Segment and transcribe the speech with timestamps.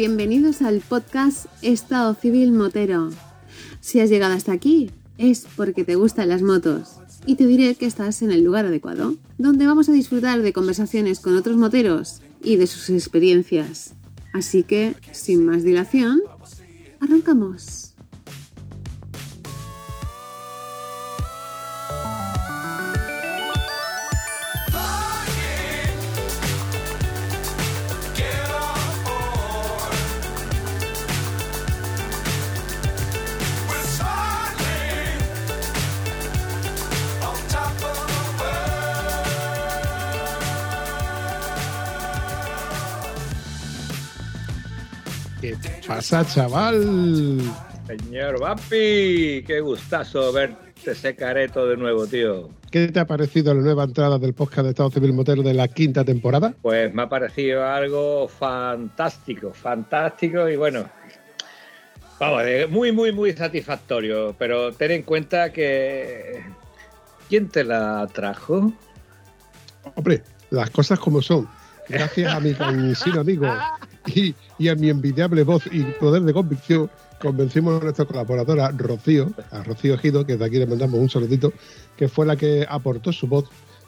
[0.00, 3.10] bienvenidos al podcast Estado Civil Motero.
[3.82, 6.94] Si has llegado hasta aquí, es porque te gustan las motos.
[7.26, 11.20] Y te diré que estás en el lugar adecuado, donde vamos a disfrutar de conversaciones
[11.20, 13.92] con otros moteros y de sus experiencias.
[14.32, 16.22] Así que, sin más dilación,
[16.98, 17.89] arrancamos.
[45.86, 47.40] Pasa, chaval?
[47.86, 52.50] Señor Vapi, qué gustazo verte ese careto de nuevo, tío.
[52.70, 55.68] ¿Qué te ha parecido la nueva entrada del podcast de Estado Civil Motero de la
[55.68, 56.54] quinta temporada?
[56.62, 60.88] Pues me ha parecido algo fantástico, fantástico y bueno,
[62.20, 64.34] vamos, muy, muy, muy satisfactorio.
[64.38, 66.44] Pero ten en cuenta que.
[67.28, 68.72] ¿Quién te la trajo?
[69.94, 71.48] Hombre, las cosas como son.
[71.88, 73.46] Gracias a mi cansino amigo
[74.58, 79.62] y, a mi envidiable voz y poder de convicción convencimos a nuestra colaboradora Rocío, a
[79.62, 81.52] Rocío Ejido, que de aquí le mandamos un saludito,
[81.96, 83.44] que fue la que aportó su voz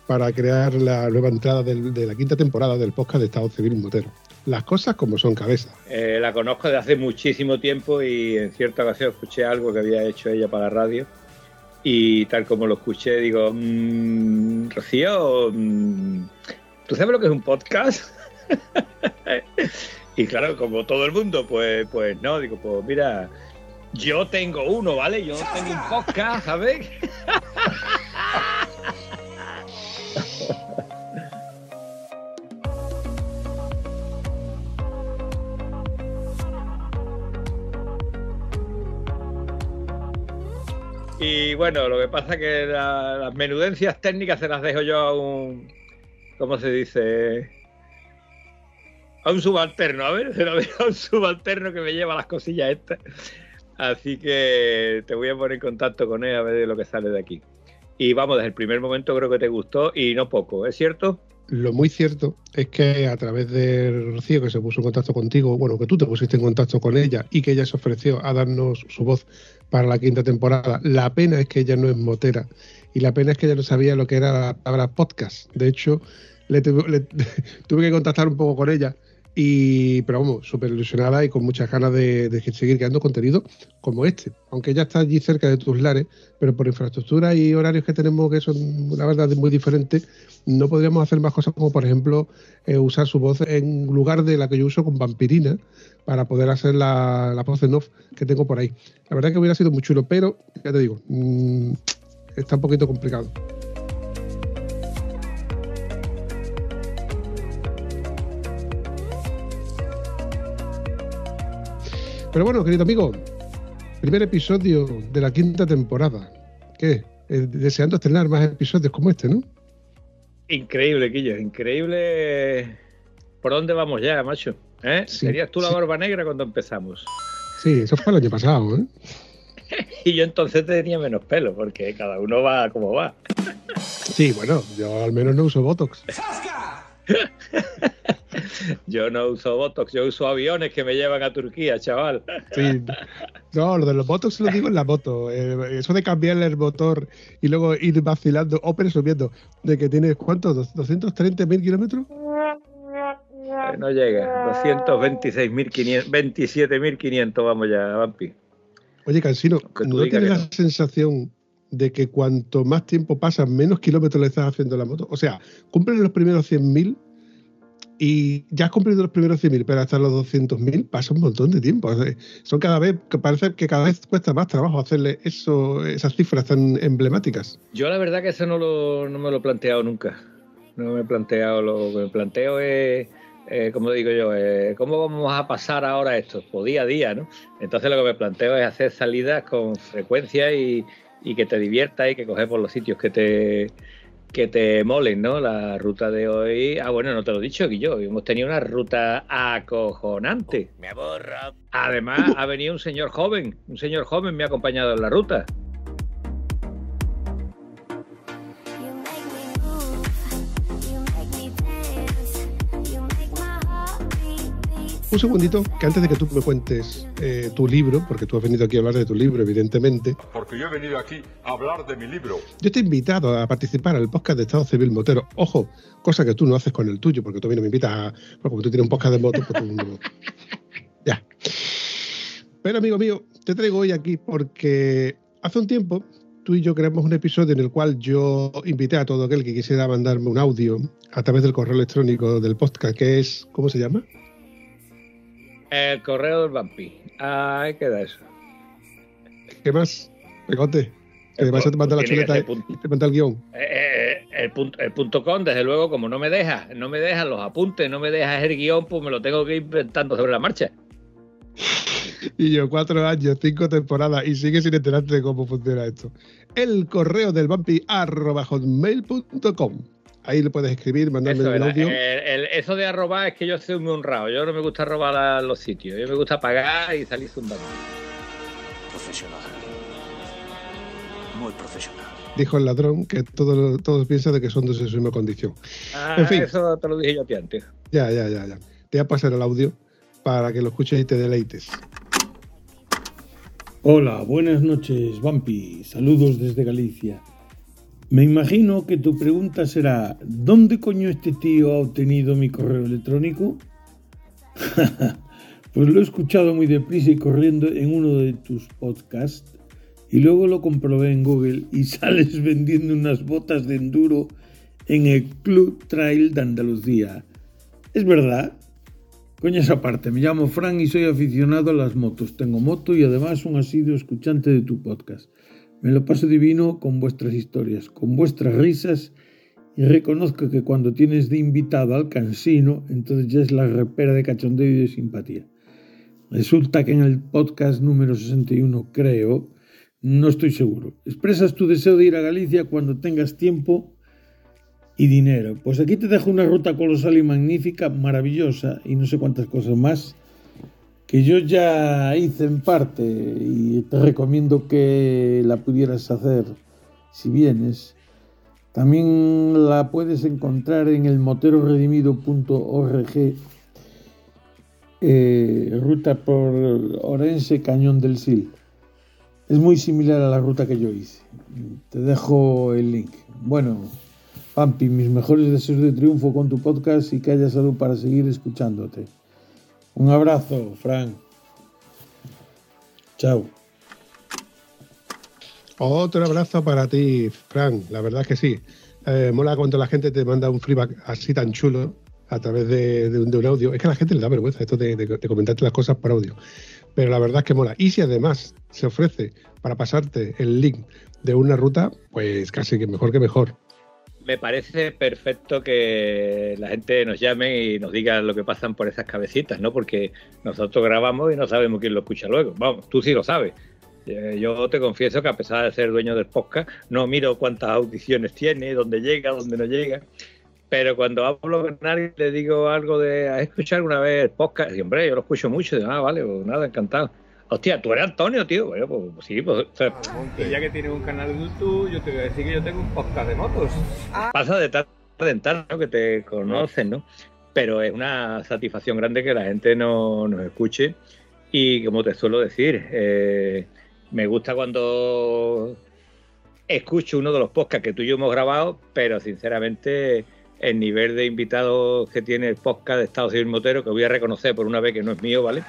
[0.06, 4.10] para crear la nueva entrada de la quinta temporada del podcast de Estado Civil Motero.
[4.44, 5.70] Las cosas como son cabeza.
[5.88, 10.02] Eh, la conozco de hace muchísimo tiempo y en cierta ocasión escuché algo que había
[10.02, 11.06] hecho ella para la radio
[11.84, 16.28] y tal como lo escuché digo, mmm, Rocío, mm,
[16.86, 18.10] ¿tú sabes lo que es un podcast?
[20.16, 23.30] Y claro, como todo el mundo, pues, pues no, digo, pues mira,
[23.94, 25.24] yo tengo uno, ¿vale?
[25.24, 26.88] Yo tengo un podcast, ¿sabes?
[41.18, 45.14] Y bueno, lo que pasa es que las menudencias técnicas se las dejo yo a
[45.14, 45.72] un,
[46.36, 47.61] ¿cómo se dice?
[49.24, 50.38] A un subalterno, a ver,
[50.78, 52.98] a un subalterno que me lleva las cosillas estas.
[53.76, 56.84] Así que te voy a poner en contacto con él a ver de lo que
[56.84, 57.42] sale de aquí.
[57.98, 61.20] Y vamos, desde el primer momento creo que te gustó y no poco, ¿es cierto?
[61.48, 65.58] Lo muy cierto es que a través de Rocío, que se puso en contacto contigo,
[65.58, 68.32] bueno, que tú te pusiste en contacto con ella y que ella se ofreció a
[68.32, 69.26] darnos su voz
[69.68, 72.46] para la quinta temporada, la pena es que ella no es motera
[72.94, 75.50] y la pena es que ella no sabía lo que era la palabra podcast.
[75.54, 76.00] De hecho,
[76.48, 77.06] le tuve
[77.68, 78.96] que contactar un poco con ella
[79.34, 83.42] y, pero vamos, súper ilusionada y con muchas ganas de, seguir creando contenido
[83.80, 84.32] como este.
[84.50, 86.06] Aunque ya está allí cerca de tus lares,
[86.38, 88.56] pero por infraestructura y horarios que tenemos que son,
[88.96, 90.06] la verdad, muy diferentes,
[90.44, 92.28] no podríamos hacer más cosas como, por ejemplo,
[92.66, 95.56] eh, usar su voz en lugar de la que yo uso con Vampirina
[96.04, 98.72] para poder hacer la, la voz en off que tengo por ahí.
[99.08, 101.72] La verdad que hubiera sido muy chulo, pero ya te digo, mm,
[102.36, 103.32] está un poquito complicado.
[112.32, 113.12] Pero bueno, querido amigo,
[114.00, 116.32] primer episodio de la quinta temporada.
[116.78, 117.04] ¿Qué?
[117.28, 119.42] Eh, deseando estrenar más episodios como este, ¿no?
[120.48, 122.78] Increíble, Quillo, increíble.
[123.42, 124.54] ¿Por dónde vamos ya, macho?
[124.82, 125.04] ¿Eh?
[125.06, 127.04] ¿Serías tú la barba negra cuando empezamos?
[127.62, 128.86] Sí, eso fue el año pasado, ¿eh?
[130.06, 133.14] y yo entonces tenía menos pelo, porque cada uno va como va.
[133.78, 136.02] sí, bueno, yo al menos no uso Botox.
[138.86, 142.22] Yo no uso Botox, yo uso aviones que me llevan a Turquía, chaval.
[142.52, 142.82] Sí.
[143.52, 145.30] No, lo de los Botox lo digo en la moto.
[145.30, 147.08] Eh, eso de cambiarle el motor
[147.40, 149.30] y luego ir vacilando o presumiendo
[149.62, 150.74] de que tienes, ¿cuántos?
[150.74, 152.06] ¿230 mil kilómetros?
[153.78, 158.32] No llega, 226.500, 27.500 vamos ya, Vampi.
[159.04, 161.30] Oye, Cansino, ¿no tienes la sensación
[161.72, 165.08] de que cuanto más tiempo pasa, menos kilómetros le estás haciendo la moto?
[165.10, 165.40] O sea,
[165.70, 166.96] cumplen los primeros 100.000
[167.98, 171.60] y ya has cumplido los primeros 100.000, pero hasta los 200.000 pasa un montón de
[171.60, 171.90] tiempo.
[172.42, 176.44] Son cada vez, que parece que cada vez cuesta más trabajo hacerle eso, esas cifras
[176.44, 177.58] tan emblemáticas.
[177.72, 180.20] Yo la verdad que eso no, lo, no me lo he planteado nunca.
[180.76, 183.08] No me he planteado, lo que me planteo es,
[183.48, 186.42] eh, como digo yo, eh, ¿cómo vamos a pasar ahora esto?
[186.50, 187.28] Pues día a día, ¿no?
[187.60, 190.84] Entonces lo que me planteo es hacer salidas con frecuencia y,
[191.24, 193.66] y que te diviertas y que coges por los sitios que te
[194.32, 195.40] que te molen, ¿no?
[195.40, 196.78] La ruta de hoy.
[196.78, 200.70] Ah, bueno, no te lo he dicho, yo Hemos tenido una ruta acojonante.
[200.80, 201.52] Me aborra.
[201.70, 203.58] Además, ha venido un señor joven.
[203.68, 205.44] Un señor joven me ha acompañado en la ruta.
[215.12, 218.42] Un segundito, que antes de que tú me cuentes eh, tu libro, porque tú has
[218.42, 220.16] venido aquí a hablar de tu libro, evidentemente.
[220.32, 222.38] Porque yo he venido aquí a hablar de mi libro.
[222.60, 225.28] Yo te he invitado a participar el podcast de Estado Civil Motero.
[225.36, 225.68] Ojo,
[226.02, 228.12] cosa que tú no haces con el tuyo, porque tú no me invitas a.
[228.12, 229.84] Porque como tú tienes un podcast de moto, pues tú no.
[231.04, 231.22] Ya.
[232.62, 236.04] Pero amigo mío, te traigo hoy aquí porque hace un tiempo
[236.44, 239.52] tú y yo creamos un episodio en el cual yo invité a todo aquel que
[239.52, 240.78] quisiera mandarme un audio
[241.12, 244.04] a través del correo electrónico del podcast, que es, ¿cómo se llama?
[245.72, 246.92] El correo del vampi.
[247.18, 248.18] Ahí queda eso.
[249.64, 250.12] ¿Qué más?
[250.46, 250.92] Pegote.
[251.34, 253.42] Que además te manda la chuleta te manda el guion.
[253.54, 257.00] Eh, eh, el, punto, el punto com, desde luego, como no me deja, no me
[257.00, 260.14] deja los apuntes, no me deja el guion, pues me lo tengo que ir inventando
[260.14, 260.70] sobre la marcha.
[262.36, 266.12] Y yo, cuatro años, cinco temporadas, y sigue sin enterarte de cómo funciona esto.
[266.54, 269.78] El correo del vampi arroba hotmail.com.
[270.24, 271.88] Ahí le puedes escribir, mandarme Eso, audio.
[271.88, 274.28] el- el- eso de arrobar es que yo soy muy honrado.
[274.30, 275.98] Yo no me gusta robar a los sitios.
[275.98, 277.64] Yo me gusta pagar y salir zumbando.
[278.90, 279.40] Profesional.
[281.38, 282.06] Muy profesional.
[282.36, 285.54] Dijo el ladrón que todos todos piensan de que son de su misma condición.
[285.94, 286.42] Ah, En fin.
[286.42, 287.64] Eso te lo dije yo a ti antes.
[287.90, 288.58] Ya, ya, ya, ya.
[288.90, 289.72] Te voy a pasar el audio
[290.22, 291.68] para que lo escuches y te deleites.
[293.82, 295.82] Hola, buenas noches, Vampi.
[295.84, 297.20] Saludos desde Galicia.
[298.12, 303.56] Me imagino que tu pregunta será, ¿dónde coño este tío ha obtenido mi correo electrónico?
[305.72, 309.54] pues lo he escuchado muy deprisa y corriendo en uno de tus podcasts
[310.10, 314.28] y luego lo comprobé en Google y sales vendiendo unas botas de enduro
[314.88, 317.24] en el Club Trail de Andalucía.
[317.94, 318.52] ¿Es verdad?
[319.40, 322.36] Coñas aparte, me llamo Fran y soy aficionado a las motos.
[322.36, 325.30] Tengo moto y además un asiduo escuchante de tu podcast.
[325.82, 329.12] Me lo paso divino con vuestras historias, con vuestras risas
[329.76, 334.22] y reconozco que cuando tienes de invitado al cansino, entonces ya es la repera de
[334.22, 335.48] cachondeo y de simpatía.
[336.30, 339.50] Resulta que en el podcast número 61, creo,
[340.00, 343.92] no estoy seguro, expresas tu deseo de ir a Galicia cuando tengas tiempo
[344.96, 345.58] y dinero.
[345.64, 349.76] Pues aquí te dejo una ruta colosal y magnífica, maravillosa y no sé cuántas cosas
[349.76, 350.14] más
[351.12, 356.46] que yo ya hice en parte y te recomiendo que la pudieras hacer
[357.12, 357.94] si vienes.
[358.72, 363.34] También la puedes encontrar en el moteroredimido.org,
[365.02, 366.54] eh, ruta por
[367.02, 368.48] Orense Cañón del Sil.
[369.50, 371.20] Es muy similar a la ruta que yo hice.
[371.90, 373.10] Te dejo el link.
[373.42, 373.82] Bueno,
[374.54, 378.26] Pampi, mis mejores deseos de triunfo con tu podcast y que haya salud para seguir
[378.28, 379.04] escuchándote.
[379.94, 381.16] Un abrazo, Frank.
[383.18, 383.46] Chao.
[385.78, 387.82] Otro abrazo para ti, Fran.
[387.90, 388.60] La verdad es que sí.
[389.06, 391.94] Eh, mola cuando la gente te manda un feedback así tan chulo
[392.28, 393.74] a través de, un, audio.
[393.74, 396.12] Es que a la gente le da vergüenza esto de- de comentarte las cosas por
[396.12, 396.36] audio.
[396.94, 397.74] Pero la verdad es que mola.
[397.78, 400.86] Y si además se ofrece para pasarte el link
[401.22, 403.56] de una ruta, pues casi que mejor que mejor.
[404.24, 408.86] Me parece perfecto que la gente nos llame y nos diga lo que pasan por
[408.86, 409.72] esas cabecitas, ¿no?
[409.72, 410.12] Porque
[410.44, 412.54] nosotros grabamos y no sabemos quién lo escucha luego.
[412.56, 413.52] Vamos, tú sí lo sabes.
[414.06, 417.70] Eh, Yo te confieso que a pesar de ser dueño del podcast, no miro cuántas
[417.70, 420.02] audiciones tiene, dónde llega, dónde no llega.
[420.68, 424.74] Pero cuando hablo con alguien le digo algo de, ¿has escuchado alguna vez el podcast?
[424.74, 425.76] Y hombre, yo lo escucho mucho.
[425.76, 427.10] Y digo, ah, vale, pues nada, encantado.
[427.52, 428.68] Hostia, tú eres Antonio, tío.
[428.68, 429.92] Bueno, pues sí, pues o sea,
[430.38, 432.62] Y ya que tienes un canal de YouTube, yo te voy a decir que yo
[432.62, 433.70] tengo un podcast de motos.
[434.32, 435.78] pasa de tarde en tarde, ¿no?
[435.78, 437.04] Que te conocen, ¿no?
[437.52, 440.94] Pero es una satisfacción grande que la gente no, nos escuche.
[441.50, 443.66] Y como te suelo decir, eh,
[444.12, 445.76] me gusta cuando
[446.66, 450.24] escucho uno de los podcasts que tú y yo hemos grabado, pero sinceramente
[450.58, 454.08] el nivel de invitados que tiene el podcast de Estado Civil Motero, que voy a
[454.08, 455.64] reconocer por una vez que no es mío, ¿vale?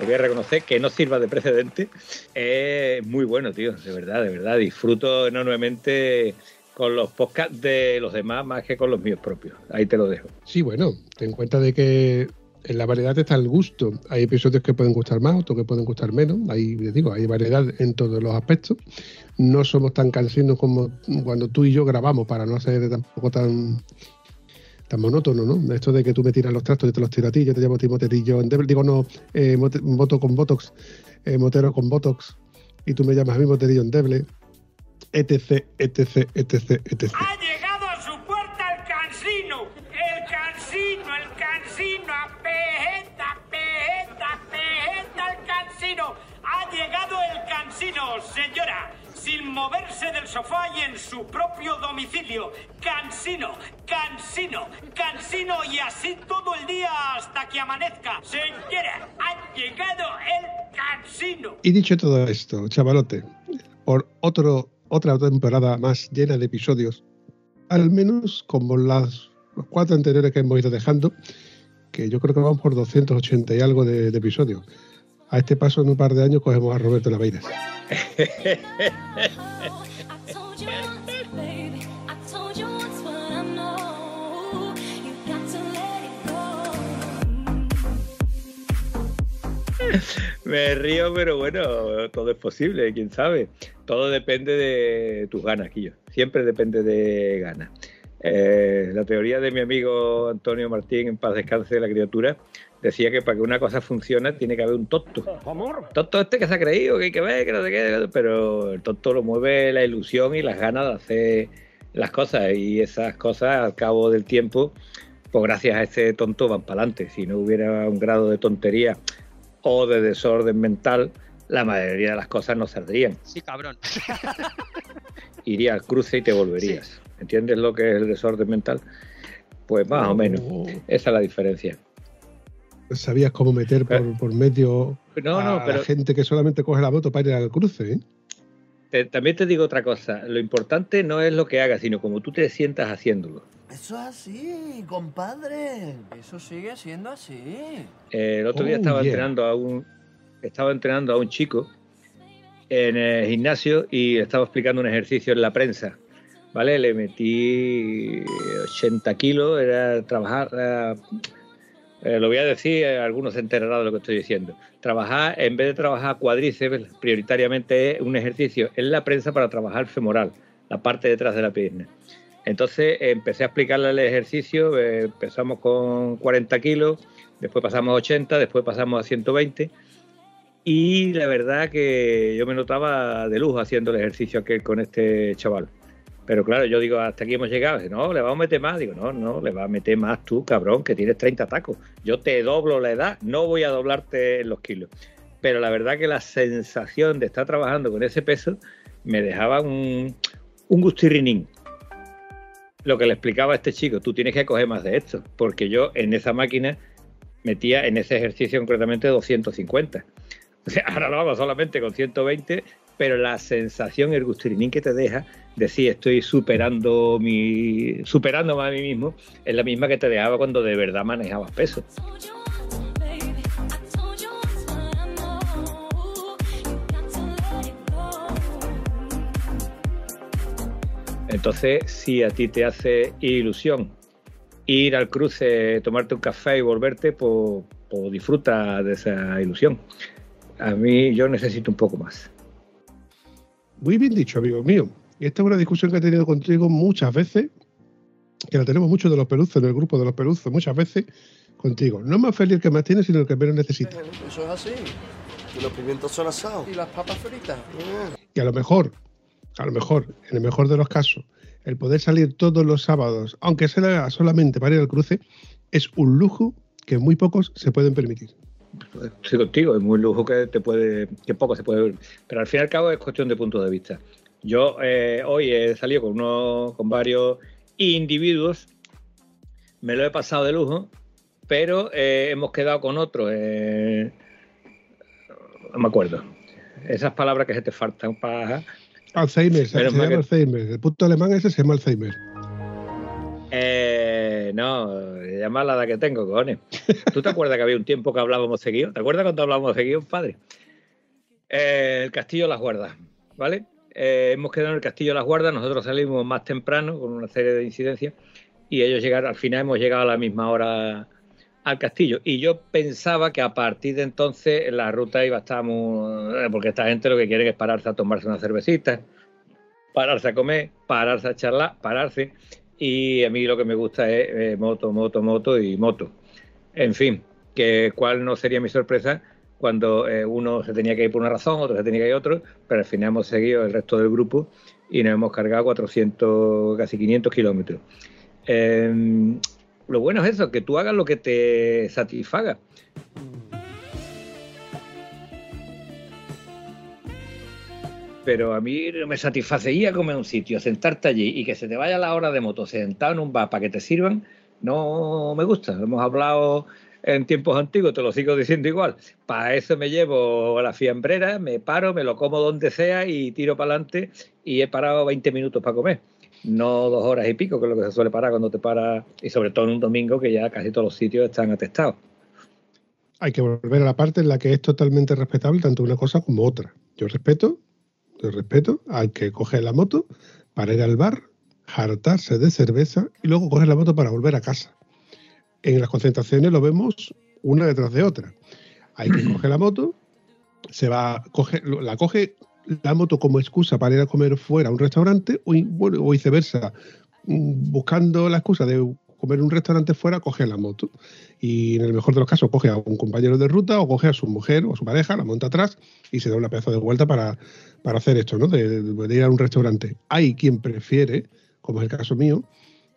[0.00, 1.88] Lo voy a reconocer que no sirva de precedente.
[2.34, 4.58] Es muy bueno, tío, de verdad, de verdad.
[4.58, 6.34] Disfruto enormemente
[6.74, 9.54] con los podcasts de los demás más que con los míos propios.
[9.70, 10.28] Ahí te lo dejo.
[10.44, 12.28] Sí, bueno, ten en cuenta de que
[12.64, 13.92] en la variedad está el gusto.
[14.08, 16.38] Hay episodios que pueden gustar más, otros que pueden gustar menos.
[16.48, 18.78] Ahí les digo, hay variedad en todos los aspectos.
[19.36, 20.90] No somos tan cansinos como
[21.24, 23.82] cuando tú y yo grabamos para no ser tampoco tan
[24.88, 25.74] tan monótono, ¿no?
[25.74, 27.54] Esto de que tú me tiras los trastos, yo te los tiro a ti, yo
[27.54, 30.72] te llamo a ti moterillo digo no, eh, moto con Botox,
[31.24, 32.36] eh, motero con Botox,
[32.86, 34.26] y tú me llamas a mí moterillo en Deble,
[35.12, 37.12] etc, etc, etc, etc.
[37.14, 39.62] Ha llegado a su puerta el cansino.
[39.92, 42.12] El cansino, el cansino.
[42.42, 46.14] Pejeta, pejeta, pejeta, el cansino.
[46.42, 48.02] Ha llegado el cansino,
[48.34, 49.03] señora.
[49.24, 52.52] Sin moverse del sofá y en su propio domicilio.
[52.80, 53.52] Cansino,
[53.86, 58.20] cansino, cansino y así todo el día hasta que amanezca.
[58.22, 60.04] Señora, ha llegado
[60.38, 61.56] el cansino.
[61.62, 63.24] Y dicho todo esto, chavalote,
[63.86, 67.02] por otro, otra temporada más llena de episodios,
[67.70, 71.12] al menos como las los cuatro anteriores que hemos ido dejando,
[71.92, 74.62] que yo creo que vamos por 280 y algo de, de episodios.
[75.30, 77.44] A este paso, en un par de años, cogemos a Roberto Laveiras.
[90.44, 93.48] Me río, pero bueno, todo es posible, quién sabe.
[93.86, 95.92] Todo depende de tus ganas, Quillo.
[96.10, 97.70] Siempre depende de ganas.
[98.20, 102.36] Eh, la teoría de mi amigo Antonio Martín, en paz descanse de la criatura,
[102.84, 105.24] decía que para que una cosa funcione tiene que haber un tonto.
[105.94, 108.72] Tonto este que se ha creído, que hay que ver, que no sé qué, pero
[108.74, 111.48] el tonto lo mueve la ilusión y las ganas de hacer
[111.94, 114.74] las cosas y esas cosas al cabo del tiempo,
[115.32, 117.08] pues gracias a ese tonto van para adelante.
[117.08, 118.98] Si no hubiera un grado de tontería
[119.62, 121.10] o de desorden mental,
[121.48, 123.16] la mayoría de las cosas no saldrían.
[123.22, 123.78] Sí, cabrón.
[125.46, 127.00] Iría al cruce y te volverías.
[127.18, 128.82] ¿Entiendes lo que es el desorden mental?
[129.66, 130.42] Pues más o menos.
[130.86, 131.78] Esa es la diferencia.
[132.90, 136.82] Sabías cómo meter por, por medio No, no, a pero- la gente que solamente coge
[136.82, 137.92] la moto para ir al cruce.
[137.94, 137.98] ¿eh?
[138.90, 140.22] Te- también te digo otra cosa.
[140.26, 143.42] Lo importante no es lo que hagas, sino cómo tú te sientas haciéndolo.
[143.70, 145.94] Eso es así, compadre.
[146.18, 147.42] Eso sigue siendo así.
[148.12, 149.10] Eh, el otro día Oh, estaba yeah.
[149.10, 149.84] entrenando a un
[150.42, 151.68] estaba entrenando a un chico
[152.68, 155.96] en el gimnasio y estaba explicando un ejercicio en la prensa.
[156.52, 156.78] ¿Vale?
[156.78, 158.20] Le metí
[158.62, 160.48] 80 kilos, era trabajar.
[160.52, 160.94] era-
[162.04, 164.56] eh, lo voy a decir, eh, algunos se enterarán de lo que estoy diciendo.
[164.80, 169.86] Trabajar, en vez de trabajar cuádriceps, prioritariamente es un ejercicio en la prensa para trabajar
[169.86, 170.32] femoral,
[170.68, 171.88] la parte detrás de la pierna.
[172.44, 176.98] Entonces empecé a explicarle el ejercicio, eh, empezamos con 40 kilos,
[177.40, 179.70] después pasamos a 80, después pasamos a 120
[180.62, 185.34] y la verdad que yo me notaba de lujo haciendo el ejercicio aquel con este
[185.36, 185.68] chaval.
[186.26, 187.78] Pero claro, yo digo, hasta aquí hemos llegado.
[187.78, 188.78] Dice, no, le vamos a meter más.
[188.78, 191.76] Digo, no, no, le vas a meter más tú, cabrón, que tienes 30 tacos.
[192.04, 194.88] Yo te doblo la edad, no voy a doblarte los kilos.
[195.40, 198.58] Pero la verdad que la sensación de estar trabajando con ese peso
[199.04, 200.16] me dejaba un,
[200.68, 201.46] un gustirrinín.
[202.84, 205.68] Lo que le explicaba a este chico, tú tienes que coger más de esto, porque
[205.68, 206.78] yo en esa máquina
[207.42, 210.04] metía en ese ejercicio concretamente 250.
[210.66, 212.64] O sea, ahora lo hago solamente con 120,
[212.96, 218.70] pero la sensación, el gustirrinín que te deja de sí, estoy superando mi, superándome a
[218.70, 221.84] mí mismo, es la misma que te dejaba cuando de verdad manejabas peso.
[231.28, 233.90] Entonces, si a ti te hace ilusión
[234.66, 239.78] ir al cruce, tomarte un café y volverte, pues, pues disfruta de esa ilusión.
[240.58, 242.30] A mí yo necesito un poco más.
[243.80, 244.88] Muy bien dicho, amigo mío.
[245.18, 247.50] Y esta es una discusión que he tenido contigo muchas veces,
[248.50, 251.04] que la tenemos mucho de los peluzos, en el grupo de los peluzos, muchas veces
[251.56, 252.02] contigo.
[252.02, 253.96] No es más feliz el que más tiene, sino el que menos necesita.
[254.28, 254.70] Eso es así.
[255.58, 256.66] Y los pimientos son asados.
[256.68, 257.58] Y las papas fritas.
[258.34, 258.92] Y a lo mejor,
[259.58, 261.24] a lo mejor, en el mejor de los casos,
[261.64, 265.20] el poder salir todos los sábados, aunque sea solamente para ir al cruce,
[265.70, 266.54] es un lujo
[266.86, 268.30] que muy pocos se pueden permitir.
[269.22, 271.94] Estoy contigo, es muy lujo que te puede, que poco se puede ver.
[272.26, 273.98] Pero al fin y al cabo es cuestión de puntos de vista.
[274.42, 277.38] Yo eh, hoy he salido con uno, con varios
[277.76, 278.66] individuos,
[279.80, 280.88] me lo he pasado de lujo,
[281.46, 283.30] pero eh, hemos quedado con otros.
[283.32, 284.12] eh,
[285.72, 286.22] no me acuerdo.
[286.88, 288.62] Esas palabras que se te faltan para.
[289.14, 290.60] Alzheimer, se, se llama que- Alzheimer.
[290.72, 292.12] El punto alemán ese se llama Alzheimer.
[293.50, 296.58] Eh, no, llama la edad que tengo, cojones.
[297.12, 298.92] ¿Tú te acuerdas que había un tiempo que hablábamos seguido?
[298.92, 300.36] ¿Te acuerdas cuando hablábamos seguido, padre?
[301.48, 302.96] Eh, el Castillo de las Guardas,
[303.36, 303.64] ¿vale?
[303.94, 307.28] Eh, hemos quedado en el Castillo de las Guardas, nosotros salimos más temprano con una
[307.28, 308.12] serie de incidencias
[308.68, 311.08] y ellos llegaron, al final hemos llegado a la misma hora
[311.64, 312.20] al castillo.
[312.24, 316.34] Y yo pensaba que a partir de entonces la ruta iba a estar muy...
[316.36, 319.00] eh, Porque esta gente lo que quiere es pararse a tomarse una cervecita,
[319.94, 322.32] pararse a comer, pararse a charlar, pararse.
[322.78, 326.10] Y a mí lo que me gusta es eh, moto, moto, moto y moto.
[326.74, 327.22] En fin,
[327.54, 329.22] que cuál no sería mi sorpresa
[329.58, 332.14] cuando eh, uno se tenía que ir por una razón, otro se tenía que ir
[332.14, 334.48] otro, pero al final hemos seguido el resto del grupo
[334.90, 337.80] y nos hemos cargado 400, casi 500 kilómetros.
[338.46, 338.92] Eh,
[339.88, 342.58] lo bueno es eso, que tú hagas lo que te satisfaga.
[348.24, 351.68] Pero a mí me satisface ir a comer un sitio, sentarte allí y que se
[351.68, 354.24] te vaya la hora de moto sentado en un bar para que te sirvan,
[354.60, 355.72] no me gusta.
[355.72, 356.66] Hemos hablado
[357.02, 358.96] en tiempos antiguos, te lo sigo diciendo igual.
[359.26, 363.56] Para eso me llevo la fiambrera, me paro, me lo como donde sea y tiro
[363.56, 364.10] para adelante
[364.42, 366.00] y he parado 20 minutos para comer.
[366.44, 369.04] No dos horas y pico, que es lo que se suele parar cuando te paras,
[369.22, 371.94] y sobre todo en un domingo que ya casi todos los sitios están atestados.
[373.20, 376.20] Hay que volver a la parte en la que es totalmente respetable tanto una cosa
[376.20, 376.74] como otra.
[376.96, 377.58] Yo respeto,
[378.22, 380.06] yo respeto al que coge la moto
[380.54, 381.24] para ir al bar,
[381.66, 384.74] hartarse de cerveza y luego coge la moto para volver a casa
[385.64, 388.32] en las concentraciones lo vemos una detrás de otra.
[388.94, 389.94] Hay que coger la moto,
[390.70, 392.36] se va, coge, la coge
[392.82, 396.72] la moto como excusa para ir a comer fuera a un restaurante o, o viceversa.
[397.26, 398.94] Mm, buscando la excusa de
[399.24, 400.90] comer un restaurante fuera, coge la moto.
[401.40, 404.08] Y en el mejor de los casos, coge a un compañero de ruta o coge
[404.08, 405.78] a su mujer o a su pareja, la monta atrás
[406.12, 407.38] y se da una pedazo de vuelta para,
[407.82, 408.48] para hacer esto, ¿no?
[408.48, 409.96] De, ir a un restaurante.
[410.10, 411.24] Hay quien prefiere,
[411.62, 412.44] como es el caso mío,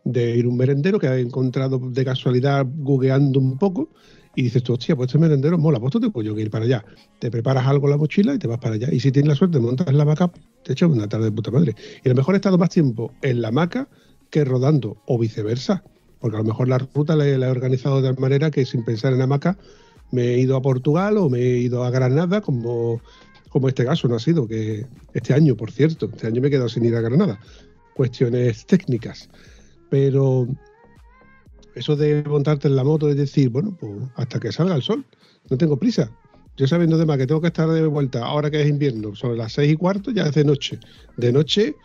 [0.04, 3.90] de ir a un merendero que ha encontrado de casualidad googleando un poco
[4.36, 6.84] y dices tú, hostia, pues este merendero mola, pues tú te puedo ir para allá.
[7.20, 8.90] Te preparas algo en la mochila y te vas para allá.
[8.92, 10.30] Y si tienes la suerte, montas en la hamaca,
[10.64, 11.74] te echas una tarde de puta madre.
[12.04, 13.88] Y a lo mejor he estado más tiempo en la hamaca
[14.30, 15.84] que rodando, o viceversa.
[16.20, 19.22] Porque a lo mejor la ruta la, he organizado de manera que sin pensar en
[19.22, 19.58] hamaca
[20.12, 23.02] me he ido a Portugal o me he ido a Granada, como,
[23.50, 26.52] como este caso no ha sido, que este año, por cierto, este año me he
[26.52, 27.40] quedado sin ir a Granada.
[27.94, 29.30] Cuestiones técnicas.
[29.90, 30.48] Pero
[31.76, 35.06] eso de montarte en la moto es decir, bueno, pues hasta que salga el sol,
[35.50, 36.12] no tengo prisa.
[36.58, 39.54] Yo sabiendo además que tengo que estar de vuelta ahora que es invierno, sobre las
[39.54, 40.80] seis y cuarto ya es de noche.
[41.16, 41.76] De noche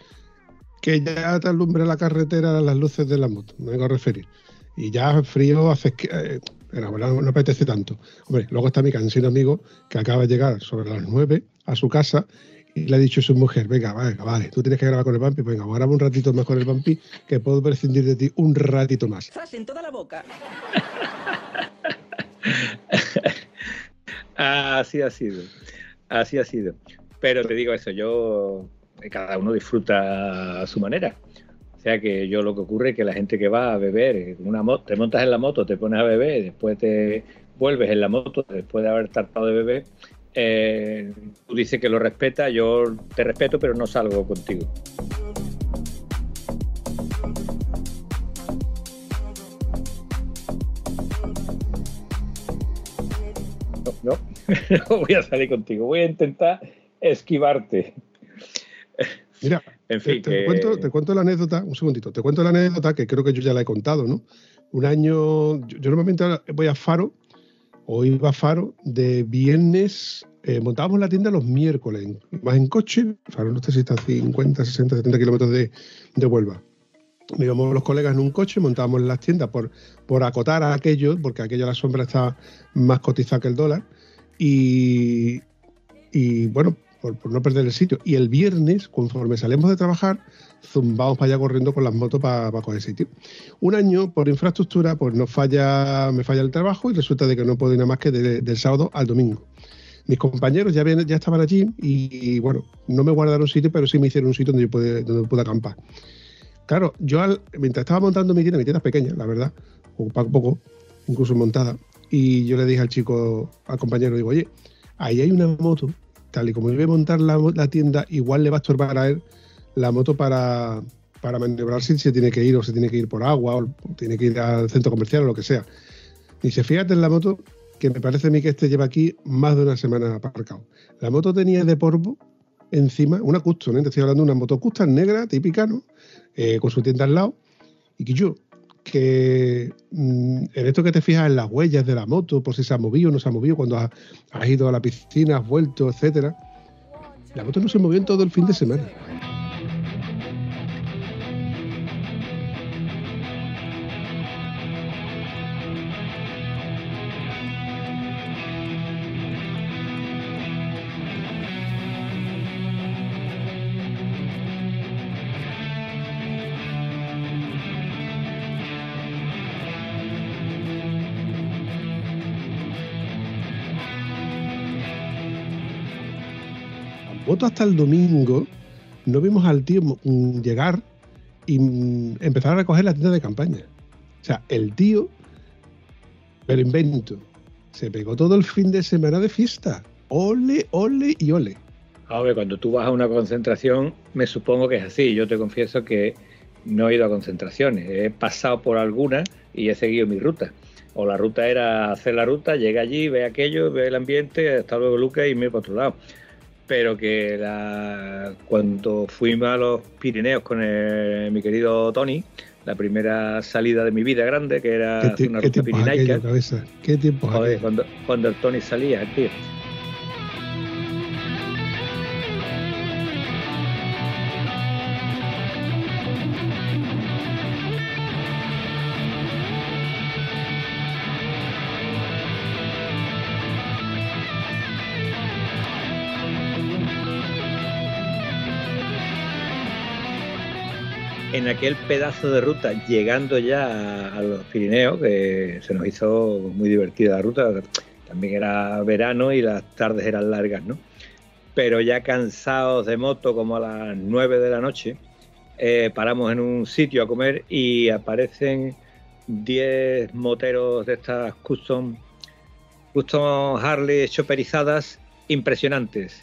[0.83, 4.27] que ya te alumbra la carretera las luces de la moto, me vengo a referir.
[4.77, 6.09] Y ya frío hace que...
[6.13, 6.41] Eh,
[6.73, 7.99] no, no apetece tanto.
[8.27, 11.89] Hombre, luego está mi cansino amigo que acaba de llegar sobre las nueve a su
[11.89, 12.27] casa
[12.75, 15.15] y le ha dicho a su mujer, venga, vale, vale, tú tienes que grabar con
[15.15, 18.55] el vampi, venga, graba un ratito mejor el vampi, que puedo prescindir de ti un
[18.55, 19.31] ratito más.
[19.53, 20.25] en toda la boca.
[24.37, 25.43] así ha sido,
[26.09, 26.75] así ha sido.
[27.21, 28.67] Pero te digo eso, yo,
[29.11, 31.17] cada uno disfruta a su manera.
[31.77, 34.37] O sea que yo lo que ocurre es que la gente que va a beber,
[34.39, 37.25] una moto, te montas en la moto, te pones a beber, después te
[37.59, 39.85] vuelves en la moto después de haber tratado de beber,
[40.35, 41.13] eh,
[41.47, 42.85] tú dices que lo respeta, yo
[43.15, 44.67] te respeto, pero no salgo contigo.
[54.03, 54.19] No,
[54.89, 56.61] no voy a salir contigo, voy a intentar
[57.01, 57.95] esquivarte.
[59.43, 62.95] Mira, en fin, te, cuento, te, cuento, la anécdota, un segundito, te cuento la anécdota
[62.95, 64.23] que creo que yo ya la he contado, ¿no?
[64.71, 67.13] Un año, yo, yo normalmente voy a Faro
[67.87, 72.07] o iba a Faro de viernes, eh, montábamos la tienda los miércoles,
[72.43, 75.71] más en coche, Faro no sé si está a 50, 60, 70 kilómetros de,
[76.17, 76.63] de Huelva.
[77.39, 79.71] Íbamos los colegas en un coche, montábamos las tiendas por,
[80.07, 82.37] por acotar a aquello, porque aquello la sombra está
[82.75, 83.85] más cotizada que el dólar.
[84.39, 85.41] Y,
[86.13, 87.99] y bueno, por, no perder el sitio.
[88.05, 90.21] Y el viernes, conforme salimos de trabajar,
[90.65, 93.09] zumbamos para allá corriendo con las motos para, para coger sitio.
[93.61, 97.45] Un año, por infraestructura, pues nos falla, me falla el trabajo y resulta de que
[97.45, 99.45] no puedo ir nada más que de, del sábado al domingo.
[100.07, 104.07] Mis compañeros ya, ya estaban allí y, bueno, no me guardaron sitio, pero sí me
[104.07, 105.77] hicieron un sitio donde yo pude, donde pude acampar.
[106.67, 109.53] Claro, yo al, mientras estaba montando mi tienda, mi tienda es pequeña, la verdad,
[109.99, 110.59] un poco,
[111.07, 111.77] incluso montada,
[112.11, 114.49] y yo le dije al chico, al compañero, digo, oye,
[114.99, 115.89] ahí hay una moto,
[116.33, 119.23] tal y como voy a montar la, tienda, igual le va a estorbar a él
[119.77, 120.83] la moto para,
[121.21, 123.69] para maniobrar si se tiene que ir o se tiene que ir por agua o
[123.97, 125.65] tiene que ir al centro comercial o lo que sea.
[126.43, 127.39] Dice, fíjate en la moto
[127.79, 130.65] que me parece a mí que este lleva aquí más de una semana aparcado.
[131.01, 132.19] La moto tenía de polvo
[132.71, 133.83] encima, una custom, ¿eh?
[133.83, 135.83] te estoy hablando de una moto custom negra, típica, ¿no?
[136.35, 137.35] Eh, con su tienda al lado.
[137.99, 138.35] Y que yo,
[138.85, 142.75] que en esto que te fijas en las huellas de la moto, por si se
[142.75, 143.91] ha movido o no se ha movido, cuando has,
[144.33, 146.37] has ido a la piscina, has vuelto, etcétera,
[147.35, 148.83] la moto no se movió en todo el fin de semana.
[177.47, 178.47] Hasta el domingo,
[179.07, 179.81] no vimos al tío
[180.43, 180.83] llegar
[181.47, 181.57] y
[182.21, 183.59] empezar a recoger la tienda de campaña.
[184.21, 185.09] O sea, el tío,
[186.47, 187.17] pero invento,
[187.73, 189.83] se pegó todo el fin de semana de fiesta.
[190.09, 191.57] Ole, ole y ole.
[192.09, 195.15] A ver, cuando tú vas a una concentración, me supongo que es así.
[195.15, 196.15] Yo te confieso que
[196.65, 197.89] no he ido a concentraciones.
[197.89, 199.25] He pasado por algunas
[199.55, 200.53] y he seguido mi ruta.
[200.95, 204.77] O la ruta era hacer la ruta, llega allí, ve aquello, ve el ambiente, hasta
[204.77, 205.95] luego Lucas y me voy para otro lado.
[206.67, 212.25] Pero que la, cuando fuimos a los Pirineos con el- mi querido Tony,
[212.65, 216.21] la primera salida de mi vida grande, que era ¿Qué, hacer ti- una ruta pirinaica?
[216.83, 219.29] ¿Qué tiempos joder, cuando, cuando el Tony salía, tío.
[241.43, 246.69] En aquel pedazo de ruta, llegando ya a, los Pirineos, que se nos hizo muy
[246.69, 247.51] divertida la ruta,
[248.07, 250.79] también era verano y las tardes eran largas, ¿no?
[251.55, 254.97] Pero ya cansados de moto, como a las 9 de la noche,
[255.59, 258.77] eh, paramos en un sitio a comer y aparecen
[259.27, 261.97] 10 moteros de estas custom,
[262.93, 266.23] custom Harley choperizadas impresionantes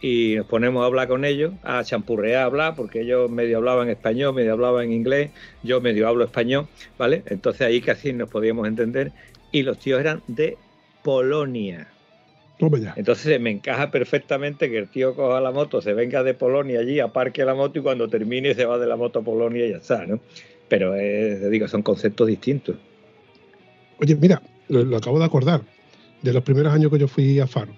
[0.00, 3.88] y nos ponemos a hablar con ellos, a champurrear, a hablar, porque ellos medio hablaban
[3.88, 5.30] español, medio hablaban inglés,
[5.62, 7.22] yo medio hablo español, ¿vale?
[7.26, 9.12] Entonces ahí casi nos podíamos entender
[9.50, 10.56] y los tíos eran de
[11.02, 11.88] Polonia.
[12.96, 17.00] Entonces me encaja perfectamente que el tío coja la moto, se venga de Polonia allí,
[17.00, 19.76] aparque la moto y cuando termine se va de la moto a Polonia y ya
[19.78, 20.20] está, ¿no?
[20.68, 22.76] Pero eh, te digo, son conceptos distintos.
[24.00, 25.62] Oye, mira, lo, lo acabo de acordar.
[26.20, 27.72] De los primeros años que yo fui a Faro.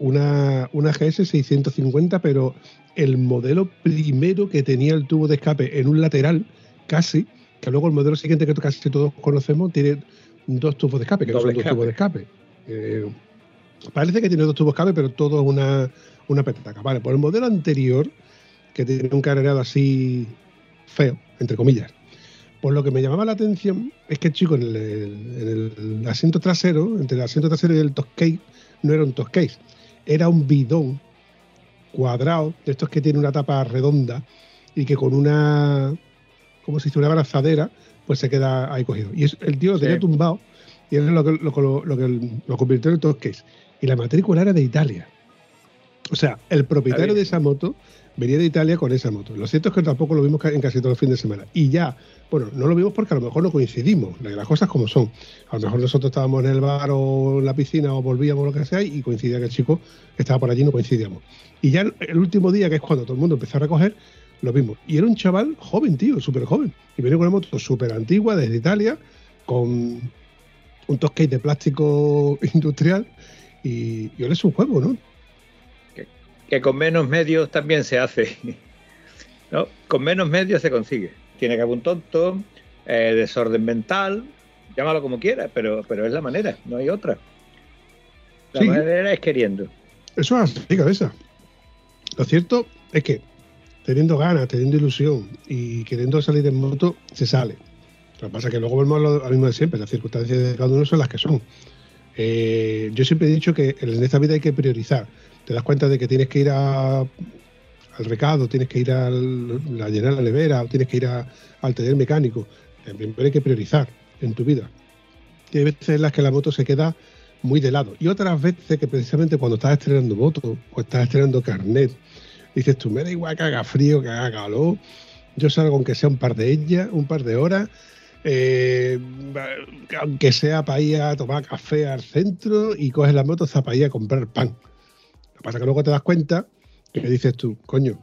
[0.00, 2.54] Una, una GS 650, pero
[2.96, 6.46] el modelo primero que tenía el tubo de escape en un lateral,
[6.86, 7.26] casi,
[7.60, 10.02] que luego el modelo siguiente que casi todos conocemos tiene
[10.46, 11.74] dos tubos de escape, que no Doble son dos escape.
[11.74, 12.26] tubos de escape.
[12.66, 13.12] Eh,
[13.92, 15.90] parece que tiene dos tubos de escape, pero todo es una,
[16.28, 16.80] una petaca.
[16.82, 18.10] Vale, por el modelo anterior,
[18.72, 20.26] que tiene un cargado así
[20.86, 21.92] feo, entre comillas,
[22.62, 26.40] pues lo que me llamaba la atención es que, chico, en el, en el asiento
[26.40, 28.38] trasero, entre el asiento trasero y el top case,
[28.82, 29.58] no era un top case,
[30.06, 31.00] era un bidón
[31.92, 34.22] cuadrado, de estos que tiene una tapa redonda
[34.74, 35.94] y que con una,
[36.64, 37.70] como si fuera una abrazadera,
[38.06, 39.10] pues se queda ahí cogido.
[39.14, 39.84] Y el tío lo Sí.
[39.84, 40.38] tenía tumbado
[40.90, 43.42] y eso es lo que lo, lo- lo que lo convirtió en top case.
[43.80, 45.08] Y la matrícula era de Italia.
[46.12, 47.74] O sea, el propietario de esa moto
[48.16, 49.34] venía de Italia con esa moto.
[49.36, 51.46] Lo cierto es que tampoco lo vimos en casi todos los fines de semana.
[51.54, 51.96] Y ya,
[52.30, 55.10] bueno, no lo vimos porque a lo mejor no coincidimos, las cosas como son.
[55.50, 58.46] A lo mejor nosotros estábamos en el bar o en la piscina o volvíamos o
[58.46, 59.80] lo que sea y coincidía que el chico
[60.16, 61.22] que estaba por allí no coincidíamos.
[61.62, 63.94] Y ya el- último día, que es cuando todo el mundo empezó a recoger,
[64.42, 64.78] lo vimos.
[64.86, 66.72] Y era un chaval joven, tío, súper joven.
[66.96, 68.98] Y venía con una moto súper antigua desde Italia,
[69.46, 70.00] con
[70.86, 73.06] un toscate de plástico industrial.
[73.62, 74.96] Y, y es un juego, ¿no?
[76.50, 78.36] Que con menos medios también se hace.
[79.50, 79.66] ¿no?
[79.88, 81.12] Con menos medios se consigue.
[81.38, 82.38] Tiene que haber un tonto,
[82.86, 84.24] eh, desorden mental,
[84.76, 87.16] llámalo como quieras, pero, pero es la manera, no hay otra.
[88.52, 88.66] La Sí.
[88.68, 89.68] manera es queriendo.
[90.16, 91.12] Eso es así, cabeza.
[92.18, 93.20] Lo cierto es que
[93.84, 97.56] teniendo ganas, teniendo ilusión y queriendo salir en moto, se sale.
[98.20, 99.80] Lo que pasa es que luego volvemos a lo, a lo mismo de siempre.
[99.80, 101.40] Las circunstancias de cada uno son las que son.
[102.16, 105.06] Eh, yo siempre he dicho que en esta vida hay que priorizar.
[105.50, 107.08] Te das cuenta de que tienes que ir al
[108.04, 111.26] recado, tienes que ir al, a llenar la nevera, o tienes que ir a-
[111.60, 112.46] al taller mecánico.
[112.84, 113.88] Primero hay que priorizar
[114.20, 114.70] en tu vida.
[115.50, 116.94] Y hay veces en las que la moto se queda
[117.42, 117.96] muy de lado.
[117.98, 121.90] Y otras veces que precisamente cuando estás estrenando moto o estás estrenando carnet,
[122.54, 124.78] dices tú, me da igual que haga frío, que haga calor,
[125.34, 127.68] yo salgo aunque sea un par de ellas, un par de horas,
[128.22, 129.00] eh,
[130.00, 133.86] aunque sea para ir a tomar café al centro y coges la moto para ir
[133.86, 134.54] a comprar pan.
[135.40, 136.46] Lo que pasa es que luego te das cuenta
[136.92, 137.98] que dices tú, coño,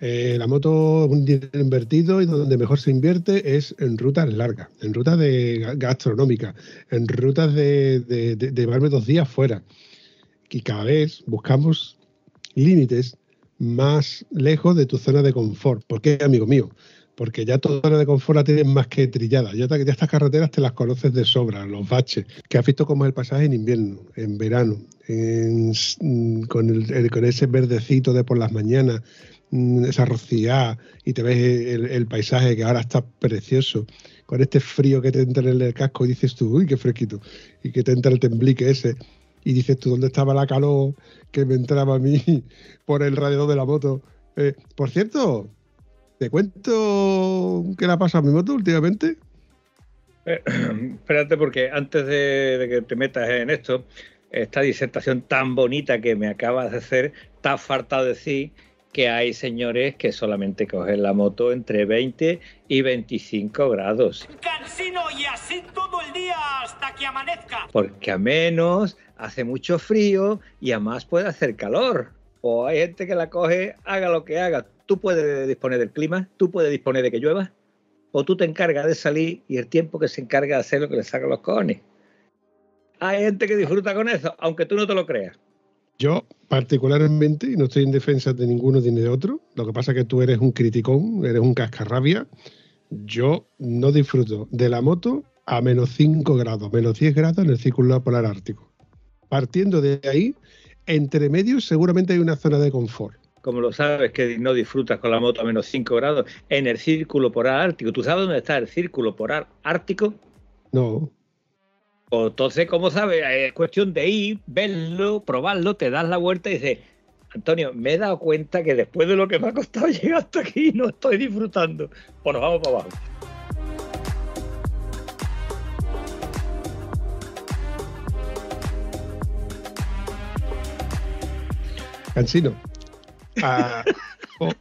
[0.00, 4.32] eh, la moto es un dinero invertido y donde mejor se invierte es en rutas
[4.32, 6.54] largas, en rutas de ga- gastronómicas,
[6.90, 9.62] en rutas de, de, de- de llevarme dos días fuera.
[10.50, 11.98] Y cada vez buscamos
[12.54, 13.16] límites
[13.58, 15.84] más lejos de tu zona de confort.
[15.86, 16.68] ¿Por qué, amigo mío?
[17.14, 19.52] Porque ya tu zona de confort la tienes más que trillada.
[19.54, 23.04] Ya, ya estas carreteras te las conoces de sobra, los baches, que has visto cómo
[23.04, 29.02] es el pasaje en invierno, en verano, mm, con, ese verdecito de por las mañanas,
[29.50, 33.86] mm, esa rociada, y te ves el, el paisaje que ahora está precioso,
[34.24, 37.20] con este frío que te entra en el casco y dices tú, uy, qué fresquito,
[37.62, 38.96] y que te entra el temblique ese,
[39.44, 40.94] y dices tú, ¿dónde estaba la calor
[41.30, 42.44] que me entraba a mí
[42.86, 44.02] por el radiador de la moto?
[44.36, 45.50] Eh, por cierto,
[46.22, 49.16] ¿te cuento qué le ha pasado a mi moto últimamente?
[50.24, 50.40] Eh,
[50.94, 53.84] espérate, porque antes de, de que te metas en esto,
[54.30, 58.52] esta disertación tan bonita que me acabas de hacer, te falta decir
[58.92, 64.28] que hay señores que solamente cogen la moto entre 20 y 25 grados.
[64.40, 67.66] Cansino y así todo el día hasta que amanezca.
[67.72, 72.12] Porque a menos hace mucho frío y a más puede hacer calor.
[72.42, 74.66] O hay gente que la coge, haga lo que haga.
[74.92, 77.50] Tú puedes disponer del clima, tú puedes disponer de que llueva,
[78.10, 80.88] o tú te encargas de salir y el tiempo que se encarga de hacer lo
[80.90, 81.80] que le saca los cojones.
[83.00, 85.40] Hay gente que disfruta con eso, aunque tú no te lo creas.
[85.98, 89.96] Yo, particularmente, no estoy en defensa de ninguno ni de otro, lo que pasa es
[89.96, 92.26] que tú eres un criticón, eres un cascarrabia.
[92.90, 97.56] Yo no disfruto de la moto a menos 5 grados, menos 10 grados en el
[97.56, 98.70] círculo polar ártico.
[99.30, 100.34] Partiendo de ahí,
[100.84, 103.21] entre medios seguramente hay una zona de confort.
[103.42, 106.78] Como lo sabes que no disfrutas con la moto a menos 5 grados en el
[106.78, 107.92] círculo polar ártico.
[107.92, 110.14] ¿Tú sabes dónde está el círculo polar ártico?
[110.70, 111.10] No.
[112.10, 113.24] O entonces, ¿cómo sabes?
[113.26, 116.78] Es cuestión de ir, verlo, probarlo, te das la vuelta y dices,
[117.34, 120.40] Antonio, me he dado cuenta que después de lo que me ha costado llegar hasta
[120.40, 121.90] aquí no estoy disfrutando.
[122.22, 122.90] Pues nos vamos para abajo.
[132.14, 132.54] Cansino.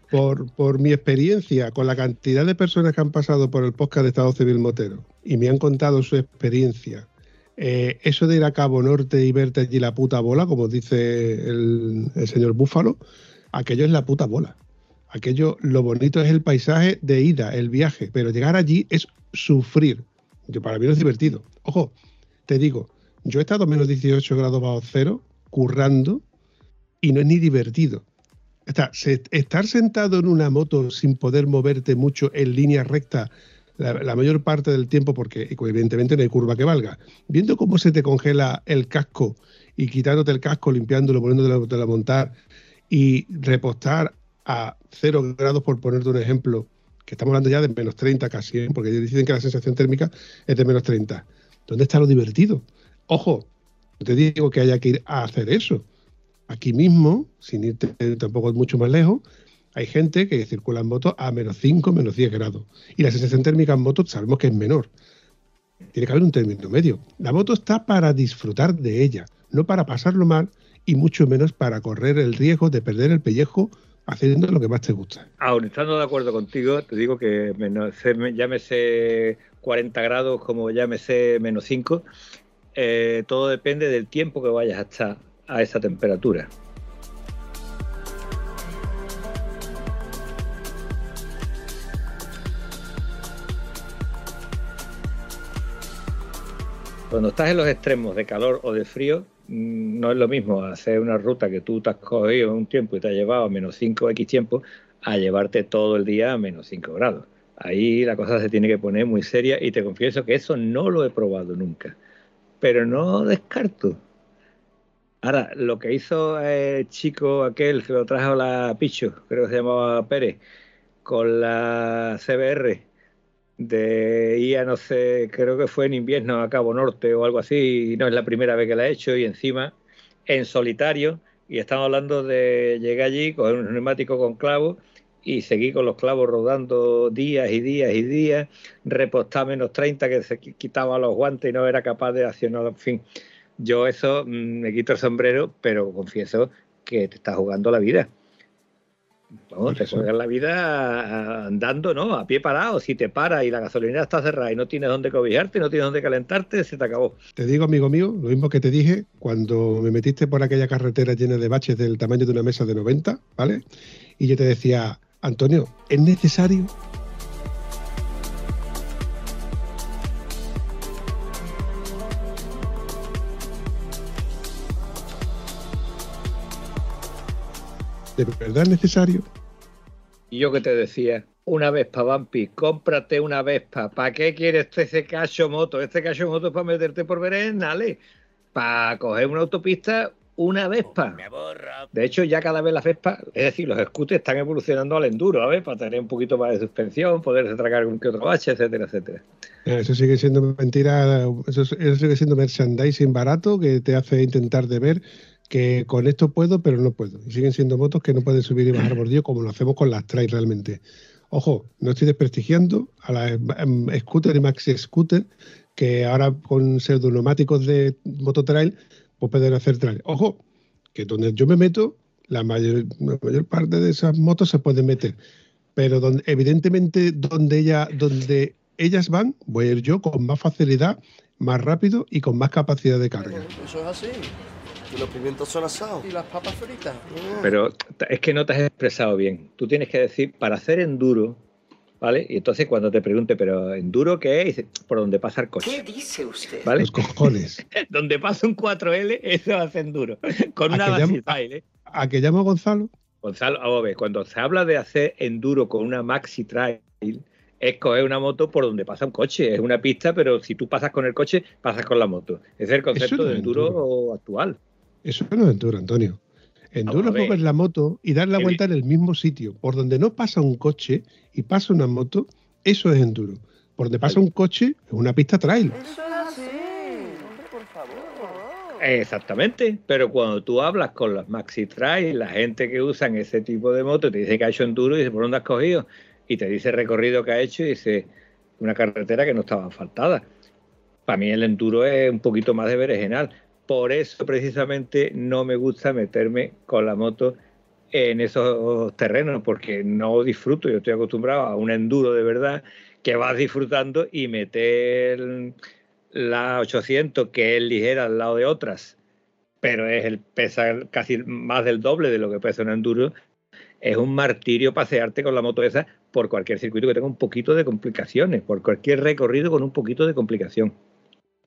[0.09, 4.09] Por mi experiencia con la cantidad de personas que han pasado por el podcast de
[4.09, 7.07] Estado Civil Motero y me han contado su experiencia
[7.63, 11.33] eh, eso de ir a Cabo Norte y verte allí la puta bola, como dice
[11.47, 12.97] el, el, señor Búfalo,
[13.51, 14.55] aquello es la puta bola.
[15.09, 20.03] Aquello, lo bonito es el paisaje de ida, el viaje, pero llegar allí es sufrir.
[20.47, 21.43] Yo, para mí no es divertido.
[21.61, 21.91] Ojo,
[22.47, 22.89] te digo,
[23.25, 26.21] yo he estado a menos 18 grados bajo cero, currando,
[27.01, 28.03] y no es ni divertido.
[28.65, 28.91] Está,
[29.31, 33.29] estar sentado en una moto sin poder moverte mucho en línea recta
[33.81, 36.99] la, mayor parte del tiempo, porque evidentemente no hay curva que valga.
[37.27, 39.35] Viendo cómo se te congela el casco
[39.75, 42.33] y quitándote el casco, limpiándolo, poniéndolo de montar
[42.89, 44.13] y repostar
[44.45, 46.67] a cero grados, por ponerte un ejemplo,
[47.05, 48.67] que estamos hablando ya de menos 30 casi, ¿eh?
[48.73, 50.11] porque dicen que la sensación térmica
[50.45, 51.25] es de menos 30.
[51.67, 52.61] ¿Dónde está lo divertido?
[53.07, 53.45] Ojo,
[53.99, 55.83] no te digo que haya que ir a hacer eso.
[56.51, 57.87] Aquí mismo, sin irte
[58.17, 59.21] tampoco mucho más lejos,
[59.73, 62.63] hay gente que circula en moto a menos 5, menos 10 grados.
[62.97, 64.89] Y la sensación térmica en moto sabemos que es menor.
[65.93, 66.99] Tiene que haber un término medio.
[67.19, 70.49] La moto está para disfrutar de ella, no para pasarlo mal
[70.85, 73.71] y mucho menos para correr el riesgo de perder el pellejo
[74.05, 75.29] haciendo lo que más te gusta.
[75.37, 77.95] Aún estando de acuerdo contigo, te digo que menos,
[78.35, 82.03] llámese 40 grados como llámese menos 5,
[82.75, 86.47] eh, todo depende del tiempo que vayas a estar a esa temperatura.
[97.09, 101.01] Cuando estás en los extremos de calor o de frío, no es lo mismo hacer
[101.01, 103.81] una ruta que tú te has cogido un tiempo y te ha llevado a menos
[103.81, 104.63] 5x tiempo
[105.01, 107.25] a llevarte todo el día a menos 5 grados.
[107.57, 110.89] Ahí la cosa se tiene que poner muy seria y te confieso que eso no
[110.89, 111.97] lo he probado nunca.
[112.61, 113.97] Pero no descarto.
[115.23, 119.55] Ahora, lo que hizo el chico aquel que lo trajo la Picho, creo que se
[119.57, 120.39] llamaba Pérez,
[121.03, 122.83] con la CBR,
[123.57, 127.93] de IA, no sé, creo que fue en invierno a Cabo Norte o algo así,
[127.93, 129.73] y no es la primera vez que la he hecho, y encima
[130.25, 134.77] en solitario, y estamos hablando de llegar allí, coger un neumático con clavos
[135.23, 138.49] y seguir con los clavos rodando días y días y días,
[138.85, 142.75] repostar menos 30 que se quitaba los guantes y no era capaz de accionar, en
[142.75, 143.01] fin.
[143.63, 146.49] Yo eso me quito el sombrero, pero confieso
[146.83, 148.09] que te está jugando la vida.
[149.49, 152.15] Vamos, te juegas la vida andando, ¿no?
[152.15, 152.79] A pie parado.
[152.81, 155.85] Si te para y la gasolinera está cerrada y no tienes dónde cobijarte, no tienes
[155.85, 157.15] dónde calentarte, se te acabó.
[157.33, 161.13] Te digo, amigo mío, lo mismo que te dije cuando me metiste por aquella carretera
[161.13, 163.63] llena de baches del tamaño de una mesa de 90, ¿vale?
[164.17, 166.65] Y yo te decía, Antonio, ¿es necesario?
[178.25, 179.23] ¿De verdad es necesario?
[180.29, 183.89] Y yo que te decía, una Vespa, Vampi, cómprate una Vespa.
[183.89, 185.81] ¿Para qué quieres ese cacho moto?
[185.81, 187.97] Este cacho moto es para meterte por berenales.
[188.53, 191.15] Para coger una autopista, una Vespa.
[191.91, 195.41] De hecho, ya cada vez las Vespa, es decir, los scooters están evolucionando al enduro,
[195.41, 198.51] a ver, para tener un poquito más de suspensión, poderse tragar un que otro bache,
[198.51, 199.23] etcétera, etcétera.
[199.65, 204.79] Eso sigue siendo mentira, eso, eso sigue siendo merchandising barato que te hace intentar de
[204.79, 205.01] ver
[205.51, 207.19] que con esto puedo, pero no puedo.
[207.27, 209.89] Y siguen siendo motos que no pueden subir y bajar bordillo como lo hacemos con
[209.89, 210.79] las trail realmente.
[211.29, 215.27] Ojo, no estoy desprestigiando a las um, scooter y maxi scooter
[215.75, 218.77] que ahora con pseudoneumáticos de mototrail
[219.19, 219.99] pues poder hacer trail.
[220.05, 220.37] Ojo,
[220.93, 224.85] que donde yo me meto, la mayor, la mayor parte de esas motos se pueden
[224.85, 225.17] meter.
[225.73, 230.97] Pero donde, evidentemente donde, ella, donde ellas van, voy a ir yo con más facilidad,
[231.39, 233.43] más rápido y con más capacidad de carga.
[233.65, 234.07] Eso es así.
[234.93, 236.03] Y los pimientos son asados.
[236.05, 236.93] Y las papas fritas.
[237.41, 237.69] Pero
[238.09, 239.51] es que no te has expresado bien.
[239.55, 241.37] Tú tienes que decir, para hacer enduro,
[241.99, 242.25] ¿vale?
[242.29, 244.45] Y entonces cuando te pregunte, ¿pero enduro qué es?
[244.47, 245.71] Dice, por donde pasa el coche.
[245.71, 246.63] ¿Qué dice usted?
[246.65, 246.81] ¿Vale?
[246.81, 247.65] Los cojones.
[247.89, 250.19] donde pasa un 4L, eso hace enduro.
[250.53, 251.63] Con una ¿A que llamo- Maxi Trail, ¿eh?
[251.85, 252.89] ¿A que llamo a Gonzalo?
[253.21, 256.81] Gonzalo, a ver, cuando se habla de hacer enduro con una Maxi Trail,
[257.59, 259.53] es coger una moto por donde pasa un coche.
[259.53, 262.41] Es una pista, pero si tú pasas con el coche, pasas con la moto.
[262.55, 264.13] Ese es el concepto no de enduro.
[264.15, 264.57] actual.
[265.03, 266.19] Eso no es enduro, Antonio.
[266.71, 267.39] Enduro es mover ver.
[267.39, 269.53] la moto y dar la vuelta en el mismo sitio.
[269.59, 272.27] Por donde no pasa un coche y pasa una moto,
[272.63, 273.33] eso es enduro.
[273.75, 275.71] Por donde pasa un coche es una pista trail.
[275.81, 276.41] Eso es así.
[276.41, 278.11] Hombre, por favor.
[278.81, 283.71] Exactamente, pero cuando tú hablas con las Maxi Trail, la gente que usan ese tipo
[283.73, 285.87] de moto te dice que ha hecho enduro y dice por dónde has cogido
[286.27, 288.07] y te dice el recorrido que ha hecho y dice
[288.59, 290.23] una carretera que no estaba asfaltada.
[291.05, 293.29] Para mí el enduro es un poquito más de berenjenal.
[293.71, 297.37] Por eso precisamente no me gusta meterme con la moto
[297.93, 300.67] en esos terrenos porque no disfruto.
[300.67, 302.65] Yo estoy acostumbrado a un enduro de verdad
[303.01, 305.53] que vas disfrutando y meter
[306.11, 308.97] la 800 que es ligera al lado de otras,
[309.61, 313.13] pero es el pesa casi más del doble de lo que pesa un enduro.
[313.79, 317.55] Es un martirio pasearte con la moto esa por cualquier circuito que tenga un poquito
[317.55, 320.73] de complicaciones, por cualquier recorrido con un poquito de complicación.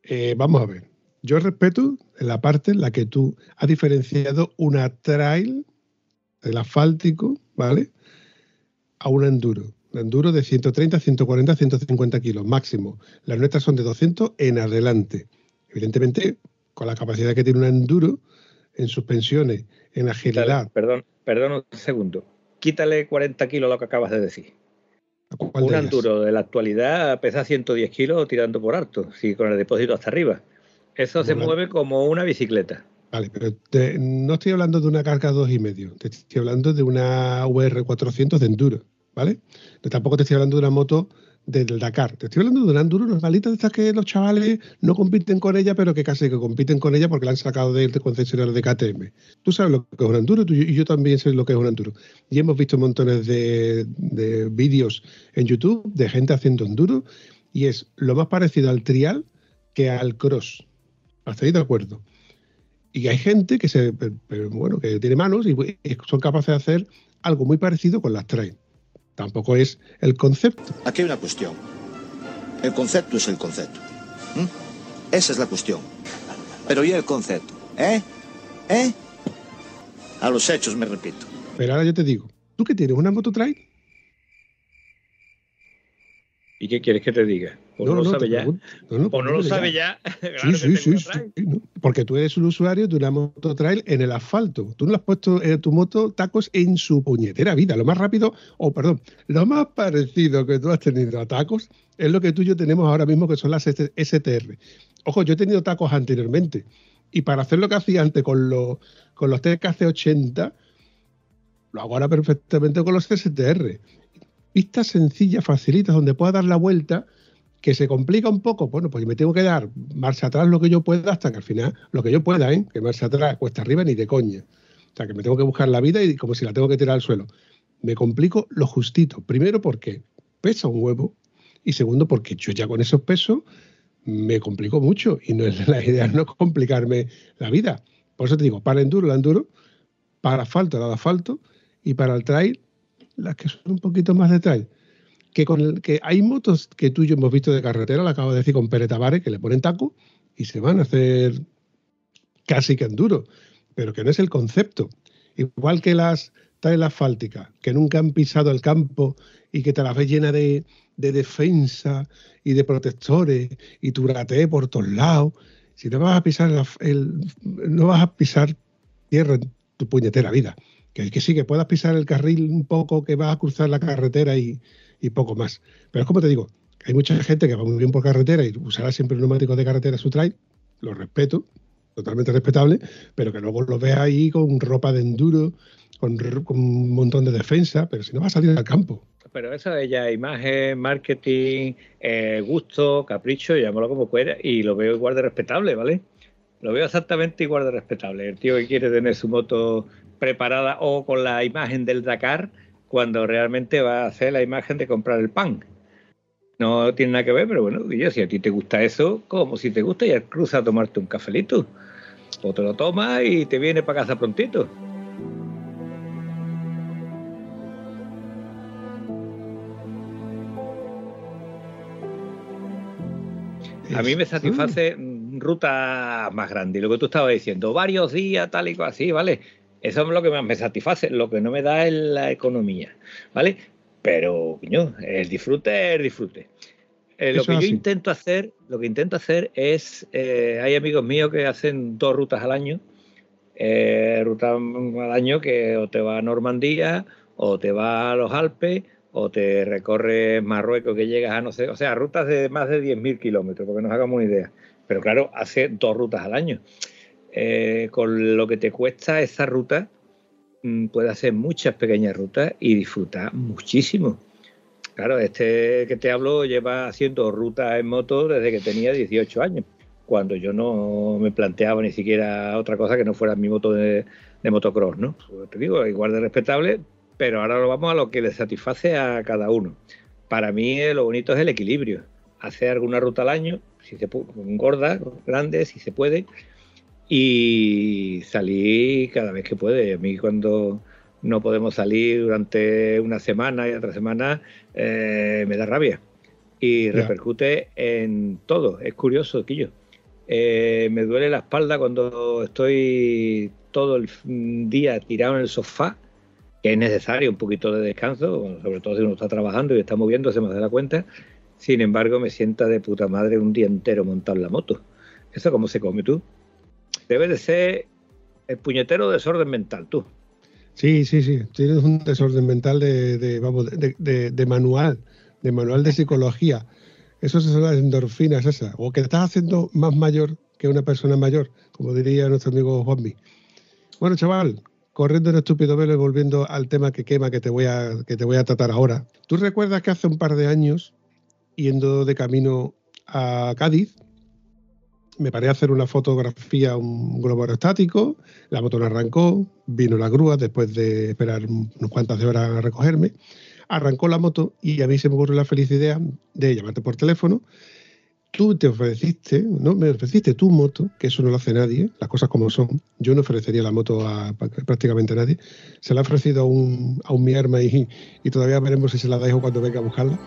[0.05, 0.94] Eh, vamos a ver.
[1.25, 5.65] Yo respeto la parte en la que tú has diferenciado una trail
[6.43, 7.91] del asfáltico, ¿vale?
[8.99, 9.73] A un enduro.
[9.95, 12.99] Un enduro de 130, 140, 150 kilos máximo.
[13.25, 15.27] Las nuestras son de 200 en adelante.
[15.71, 16.37] Evidentemente,
[16.75, 18.19] con la capacidad que tiene un enduro
[18.75, 20.71] en suspensiones, en agilidad.
[20.73, 22.27] Perdón, perdón un segundo.
[22.59, 24.53] Quítale 40 kilos a lo que acabas de decir.
[25.39, 29.51] ¿cuál Un de enduro de la actualidad pesa 110 kilos tirando por alto, sí, con
[29.51, 30.43] el depósito hasta arriba.
[30.97, 32.85] Eso se mueve como una bicicleta.
[33.11, 35.97] Vale, pero te- no estoy hablando de una carga 2,5.
[35.99, 39.41] Te estoy hablando de una VR400 de enduro, ¿vale?
[39.89, 41.09] Tampoco te estoy hablando de una moto
[41.47, 42.17] del Dakar.
[42.17, 45.57] Te estoy hablando de una enduro normalita de estas que los chavales no compiten con
[45.57, 48.63] ella, pero que casi que compiten con ella porque la han sacado del concesionario de
[48.63, 49.13] KTM.
[49.43, 51.59] Tú sabes lo que es un enduro tú- y yo también sé lo que es
[51.59, 51.93] un enduro.
[52.31, 55.03] Y hemos visto montones de, de vídeos
[55.35, 57.05] en YouTube de gente haciendo enduro
[57.53, 59.25] y es lo más parecido al trial
[59.75, 60.67] que al cross.
[61.27, 62.03] ¿Estáis de acuerdo?
[62.93, 63.93] Y hay gente que se,
[64.51, 66.87] bueno, que tiene manos y y son capaces de hacer
[67.23, 68.57] algo muy parecido con las trail.
[69.15, 70.75] Tampoco es el concepto.
[70.85, 71.55] Aquí hay una cuestión.
[72.63, 73.81] El concepto es el concepto.
[74.37, 74.49] ¿m?
[75.13, 75.81] Esa es la cuestión.
[76.67, 77.55] Pero ¿y el concepto?
[77.77, 78.03] ¿Eh?
[78.69, 78.93] ¿Eh?
[80.21, 81.27] A los hechos me repito.
[81.57, 82.97] Pero ahora yo te digo, ¿tú qué tienes?
[82.97, 83.57] ¿Una moto trail?
[86.59, 87.59] ¿Y qué quieres que te diga?
[87.79, 88.45] O no, lo sabe ya.
[88.45, 89.99] No, O no lo sabe ya.
[90.43, 91.09] Sí, sí, sí.
[91.81, 94.73] Porque tú eres un usuario de una moto trail en el asfalto.
[94.77, 97.77] Tú no le has puesto en tu moto tacos en su puñetera vida.
[97.77, 102.11] Lo más rápido, o perdón, lo más parecido que tú has tenido a tacos es
[102.11, 104.57] lo que tú y yo tenemos ahora mismo, que son las ST STR.
[105.05, 106.65] Ojo, yo he tenido tacos anteriormente.
[107.11, 108.79] Y para hacer lo que hacía antes con los,
[109.15, 110.53] con los TKC80,
[111.73, 113.81] lo hago ahora perfectamente con los STR.
[114.53, 117.07] Pistas sencillas, facilitas, donde pueda dar la vuelta
[117.65, 120.69] que se complica un poco, bueno, pues me tengo que dar marcha atrás lo que
[120.69, 122.67] yo pueda hasta que al final, lo que yo pueda, ¿eh?
[122.71, 124.41] que marcha atrás cuesta arriba ni de coña.
[124.41, 126.77] O sea, que me tengo que buscar la vida y como si la tengo que
[126.77, 127.27] tirar al suelo.
[127.81, 129.23] Me complico lo justito.
[129.23, 130.03] Primero porque
[130.43, 131.15] pesa un huevo
[131.65, 133.39] y segundo porque yo ya con esos pesos
[134.05, 137.07] me complico mucho y no es la idea no complicarme
[137.39, 137.83] la vida.
[138.17, 139.49] Por eso te digo, para enduro, la enduro,
[140.21, 141.41] para asfalto, la de asfalto
[141.83, 142.61] y para el trail,
[143.17, 144.69] las que son un poquito más de trail
[145.35, 148.09] que con el, que hay motos que tú y yo hemos visto de carretera, lo
[148.09, 149.95] acabo de decir con Pere Tavares, que le ponen taco
[150.37, 151.43] y se van a hacer
[152.47, 153.25] casi que enduro,
[153.75, 154.89] pero que no es el concepto.
[155.37, 159.17] Igual que las trail asfálticas, que nunca han pisado el campo
[159.53, 160.65] y que te las ves llena de,
[160.97, 162.09] de defensa
[162.43, 165.33] y de protectores y tu grate por todos lados.
[165.75, 168.57] Si no vas a pisar el, el- no vas a pisar
[169.09, 170.55] tierra en tu puñetera vida.
[170.93, 173.81] Que, que sí, que puedas pisar el carril un poco, que vas a cruzar la
[173.81, 174.61] carretera y,
[175.05, 175.61] y poco más.
[175.91, 176.49] Pero es como te digo,
[176.87, 179.99] hay mucha gente que va muy bien por carretera y usará siempre neumáticos de carretera
[179.99, 180.35] su trail,
[180.81, 181.47] lo respeto,
[181.95, 182.79] totalmente respetable,
[183.15, 185.53] pero que luego lo veas ahí con ropa de enduro,
[185.99, 186.17] con,
[186.49, 189.07] un montón de defensa, pero si no va a salir al campo.
[189.33, 194.95] Pero eso es ya imagen, marketing, eh, gusto, capricho, llámalo como quiera, y lo veo
[194.95, 196.03] igual de respetable, ¿vale?
[196.61, 198.29] Lo veo exactamente igual de respetable.
[198.29, 199.87] El tío que quiere tener su moto
[200.19, 202.51] preparada o con la imagen del Dakar
[202.95, 205.65] cuando realmente va a hacer la imagen de comprar el pan.
[206.61, 209.57] No tiene nada que ver, pero bueno, yo, si a ti te gusta eso, como
[209.57, 211.67] si te gusta, ya cruza a tomarte un cafelito.
[212.45, 214.69] O te lo tomas y te viene para casa prontito.
[223.93, 224.97] A mí me satisface
[225.41, 226.81] ruta más grande.
[226.81, 229.41] Lo que tú estabas diciendo, varios días, tal y cual así, ¿vale?
[229.85, 231.11] Eso es lo que más me satisface.
[231.11, 232.97] Lo que no me da es la economía,
[233.35, 233.59] ¿vale?
[234.01, 236.49] Pero, coño, el disfrute es el disfrute.
[237.19, 241.31] Eh, lo que yo intento hacer, lo que intento hacer es, eh, hay amigos míos
[241.31, 242.81] que hacen dos rutas al año,
[243.57, 247.05] eh, rutas al año que o te va a Normandía,
[247.37, 251.69] o te va a los Alpes, o te recorres Marruecos que llegas a no sé,
[251.69, 254.51] o sea, rutas de más de 10.000 kilómetros, porque nos hagamos una idea.
[254.87, 256.63] Pero claro, hace dos rutas al año.
[257.37, 259.89] Eh, con lo que te cuesta esa ruta,
[260.63, 264.19] mm, puedes hacer muchas pequeñas rutas y disfrutar muchísimo.
[264.95, 269.65] Claro, este que te hablo lleva haciendo rutas en moto desde que tenía 18 años,
[270.07, 274.05] cuando yo no me planteaba ni siquiera otra cosa que no fuera mi moto de,
[274.45, 275.17] motocross, ¿no?
[275.29, 276.79] Pues te digo, igual de respetable,
[277.17, 279.75] pero ahora lo vamos a lo que le satisface a cada uno.
[280.29, 282.03] Para mí eh, lo bonito es el equilibrio.
[282.39, 286.27] Hacer alguna ruta al año, si se puede, gorda, grande, si se puede,
[287.09, 289.95] y salir cada vez que puede.
[289.95, 290.81] A mí cuando
[291.23, 294.43] no podemos salir durante una semana y otra semana
[294.75, 296.01] eh, me da rabia
[296.61, 298.81] y repercute en todo.
[298.81, 299.71] Es curioso, Quillo.
[300.27, 304.09] Eh, me duele la espalda cuando estoy todo el
[304.71, 305.99] día tirado en el sofá
[306.65, 309.97] que es necesario un poquito de descanso, sobre todo si uno está trabajando y está
[309.97, 311.05] moviéndose más de la cuenta.
[311.59, 314.81] Sin embargo, me sienta de puta madre un día entero montar la moto.
[315.35, 316.23] ¿Eso cómo se come tú?
[317.09, 317.87] Debe de ser
[318.49, 320.05] el puñetero desorden mental, tú.
[320.75, 321.43] Sí, sí, sí.
[321.53, 324.99] Tienes un desorden mental de, vamos, de, manual,
[325.43, 326.67] de manual de psicología.
[327.21, 328.75] Eso son las endorfinas esas.
[328.77, 333.15] O que estás haciendo más mayor que una persona mayor, como diría nuestro amigo Juanmi.
[334.01, 337.67] Bueno, chaval, corriendo en estúpido velo y volviendo al tema que quema que te voy
[337.67, 339.07] a, que te voy a tratar ahora.
[339.27, 340.93] ¿Tú recuerdas que hace un par de años,
[341.57, 342.75] yendo de camino
[343.07, 343.95] a Cádiz,
[345.19, 348.17] me paré a hacer una fotografía a un globo aerostático,
[348.51, 353.13] la moto no arrancó, vino la grúa después de esperar unas cuantas horas a recogerme,
[353.69, 356.01] arrancó la moto y a mí se me ocurrió la feliz idea
[356.35, 357.43] de llamarte por teléfono
[358.37, 359.75] tú te ofreciste, ¿no?
[359.75, 362.81] Me ofreciste tu moto, que eso no lo hace nadie, las cosas como son.
[362.99, 364.33] Yo no ofrecería la moto a,
[364.67, 365.39] prácticamente nadie.
[365.81, 367.89] Se la ha ofrecido a un, a un mi arma y,
[368.23, 370.19] y todavía veremos si se la dejo cuando venga a buscarla.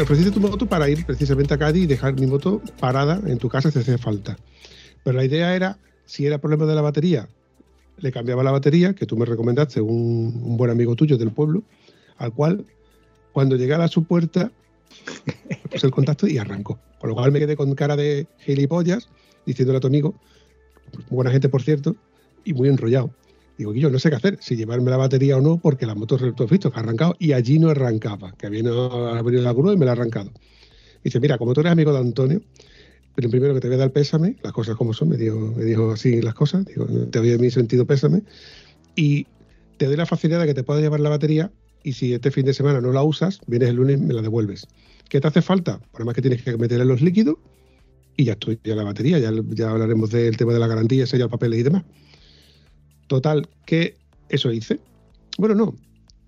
[0.00, 3.48] Ofreciste tu moto para ir precisamente a Cádiz y dejar mi moto parada en tu
[3.48, 4.38] casa si hace falta.
[5.04, 7.28] Pero la idea era, si era problema de la batería,
[7.98, 11.62] le cambiaba la batería, que tú me recomendaste, un, buen amigo tuyo del pueblo,
[12.16, 12.64] al cual
[13.32, 14.50] cuando llegara a su puerta,
[15.70, 16.78] puse el contacto y arrancó.
[16.98, 19.08] Con lo cual me quedé con cara de gilipollas,
[19.44, 20.14] diciéndole a tu amigo,
[21.10, 21.96] buena gente por cierto,
[22.44, 23.10] y muy enrollado.
[23.58, 26.16] Digo, yo no sé qué hacer, si llevarme la batería o no, porque la moto,
[26.16, 29.76] has visto, que ha arrancado y allí no arrancaba, que había venido la grúa y
[29.76, 30.32] me la ha arrancado.
[31.04, 32.42] Dice, mira, como tú eres amigo de Antonio,
[33.14, 35.64] pero primero que te voy a dar pésame, las cosas como son, me dijo, me
[35.64, 38.22] dijo así las cosas, digo, te doy mi sentido pésame,
[38.96, 39.26] y
[39.76, 41.50] te doy la facilidad de que te puedas llevar la batería
[41.82, 44.22] y si este fin de semana no la usas, vienes el lunes y me la
[44.22, 44.66] devuelves.
[45.08, 45.78] ¿Qué te hace falta?
[45.78, 47.36] Por además que tienes que meterle los líquidos
[48.16, 51.28] y ya estoy, ya la batería, ya, ya hablaremos del tema de la garantía, sellar
[51.28, 51.84] papeles y demás.
[53.12, 53.98] Total, que
[54.30, 54.80] eso hice.
[55.36, 55.74] Bueno, no,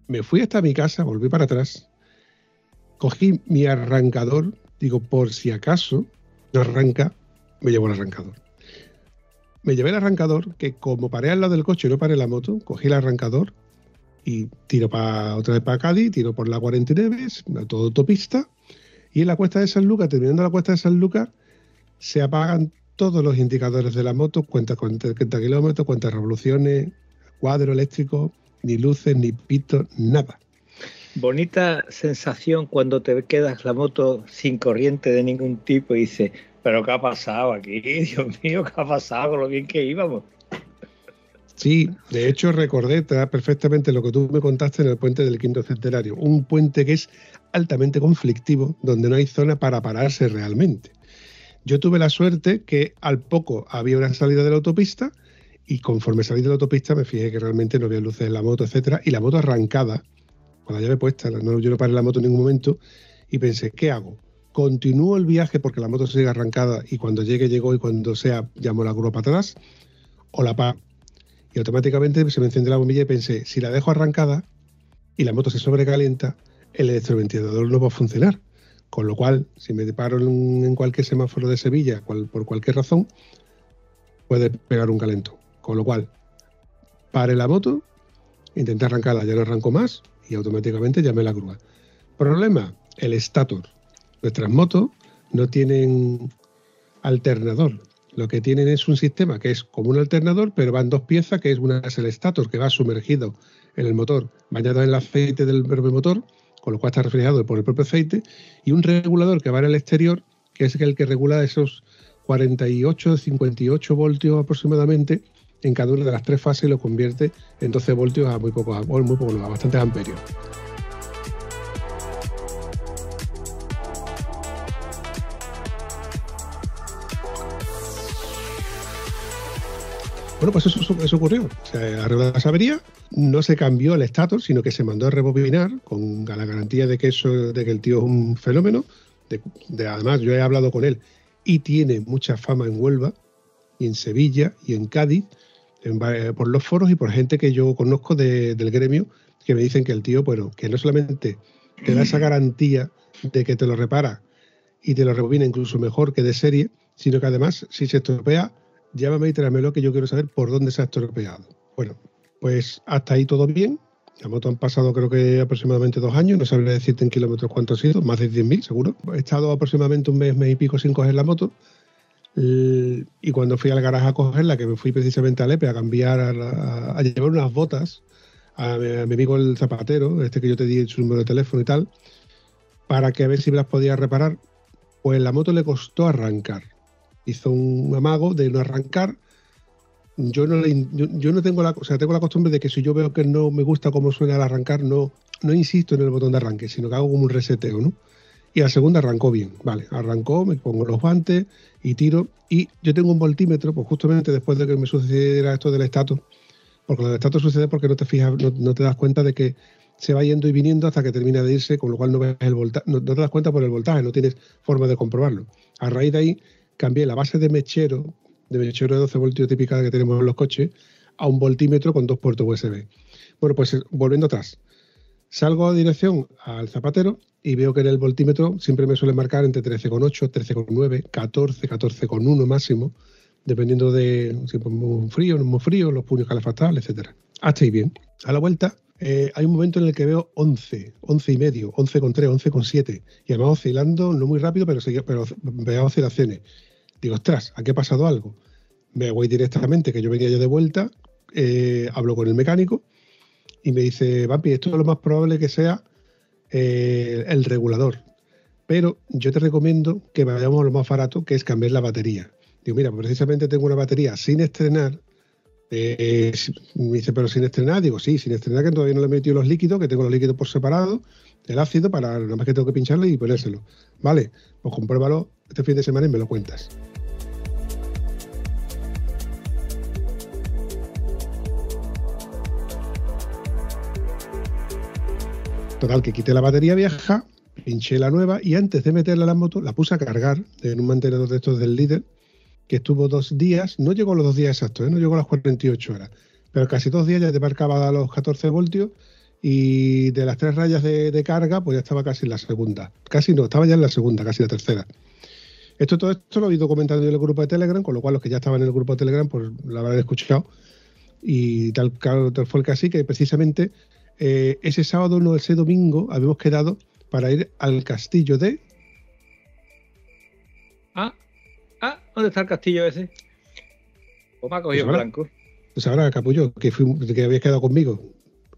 [0.07, 1.89] me fui hasta mi casa, volví para atrás,
[2.99, 6.05] cogí mi arrancador, digo, por si acaso,
[6.53, 7.15] no arranca,
[7.63, 8.35] me llevo el arrancador.
[9.63, 12.27] Me llevé el arrancador, que como paré al lado del coche y no paré la
[12.27, 13.55] moto, cogí el arrancador
[14.23, 17.29] y tiro para otra vez para Cádiz, tiro por la 49,
[17.63, 18.47] a toda autopista,
[19.11, 21.31] y en la cuesta de San Lucas, terminando la cuesta de San Lucas,
[21.99, 26.89] se apagan todos los indicadores de la moto, cuenta 40 kilómetros, cuenta revoluciones,
[27.41, 28.33] cuadro eléctrico,
[28.63, 30.39] ni luces, ni pitos, nada.
[31.17, 36.33] Bonita sensación cuando te quedas la moto sin corriente de ningún tipo y dices,
[36.63, 37.81] pero ¿qué ha pasado aquí?
[37.81, 40.25] Dios mío, ¿qué ha pasado con lo bien que íbamos?
[41.57, 45.63] Sí, de hecho recordé perfectamente lo que tú me contaste en el puente del quinto
[45.63, 47.09] centenario, un puente que es
[47.53, 50.91] altamente conflictivo, donde no hay zona para pararse realmente.
[51.65, 55.13] Yo tuve la suerte que al poco había una salida de la autopista
[55.67, 58.43] y conforme salí de la autopista me fijé que realmente no había luces en la
[58.43, 60.03] moto, etcétera, y la moto arrancada
[60.65, 61.31] con la llave puesta.
[61.31, 62.79] No, yo no paré la moto en ningún momento
[63.31, 64.19] y pensé, ¿qué hago?
[64.53, 68.49] ¿Continúo el viaje porque la moto sigue arrancada y cuando llegue llegó y cuando sea
[68.57, 69.55] llamo la grúa para atrás?
[70.33, 70.79] ¿O la paro?
[71.55, 74.45] Y automáticamente se me encendió la bombilla y pensé, si la dejo arrancada
[75.17, 76.37] y la moto se sobrecalienta,
[76.75, 78.41] el electroventilador no va a funcionar.
[78.95, 83.09] Con lo cual, si me paro en, cualquier semáforo de Sevilla, por cualquier razón,
[84.29, 85.37] puede pegar un calento.
[85.63, 86.09] Con lo cual,
[87.11, 87.83] pare la moto,
[88.55, 91.59] intenté arrancarla, ya no arranco más y automáticamente llamé la grúa.
[92.17, 93.65] Problema, el estator.
[94.23, 94.91] Nuestras motos
[95.33, 96.33] no tienen
[97.03, 97.83] alternador.
[98.15, 101.41] Lo que tienen es un sistema que es como un alternador, pero van dos piezas,
[101.41, 103.35] que es una es el estator, que va sumergido
[103.75, 106.23] en el motor, bañado en el aceite del propio motor,
[106.65, 108.23] con lo cual está refrigerado por el propio aceite,
[108.65, 110.23] y un regulador que va en el exterior,
[110.55, 111.85] que es el que regula esos
[112.25, 115.21] 48, 58 voltios aproximadamente
[115.61, 118.51] en cada una de las tres fases y lo convierte en 12 voltios a muy
[118.51, 120.19] poco, muy poco, a bastantes amperios.
[130.45, 131.49] Bueno, pues eso, ocurrió.
[131.63, 132.31] Se arregló
[133.13, 136.99] no se cambió el estatus, sino que se mandó a rebobinar con la garantía de
[136.99, 138.85] que eso, de que el tío es un fenómeno.
[139.31, 141.01] De, además, yo he hablado con él
[141.45, 143.15] y tiene mucha fama en Huelva
[143.79, 145.25] y en Sevilla y en Cádiz
[146.37, 149.07] por los foros y por gente que yo conozco del gremio
[149.47, 151.39] que me dicen que el tío, bueno, que no solamente
[151.87, 152.91] te da esa garantía
[153.23, 154.21] de que te lo repara
[154.83, 158.53] y te lo rebobina incluso mejor que de serie, sino que además, si se estropea,
[158.95, 161.45] llámame y tráemelo que yo quiero saber por dónde se ha estropeado.
[161.77, 161.97] Bueno,
[162.41, 163.79] pues hasta ahí todo bien.
[164.21, 167.75] La moto han pasado creo que aproximadamente dos años, no sabría decirte en kilómetros cuánto
[167.75, 168.97] ha sido, más de 10.000 seguro.
[169.13, 171.51] He estado aproximadamente un mes, mes y pico sin coger la moto.
[172.37, 176.21] Y cuando fui al garaje a cogerla, que me fui precisamente a Lepe a cambiar,
[176.21, 178.03] a, llevar unas botas
[178.57, 181.65] a mi, amigo el zapatero, este que yo te di su número de teléfono y
[181.65, 181.89] tal,
[182.89, 184.39] para que a ver si me las podía reparar,
[185.03, 186.74] pues la moto le costó arrancar.
[187.27, 189.17] Hizo un amago de no arrancar
[190.17, 193.13] yo no, yo, no tengo la, o tengo la costumbre de que si yo veo
[193.13, 195.13] que no me gusta cómo suena al arrancar, no,
[195.43, 197.93] no insisto en el botón de arranque, sino que hago como un reseteo, ¿no?
[198.55, 201.47] Y la segunda arrancó bien, vale, arrancó, me pongo los guantes
[201.83, 202.29] y tiro.
[202.49, 206.21] Y yo tengo un voltímetro, pues justamente después de que me sucediera esto del estatus,
[206.87, 209.57] porque lo del estatus sucede porque no te fijas, no, te das cuenta de que
[209.97, 212.37] se va yendo y viniendo hasta que termina de irse, con lo cual no ves
[212.39, 215.47] el voltaje, no, te das cuenta por el voltaje, no tienes forma de comprobarlo.
[215.81, 216.43] A raíz de ahí
[216.77, 218.15] cambié la base de mechero
[218.51, 220.71] de mechero de 12 voltios típica que tenemos en los coches
[221.17, 222.87] a un voltímetro con dos puertos USB.
[223.41, 224.59] Bueno, pues volviendo atrás,
[225.29, 229.45] salgo a dirección al zapatero y veo que en el voltímetro siempre me suele marcar
[229.45, 232.93] entre 13,8, 13,9, 14, 14,1 máximo,
[233.45, 237.15] dependiendo de si es muy frío, no muy frío, los puños calefactables, etcétera.
[237.43, 237.93] Hasta ahí bien.
[238.25, 241.73] A la vuelta eh, hay un momento en el que veo 11, 11 y medio,
[241.73, 246.41] 11,3, 11,7 y además oscilando, no muy rápido, pero, pero veo oscilaciones.
[247.03, 248.35] Digo, ostras, ¿aquí ha pasado algo?
[248.95, 250.91] Me voy directamente, que yo venía ya de vuelta,
[251.35, 252.83] eh, hablo con el mecánico
[253.63, 255.85] y me dice, Vampi, esto es lo más probable que sea
[256.51, 257.99] eh, el regulador.
[258.67, 262.31] Pero yo te recomiendo que vayamos a lo más barato, que es cambiar la batería.
[262.65, 264.99] Digo, mira, precisamente tengo una batería sin estrenar.
[265.71, 267.83] Me dice, pero sin estrenar.
[267.83, 270.13] Digo, sí, sin estrenar, que todavía no le he metido los líquidos, que tengo los
[270.13, 271.03] líquidos por separado,
[271.47, 273.63] el ácido, para nada más que tengo que pincharle y ponérselo.
[274.01, 274.31] Vale,
[274.63, 276.71] pues compruébalo este fin de semana y me lo cuentas.
[285.81, 287.27] Total, que quité la batería vieja,
[287.65, 290.81] pinché la nueva y antes de meterla a la moto la puse a cargar en
[290.81, 292.05] un mantenedor de estos del líder
[292.69, 294.91] que estuvo dos días, no llegó a los dos días exactos, ¿eh?
[294.91, 296.11] no llegó a las 48 horas,
[296.53, 298.91] pero casi dos días ya te marcaba a los 14 voltios
[299.43, 303.35] y de las tres rayas de, carga pues ya estaba casi en la segunda, casi
[303.35, 304.87] no, estaba ya en la segunda, casi la tercera.
[305.79, 308.15] Esto, todo esto lo he ido comentando en el grupo de Telegram, con lo cual
[308.15, 310.47] los que ya estaban en el grupo de Telegram pues lo habrán escuchado
[311.21, 313.73] y tal, tal fue el caso que precisamente
[314.19, 316.79] eh, ese sábado, no ese domingo, habíamos quedado
[317.11, 318.61] para ir al castillo de.
[322.15, 323.11] ¿Dónde está el castillo ese?
[324.41, 325.29] ¿O me ha cogido pues blanco?
[325.75, 328.01] Pues ahora, capullo, que, que habías quedado conmigo.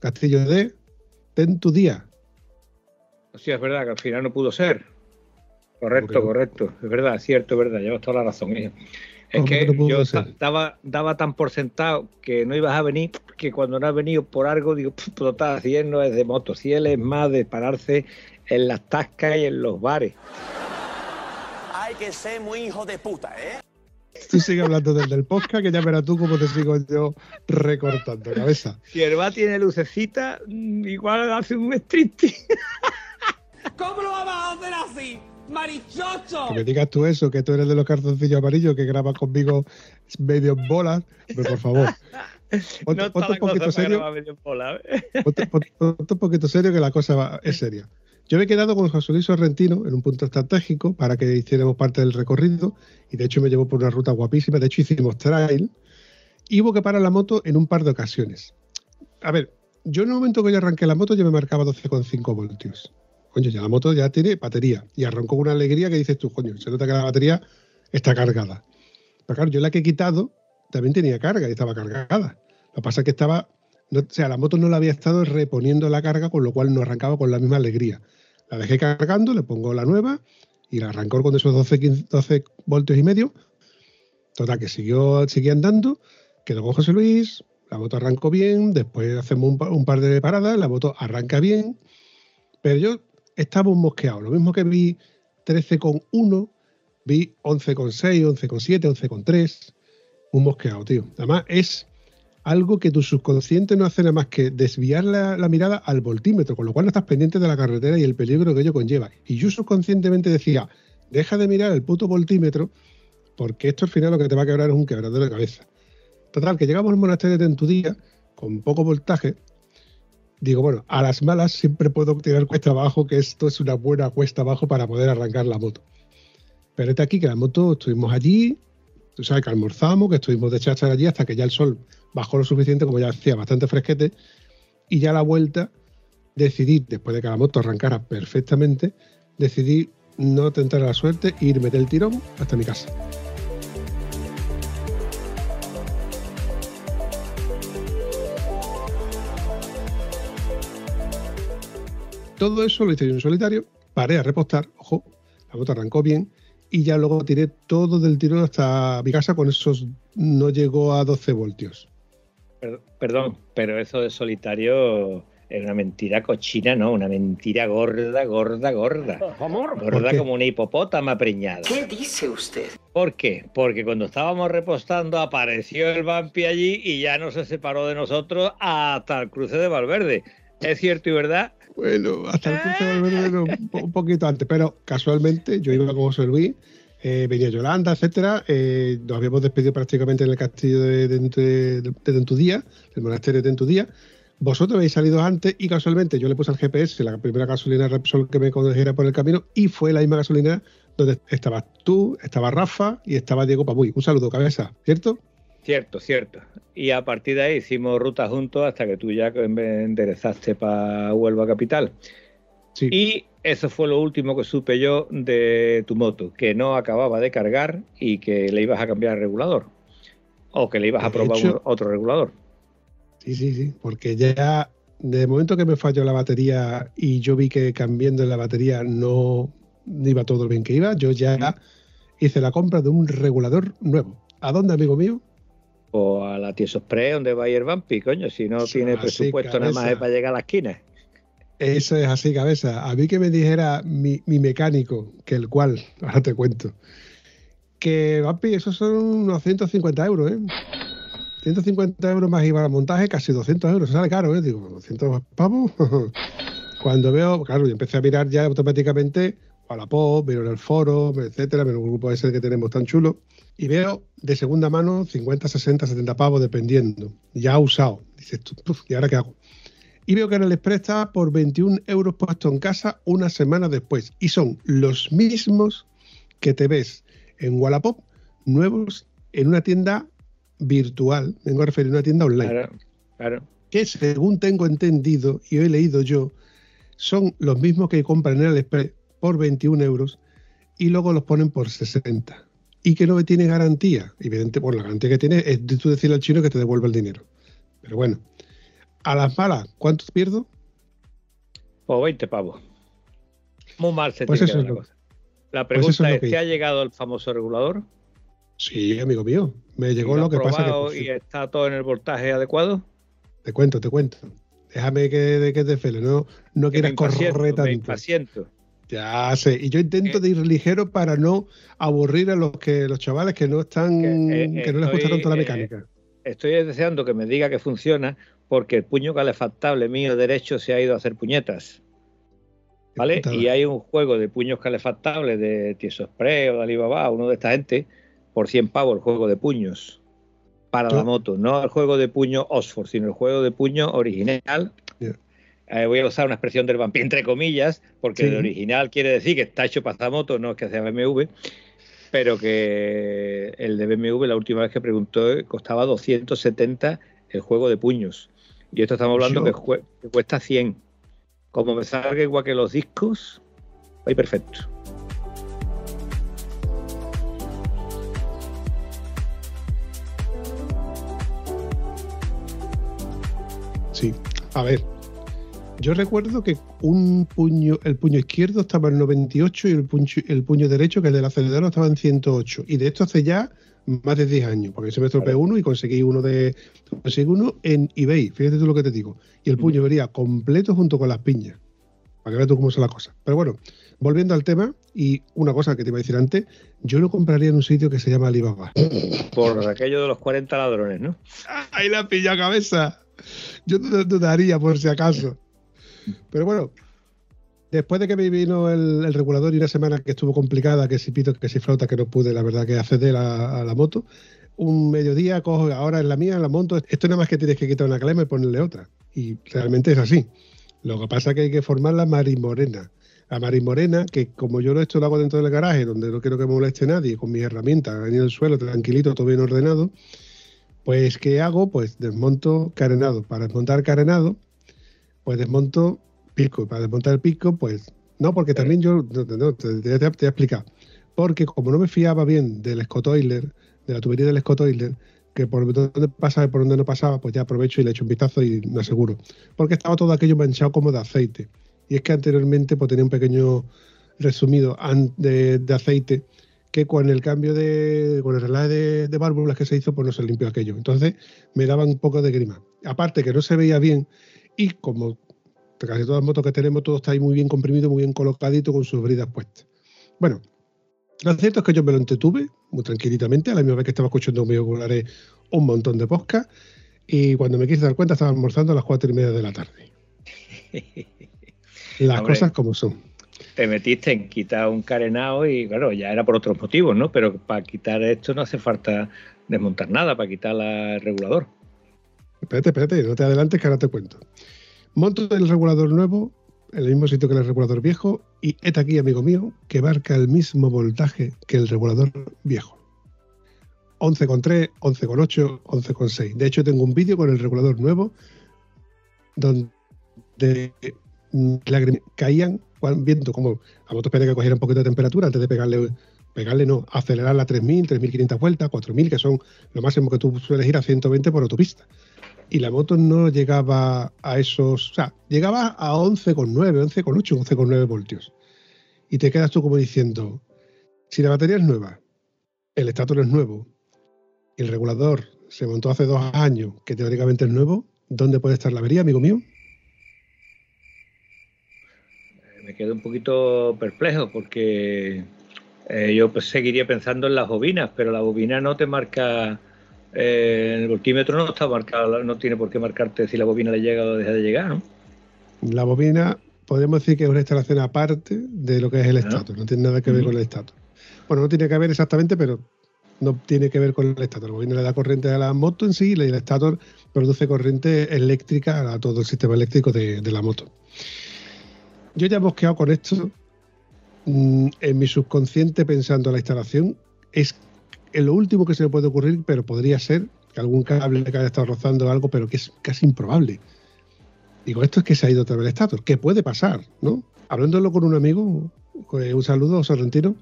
[0.00, 0.74] Castillo de.
[1.34, 2.06] Ten tu día.
[3.34, 4.84] Sí, es verdad que al final no pudo ser.
[5.80, 6.72] Correcto, correcto.
[6.82, 7.80] Es verdad, es cierto, es verdad.
[7.80, 8.56] Llevas toda la razón.
[9.30, 13.78] Es que yo estaba, daba tan por sentado que no ibas a venir, que cuando
[13.78, 17.44] no has venido por algo, digo, lo estás haciendo es de motocieles, es más de
[17.44, 18.06] pararse
[18.46, 20.14] en las tascas y en los bares.
[21.78, 23.60] Hay que ser muy hijo de puta, ¿eh?
[24.30, 27.14] Tú sigue hablando desde el podcast, que ya verás tú cómo te sigo yo
[27.46, 28.80] recortando cabeza.
[28.84, 32.46] Si el va tiene lucecita, mm, igual hace un striptease.
[33.76, 35.18] ¿Cómo lo vamos a hacer así?
[35.50, 36.48] ¡Marichocho!
[36.48, 39.64] Que me digas tú eso, que tú eres de los cartoncillos amarillos que grabas conmigo
[40.18, 41.02] medio en bolas.
[41.28, 41.88] Pero por favor,
[42.84, 44.02] ponte, no ponte un poquito serio.
[44.42, 45.22] bola, ¿eh?
[45.22, 47.86] Ponte, ponte- ponte un poquito serio que la cosa va- es seria.
[48.28, 51.76] Yo me he quedado con José Luis Sorrentino en un punto estratégico para que hiciéramos
[51.76, 52.74] parte del recorrido
[53.10, 54.58] y de hecho me llevó por una ruta guapísima.
[54.58, 55.70] De hecho hicimos trail
[56.48, 58.54] y hubo que parar la moto en un par de ocasiones.
[59.22, 59.52] A ver,
[59.84, 62.92] yo en el momento que yo arranqué la moto yo me marcaba 12,5 voltios.
[63.30, 66.56] Coño, ya la moto ya tiene batería y arrancó una alegría que dices tú, coño,
[66.58, 67.40] se nota que la batería
[67.92, 68.64] está cargada.
[69.24, 70.32] Pero claro, yo la que he quitado
[70.72, 72.38] también tenía carga y estaba cargada.
[72.68, 73.48] Lo que pasa es que estaba,
[73.92, 76.82] o sea, la moto no la había estado reponiendo la carga, con lo cual no
[76.82, 78.00] arrancaba con la misma alegría.
[78.50, 80.20] La dejé cargando, le pongo la nueva
[80.70, 83.32] y la arrancó con esos 12, 15, 12 voltios y medio.
[84.34, 86.00] Total, que siguió, siguió andando,
[86.44, 90.58] quedó con José Luis, la moto arrancó bien, después hacemos un, un par de paradas,
[90.58, 91.78] la moto arranca bien,
[92.62, 93.00] pero yo
[93.36, 94.20] estaba un mosqueado.
[94.20, 94.98] Lo mismo que vi
[95.46, 96.50] 13,1,
[97.04, 99.72] vi 11,6, 11,7, 11,3.
[100.32, 101.06] Un mosqueado, tío.
[101.16, 101.86] Además, es
[102.46, 106.64] algo que tu subconsciente no hace nada más que desviar la, mirada al voltímetro, con
[106.64, 109.10] lo cual no estás pendiente de la carretera y el peligro que ello conlleva.
[109.26, 110.68] Y yo subconscientemente decía,
[111.10, 112.70] deja de mirar el puto voltímetro,
[113.36, 115.66] porque esto al final lo que te va a quebrar es un quebradero de cabeza.
[116.32, 117.96] Total, que llegamos al monasterio de Tentudía,
[118.36, 119.34] con poco voltaje.
[120.40, 124.10] Digo, bueno, a las malas siempre puedo tirar cuesta abajo, que esto es una buena
[124.10, 125.82] cuesta abajo para poder arrancar la moto.
[126.76, 128.56] Pero este aquí, que la moto, estuvimos allí,
[129.16, 131.76] tú sabes que almorzamos, que estuvimos de cháchara allí hasta que ya el sol
[132.16, 134.10] bajó lo suficiente, como ya hacía bastante fresquete,
[134.88, 135.70] y ya a la vuelta
[136.34, 138.94] decidí, después de que la moto arrancara perfectamente,
[139.36, 142.88] decidí no tentar la suerte e ir meter el tirón hasta mi casa.
[152.38, 155.04] Todo eso lo hice yo en solitario, paré a repostar, ojo,
[155.50, 156.30] la moto arrancó bien
[156.70, 161.04] y ya luego tiré todo del tirón hasta mi casa con esos, no llegó a
[161.04, 161.90] 12 voltios.
[162.70, 166.92] Per- Perdón, pero eso de solitario es una mentira cochina, ¿no?
[166.92, 169.18] Una mentira gorda, gorda, gorda.
[169.80, 171.62] Gorda como una hipopótama preñada.
[171.68, 172.66] ¿Qué dice usted?
[172.92, 173.44] ¿Por qué?
[173.54, 178.52] Porque cuando estábamos repostando apareció el vampi allí y ya no se separó de nosotros
[178.58, 180.24] hasta el cruce de Valverde.
[180.60, 181.52] ¿Es cierto y verdad?
[181.76, 185.72] Bueno, hasta el cruce de Valverde no, un po- un poquito antes, pero casualmente yo
[185.72, 186.54] iba con José Luis,
[187.02, 188.44] eh, venía Yolanda, etcétera.
[188.48, 192.62] eh, nos habíamos despedido prácticamente en el castillo de, de, de, de
[192.94, 193.88] del monasterio de Tentudía.
[194.38, 198.28] Vosotros habéis salido antes y casualmente yo le puse al GPS la primera gasolina Repsol
[198.28, 200.62] que me condujera por el camino y fue la misma gasolinera
[200.96, 203.92] donde estabas tú, estaba Rafa y estaba Diego Pabuy.
[203.94, 205.18] Un saludo, cabeza, ¿cierto?
[205.62, 206.40] Cierto, cierto.
[206.74, 211.12] Y a partir de ahí hicimos ruta juntos hasta que tú ya me enderezaste para
[211.14, 211.92] Huelva Capital.
[212.74, 212.88] Sí.
[212.92, 217.30] Y eso fue lo último que supe yo de tu moto, que no acababa de
[217.30, 219.66] cargar y que le ibas a cambiar el regulador.
[220.52, 222.32] O que le ibas a probar hecho- otro regulador.
[223.20, 227.48] Sí, sí, sí, porque ya de momento que me falló la batería y yo vi
[227.48, 229.52] que cambiando la batería no
[229.86, 231.56] iba todo bien que iba, yo ya
[232.20, 234.16] hice la compra de un regulador nuevo.
[234.40, 235.20] ¿A dónde, amigo mío?
[235.90, 239.58] O a la Tieso Spray, donde va a ir Vampi, coño, si no tiene presupuesto
[239.58, 240.80] nada más es para llegar a la esquina.
[241.58, 242.88] Eso es así, cabeza.
[242.88, 246.72] A mí que me dijera mi, mecánico, que el cual, ahora te cuento,
[247.78, 250.38] que, papi, esos son unos 150 euros, ¿eh?
[251.42, 253.90] 150 euros más IVA al montaje, casi 200 euros.
[253.90, 254.42] Sale caro, ¿eh?
[254.42, 255.72] Digo, 200 pavos.
[256.82, 259.38] Cuando veo, claro, yo empecé a mirar ya automáticamente
[259.68, 262.84] a la POP, miro en el foro, etcétera, miro un grupo ese que tenemos tan
[262.84, 263.18] chulo,
[263.56, 267.12] y veo de segunda mano 50, 60, 70 pavos, dependiendo.
[267.34, 268.00] Ya usado.
[268.16, 269.34] Dices tú, "Puf, ¿y ahora qué hago?
[270.06, 273.68] Y veo que en el Express está por 21 euros puesto en casa una semana
[273.68, 274.12] después.
[274.20, 275.86] Y son los mismos
[276.38, 277.02] que te ves
[277.38, 277.98] en Wallapop,
[278.44, 280.06] nuevos en una tienda
[280.60, 281.36] virtual.
[281.44, 282.50] Vengo a referir a una tienda online.
[282.50, 282.72] Claro,
[283.16, 283.42] claro.
[283.70, 286.32] Que según tengo entendido y he leído yo,
[286.96, 290.20] son los mismos que compran en el Express por 21 euros
[290.78, 292.44] y luego los ponen por 60.
[292.84, 294.14] Y que no tiene garantía.
[294.20, 296.86] Evidente, por la garantía que tiene es de tú decirle al chino que te devuelva
[296.86, 297.24] el dinero.
[297.82, 298.20] Pero bueno,
[299.06, 300.46] a las malas, ¿cuánto pierdo?
[301.86, 302.60] O 20 pavos.
[303.78, 304.96] Muy mal se Pues tiene eso que es ver la lo- cosa.
[305.52, 307.82] La pues es pregunta es, que ¿te ha llegado el famoso regulador?
[308.58, 309.54] Sí, amigo mío.
[309.76, 312.82] Me ¿Y llegó lo que pasa que fin- y está todo en el voltaje adecuado?
[313.42, 314.18] te cuento, te cuento.
[314.74, 317.70] Déjame que, te fele, no, no Que me quieras correr me tanto.
[317.70, 318.48] impaciento.
[318.88, 321.46] Ya sé, y yo intento de ir ligero para no
[321.78, 325.08] aburrir a los que los chavales que no están, Que, eh, que no les gusta
[325.10, 325.86] tanto la eh, mecánica.
[326.24, 328.16] Estoy deseando que me diga que funciona
[328.48, 331.82] porque el puño calefactable mío derecho se ha ido a hacer puñetas.
[332.96, 333.20] ¿Vale?
[333.32, 337.34] Y hay un juego de puños calefactables de Tieso Express o de Alibaba, uno de
[337.34, 337.86] esta gente,
[338.32, 340.00] por 100 pavos el juego de puños
[340.70, 341.36] para la moto.
[341.36, 344.72] No el juego de puño Oxford, sino el juego de puño original.
[345.68, 348.28] Eh, voy a usar una expresión del vampiro entre comillas, porque Sí.
[348.28, 351.24] el original quiere decir que está hecho para esta moto, no es que sea BMW,
[352.12, 357.76] pero que el de BMW la última vez que preguntó costaba 270 el juego de
[357.76, 358.30] puños.
[358.72, 360.76] Y esto estamos hablando que, que cuesta 100.
[361.50, 363.40] Como me salga igual que los discos,
[364.04, 364.60] ahí perfecto.
[373.92, 374.12] Sí.
[374.52, 374.82] A ver,
[375.80, 380.42] yo recuerdo que un puño, el puño izquierdo estaba en 98 y el puño, el
[380.42, 382.64] puño derecho, que es del acelerador, estaba en 108.
[382.66, 383.50] Y de esto hace ya
[383.86, 386.54] más de 10 años, porque se me estropeó uno y conseguí uno de
[387.02, 388.30] conseguí uno en eBay.
[388.30, 389.16] Fíjate tú lo que te digo.
[389.44, 391.58] Y el puño venía completo junto con las piñas.
[392.22, 393.14] Para que veas tú cómo son las cosas.
[393.24, 393.56] Pero bueno,
[394.00, 396.46] volviendo al tema, y una cosa que te iba a decir antes,
[396.82, 398.72] yo lo compraría en un sitio que se llama Alibaba.
[399.34, 401.16] Por aquello de los 40 ladrones, ¿no?
[401.70, 403.00] Ahí la pilla cabeza.
[403.64, 405.38] Yo no dudaría por si acaso.
[406.30, 406.70] Pero bueno,
[407.70, 411.10] después de que me vino el, regulador y una semana que estuvo complicada, que si
[411.12, 414.04] pito, que si flauta, que no pude, la verdad, que acceder a, la moto,
[414.56, 417.68] un mediodía cojo, ahora en la mía, la moto, esto nada más que tienes que
[417.68, 418.88] quitar una calema y ponerle otra.
[419.14, 420.26] Y realmente es así.
[420.82, 422.90] Lo que pasa es que hay que formar la marimorena.
[423.28, 426.38] La marimorena, que como yo lo esto lo hago dentro del garaje, donde no quiero
[426.38, 429.90] que moleste nadie, con mis herramientas, en el suelo, tranquilito, todo bien ordenado,
[430.84, 431.68] pues, ¿qué hago?
[431.68, 433.24] Pues desmonto carenado.
[433.24, 434.36] Para desmontar carenado,
[435.24, 435.98] pues desmonto
[436.36, 436.68] pico.
[436.68, 440.28] Para desmontar el pico, pues no, porque también yo, no, te, te- te voy a
[440.28, 440.64] explicar.
[441.16, 443.52] Porque como no me fiaba bien del Scott Oiler,
[443.86, 444.94] de la tubería del Scott Oiler,
[445.34, 448.04] que por donde pasaba y por donde no pasaba, pues ya aprovecho y le echo
[448.04, 449.18] un vistazo y me aseguro.
[449.56, 451.48] Porque estaba todo aquello manchado como de aceite.
[451.88, 453.64] Y es que anteriormente pues tenía un pequeño
[454.18, 454.76] resumido
[455.16, 456.24] de aceite
[456.70, 460.06] que con el cambio de, con el relaje de, de válvulas que se hizo, pues
[460.06, 460.74] no se limpió aquello.
[460.76, 461.14] Entonces
[461.54, 462.62] me daba un poco de grima.
[462.84, 464.06] Aparte que no se veía bien
[464.56, 465.18] y como
[465.78, 468.72] casi todas las motos que tenemos, todo está ahí muy bien comprimido, muy bien colocadito
[468.72, 469.66] con sus bridas puestas.
[470.18, 470.40] Bueno,
[471.24, 473.90] lo cierto es que yo me lo entretuve muy tranquilitamente, a la misma vez que
[473.90, 475.04] estaba escuchando mis auriculares
[475.50, 476.50] un montón de podcast
[477.06, 479.52] y cuando me quise dar cuenta estaba almorzando a las cuatro y media de la
[479.52, 479.92] tarde.
[481.98, 482.34] Las Hombre.
[482.34, 483.00] cosas como son.
[483.54, 487.10] Te metiste en quitar un carenado y, claro, ya era por otros motivos, ¿no?
[487.10, 489.08] Pero para quitar esto no hace falta
[489.48, 491.46] desmontar nada, para quitar la- el regulador.
[492.42, 494.20] Espérate, espérate, no te adelantes que ahora te cuento.
[494.96, 496.32] Monto el regulador nuevo
[496.72, 500.14] en el mismo sitio que el regulador viejo y este aquí, amigo mío, que marca
[500.16, 502.10] el mismo voltaje que el regulador
[502.44, 502.78] viejo.
[503.98, 506.34] 11,3, 11,8, 11,6.
[506.36, 508.10] De hecho, tengo un vídeo con el regulador nuevo
[509.36, 510.72] donde
[511.66, 512.62] lágrimas caían
[512.96, 515.90] viendo cómo la moto espera que cogiera un poquito de temperatura antes de pegarle,
[516.32, 519.38] pegarle no, acelerar a 3.000, 3.500 vueltas, 4.000, que son
[519.74, 521.86] lo máximo que tú sueles ir a 120 por autopista
[522.50, 526.46] y la moto no llegaba a esos, o sea, llegaba a 11,9,
[526.88, 528.32] 11,8, 11,9 voltios.
[529.08, 530.40] Y te quedas tú como diciendo,
[531.10, 532.00] si la batería es nueva,
[532.74, 533.66] el estator es nuevo,
[534.56, 538.80] el regulador se montó hace dos años, que teóricamente es nuevo, ¿dónde puede estar la
[538.80, 539.40] avería, amigo mío?
[542.64, 545.24] Me quedo un poquito perplejo porque
[545.88, 549.60] eh, yo pues, seguiría pensando en las bobinas, pero la bobina no te marca,
[550.18, 553.70] eh, en el voltímetro no está marcado, no tiene por qué marcarte si la bobina
[553.70, 554.82] le llega o deja de llegar, ¿no?
[555.60, 559.58] La bobina, podemos decir que es una instalación aparte de lo que es el estator,
[559.58, 560.74] no tiene nada que ver con el estator.
[561.28, 562.58] Bueno, no tiene que ver exactamente, pero
[563.20, 564.48] no tiene que ver con el estator.
[564.48, 566.78] La bobina le da corriente a la moto en sí y el estator
[567.12, 570.70] produce corriente eléctrica a todo el sistema eléctrico de, de la moto.
[572.14, 573.30] Yo ya he bosqueado con esto
[574.24, 576.96] mm, en mi subconsciente pensando en la instalación.
[577.32, 577.54] Es
[578.12, 581.36] en lo último que se me puede ocurrir, pero podría ser que algún cable que
[581.36, 583.60] haya estado rozando algo, pero que es casi improbable.
[584.64, 586.02] Digo, esto es que se ha ido otra vez el estator.
[586.02, 586.80] ¿Qué puede pasar?
[587.02, 587.22] ¿no?
[587.48, 588.70] Hablándolo con un amigo,
[589.20, 590.34] eh, un saludo, Sorrentino,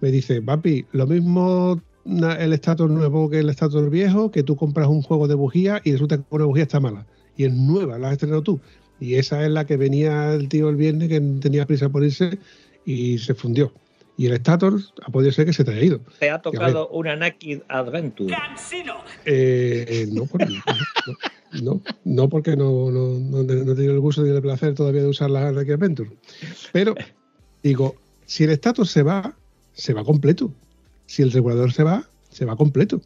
[0.00, 4.88] me dice, papi, lo mismo el estator nuevo que el estator viejo, que tú compras
[4.88, 7.06] un juego de bujía y resulta que una bujía está mala.
[7.36, 8.60] Y es nueva, la has estrenado tú.
[9.00, 12.38] Y esa es la que venía el tío el viernes que tenía prisa por irse
[12.84, 13.72] y se fundió.
[14.18, 16.00] Y el estator ha podido ser que se te haya ido.
[16.18, 18.34] Te ha tocado una Naked Adventure.
[18.34, 18.96] ¡Cansino!
[19.24, 20.58] Eh, no, por- no,
[21.62, 25.02] no, no, porque no, no, no, no he tenido el gusto ni el placer todavía
[25.02, 26.10] de usar la Nike Adventure.
[26.72, 26.94] Pero
[27.62, 27.96] Digo,
[28.26, 29.36] si el estator se va,
[29.72, 30.52] se va completo.
[31.06, 33.00] Si el regulador se va, se va completo.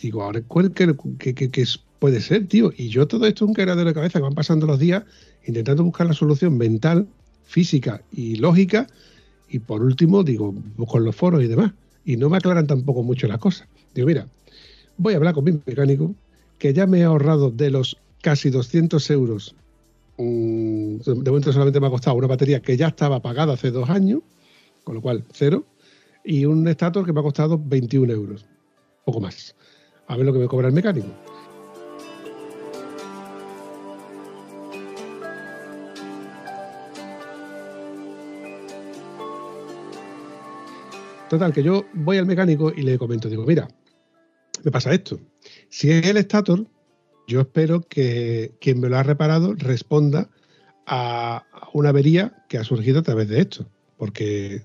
[0.00, 2.72] Digo, ahora, ¿cuál que, que- que- que es- puede ser, tío?
[2.76, 5.04] Y yo todo esto es un quebradero de cabeza que van pasando los días
[5.46, 7.06] intentando buscar la solución mental,
[7.44, 8.86] física y lógica.
[9.50, 10.54] Y por último, digo,
[10.86, 11.72] con los foros y demás.
[12.04, 13.68] Y no me aclaran tampoco mucho las cosas.
[13.94, 14.26] Digo, mira,
[14.96, 16.14] voy a hablar con mi mecánico,
[16.58, 19.54] que ya me he ahorrado de los casi 200 euros.
[20.18, 23.90] mm, De momento solamente me ha costado una batería que ya estaba pagada hace dos
[23.90, 24.20] años,
[24.84, 25.64] con lo cual cero,
[26.24, 28.46] y un estator que me ha costado 21 euros,
[29.04, 29.56] poco más.
[30.06, 31.08] A ver lo que me cobra el mecánico.
[41.30, 43.68] Total, que yo voy al mecánico y le comento, digo, mira,
[44.64, 45.20] me pasa esto.
[45.68, 46.66] Si es el estator,
[47.28, 50.28] yo espero que quien me lo ha reparado responda
[50.88, 53.70] a una avería que ha surgido a través de esto.
[53.96, 54.64] Porque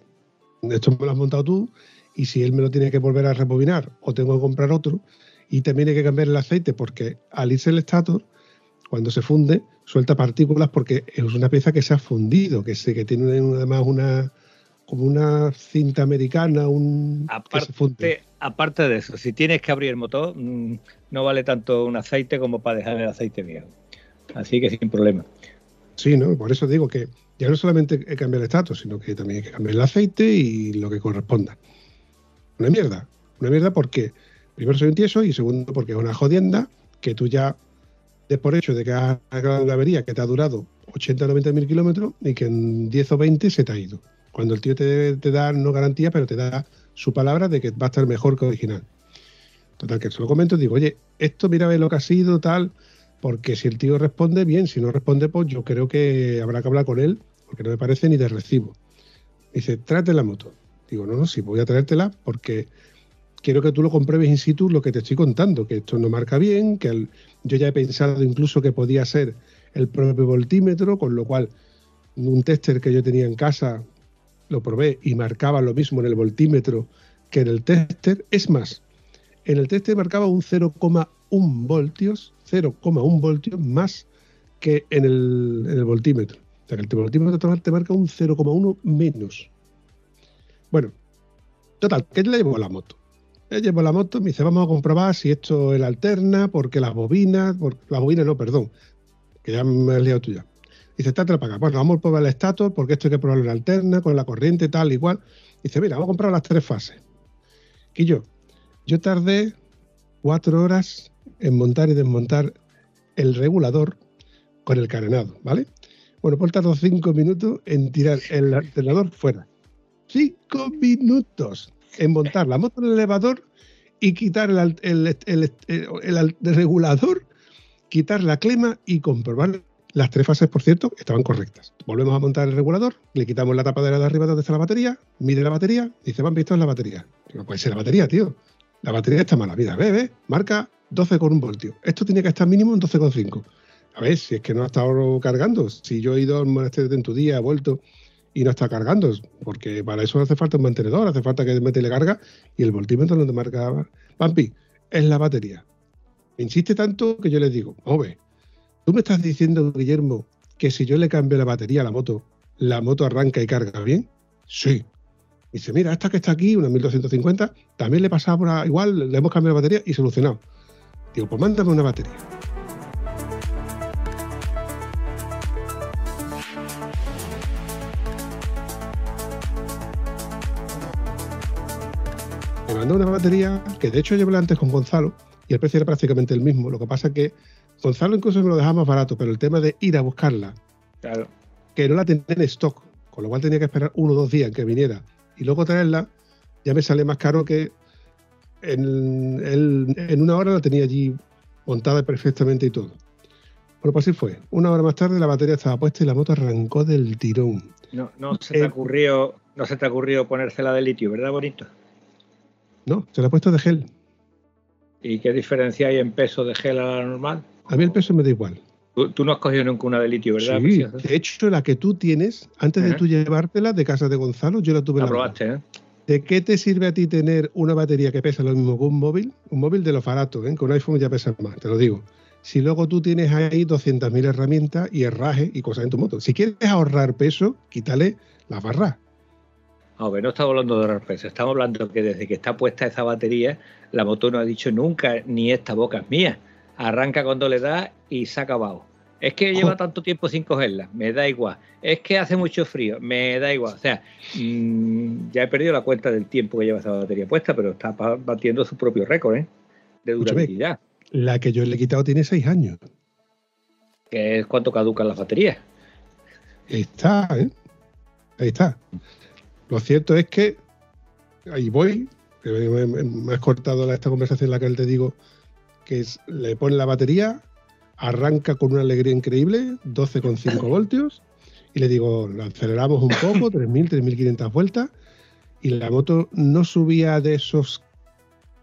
[0.63, 1.71] esto me lo has montado tú
[2.15, 5.01] y si él me lo tiene que volver a rebobinar o tengo que comprar otro
[5.51, 8.25] y también hay que cambiar el aceite porque al irse el estator,
[8.89, 12.95] cuando se funde, suelta partículas porque es una pieza que se ha fundido, que, se,
[12.95, 14.33] que tiene además una
[14.85, 17.95] como una cinta americana, un que se funde.
[17.95, 20.79] Aparte, aparte de eso, si tienes que abrir el motor, mm,
[21.11, 23.67] no vale tanto un aceite como para dejar el aceite viejo.
[24.33, 25.25] Así que sin problema.
[25.95, 26.37] Sí, ¿no?
[26.37, 27.07] Por eso digo que
[27.39, 29.81] ya no solamente hay que cambiar el estatus, sino que también hay que cambiar el
[29.81, 31.57] aceite y lo que corresponda.
[32.59, 33.07] Una mierda.
[33.39, 34.13] Una mierda porque,
[34.55, 36.69] primero, soy un tieso y segundo, porque es una jodienda
[37.01, 37.55] que tú ya
[38.29, 41.27] des por hecho de que has acabado una avería que te ha durado 80 o
[41.27, 44.01] 90 mil kilómetros y que en 10 o 20 se te ha ido.
[44.35, 47.85] Cuando el tío te, da, no garantía, pero te da su palabra de que va
[47.85, 48.83] a estar mejor que original.
[49.77, 52.41] Total, que se lo comento, digo, oye, esto mira a ver lo que ha sido,
[52.41, 52.73] tal,
[53.21, 56.67] porque si el tío responde, bien, si no responde, pues yo creo que habrá que
[56.67, 58.73] hablar con él, porque no me parece ni de recibo.
[59.53, 60.51] Dice, tráete la moto.
[60.89, 62.67] Digo, no, no, sí, voy a traértela porque
[63.41, 66.09] quiero que tú lo compruebes in situ lo que te estoy contando, que esto no
[66.09, 67.07] marca bien, que
[67.45, 69.33] yo ya he pensado incluso que podía ser
[69.73, 71.47] el propio voltímetro, con lo cual
[72.17, 73.81] un tester que yo tenía en casa
[74.49, 76.87] lo probé y marcaba lo mismo en el voltímetro
[77.31, 78.25] que en el tester.
[78.31, 78.81] Es más,
[79.45, 81.07] en el tester marcaba un 0,1
[81.67, 84.07] voltios, 0,1 voltios más
[84.59, 86.37] que en el, en el voltímetro.
[86.37, 89.49] O sea que el voltímetro te mar- te marca un 0,1 menos.
[90.71, 90.91] Bueno,
[91.79, 92.97] total, que le llevo la moto.
[93.49, 96.79] Le llevo la moto, me dice, vamos a comprobar si esto es la alterna, porque
[96.79, 97.55] las bobinas,
[97.89, 98.71] las bobinas no, perdón,
[99.43, 100.45] que ya me has liado tú ya.
[100.97, 101.57] Dice, está para acá.
[101.57, 104.23] Bueno, vamos a probar el estator, porque esto hay que probarlo en alterna, con la
[104.23, 105.19] corriente, tal, igual.
[105.63, 107.01] Dice, mira, vamos a comprar las tres fases.
[107.95, 108.23] Y yo,
[108.85, 109.53] yo tardé
[110.21, 112.53] cuatro horas en montar y desmontar
[113.15, 113.97] el regulador
[114.63, 115.67] con el carenado, ¿vale?
[116.21, 119.47] Bueno, pues tardó cinco minutos en tirar el alternador fuera.
[120.07, 123.43] Cinco minutos en montar la moto en el elevador
[123.99, 125.51] y quitar el, el- el-
[126.41, 127.25] el regulador,
[127.89, 129.61] quitar la clema y comprobar
[129.95, 131.73] las tres fases, por cierto, estaban correctas.
[131.85, 134.99] Volvemos a montar el regulador, le quitamos la tapadera de arriba donde está la batería,
[135.19, 137.07] mide la batería, dice, van visto en la batería.
[137.33, 138.35] No puede ser la batería, tío.
[138.81, 139.77] La batería está mala vida.
[139.77, 141.75] Ve, ve, marca 12 con un voltio.
[141.81, 143.41] Esto tiene que estar mínimo en 12,5.
[143.95, 145.69] A ver, si es que no ha estado cargando.
[145.69, 147.79] Si yo he ido al monasterio en tu día, he vuelto
[148.33, 149.13] y no está cargando,
[149.45, 152.19] porque para eso hace falta un mantenedor, hace falta que meterle carga
[152.57, 153.87] y el voltímetro te marca.
[154.17, 154.51] Pampi,
[154.91, 155.65] es la batería.
[156.37, 158.17] Insiste tanto que yo les digo, Ove,
[158.85, 160.27] tú me estás diciendo, Guillermo,
[160.59, 162.21] que si yo le cambio la batería a la moto,
[162.57, 164.07] la moto arranca y carga bien.
[164.47, 164.85] Sí.
[165.51, 169.55] Dice, mira, esta que está aquí, una 1250, también le pasaba igual, le hemos cambiado
[169.55, 170.39] la batería y solucionado.
[171.15, 172.13] Digo, pues mándame una batería.
[182.67, 185.15] Me mandó una batería que de hecho llevé antes con Gonzalo
[185.47, 186.69] y el precio era prácticamente el mismo.
[186.69, 187.33] Lo que pasa es que
[187.85, 190.55] Gonzalo incluso me lo dejaba más barato, pero el tema de ir a buscarla,
[191.01, 191.27] Claro.
[191.75, 192.81] que no la tenía en stock,
[193.11, 195.03] con lo cual tenía que esperar uno o dos días en que viniera
[195.37, 196.07] y luego traerla,
[196.63, 197.71] ya me sale más caro que
[198.63, 201.13] en, una hora la tenía allí
[201.67, 202.87] montada perfectamente y todo.
[203.83, 204.39] Bueno, pues así fue.
[204.49, 207.71] Una hora más tarde la batería estaba puesta y la moto arrancó del tirón.
[207.91, 211.67] No, no se te Eh, ocurrió, no se te ocurrió ponérsela de litio, ¿verdad, bonito?
[212.87, 213.85] No, se la ha puesto de gel.
[215.01, 217.43] ¿Y qué diferencia hay en peso de gel a la normal?
[217.65, 218.59] A mí el peso me da igual.
[218.95, 220.59] Tú, tú no has cogido nunca una de litio, ¿verdad?
[220.61, 224.61] Sí, de hecho, la que tú tienes, antes de tú llevártela de casa de Gonzalo,
[224.61, 225.59] yo la tuve en La la probaste, ¿eh?
[226.07, 228.99] ¿De qué te sirve a ti tener una batería que pesa lo mismo que un
[228.99, 229.33] móvil?
[229.49, 230.55] Un móvil de los baratos, ¿eh?
[230.57, 232.03] que un iPhone ya pesa más, te lo digo.
[232.43, 236.21] Si luego tú tienes ahí 200.000 herramientas y herraje y cosas en tu moto.
[236.21, 238.17] Si quieres ahorrar peso, quítale
[238.49, 238.95] las barras.
[239.97, 243.03] A ver, no estamos hablando de sorpresa, estamos hablando que desde que está puesta esa
[243.03, 243.57] batería,
[243.91, 246.37] la moto no ha dicho nunca ni esta boca es mía.
[246.77, 248.83] Arranca cuando le da y se ha acabado.
[249.21, 251.57] Es que lleva tanto tiempo sin cogerla, me da igual.
[251.81, 253.73] Es que hace mucho frío, me da igual.
[253.75, 254.03] O sea,
[254.35, 257.91] mmm, ya he perdido la cuenta del tiempo que lleva esa batería puesta, pero está
[257.91, 259.47] batiendo su propio récord ¿eh?
[260.03, 260.79] de durabilidad.
[261.11, 262.77] La que yo le he quitado tiene seis años.
[264.11, 265.57] ¿Qué es cuánto caducan las baterías?
[266.67, 267.49] Está, ¿eh?
[268.37, 268.77] Ahí está.
[269.69, 270.57] Lo cierto es que
[271.51, 272.09] ahí voy,
[272.43, 275.13] me has cortado esta conversación en la que él te digo
[275.85, 277.41] que es, le pone la batería,
[277.97, 281.21] arranca con una alegría increíble, 12,5 voltios,
[281.73, 284.89] y le digo, lo aceleramos un poco, 3.000, 3.500 vueltas,
[285.61, 287.83] y la moto no subía de esos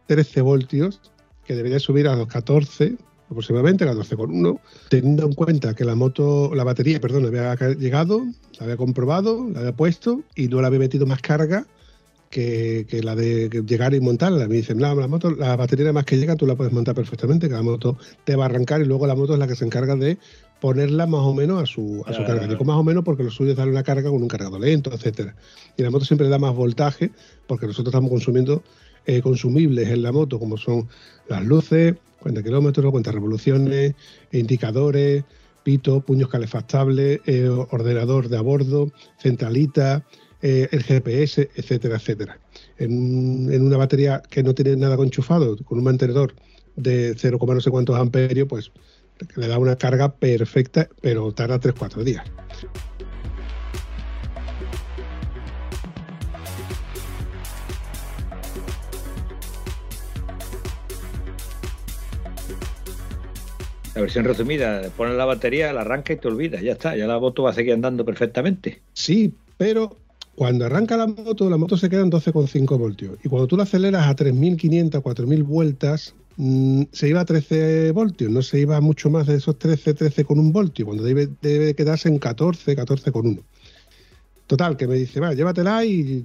[0.07, 1.00] 13 voltios,
[1.44, 2.96] que debería subir a los 14,
[3.33, 4.59] aproximadamente, 14,1,
[4.89, 8.24] teniendo en cuenta que la moto, la batería, perdón, había llegado,
[8.59, 11.66] la había comprobado, la había puesto y no le había metido más carga
[12.33, 14.49] que, la de llegar y montarla.
[14.49, 17.55] Me dicen, la moto, la batería más que llega, tú la puedes montar perfectamente, que
[17.55, 19.95] la moto te va a arrancar y luego la moto es la que se encarga
[19.97, 20.18] de
[20.61, 22.47] ponerla más o menos a su, a su carga.
[22.47, 24.93] Digo más o menos porque lo suyo es darle una carga con un cargado lento,
[24.93, 25.35] etcétera.
[25.76, 27.11] Y la moto siempre da más voltaje
[27.47, 28.62] porque nosotros estamos consumiendo
[29.05, 30.89] eh, consumibles en la moto, como son
[31.28, 33.94] las luces, cuenta kilómetros, cuenta revoluciones,
[34.30, 35.24] indicadores,
[35.62, 40.04] pito, puños calefactables, eh, ordenador de a bordo, centralita,
[40.40, 42.38] eh, el GPS, etcétera, etcétera.
[42.78, 46.34] En, en, una batería que no tiene nada enchufado, con un mantenedor
[46.76, 48.72] de 0, no sé cuántos amperios, pues
[49.36, 52.24] le da una carga perfecta, pero tarda 3-4 días.
[63.95, 67.18] La versión resumida, pones la batería, la arranca y te olvidas, ya está, ya la
[67.18, 68.80] moto va a seguir andando perfectamente.
[68.95, 69.97] Sí, pero
[70.34, 73.18] cuando arranca la moto, la moto se queda en 12,5 voltios.
[73.22, 78.30] Y cuando tú la aceleras a 3.500, 4.000 vueltas, mmm, se iba a 13 voltios,
[78.30, 82.09] no se iba mucho más de esos 13, 13 con un voltio, cuando debe, quedarse
[82.09, 83.43] en 14, 14 con 1.
[84.47, 86.24] Total, que me dice, va, llévatela y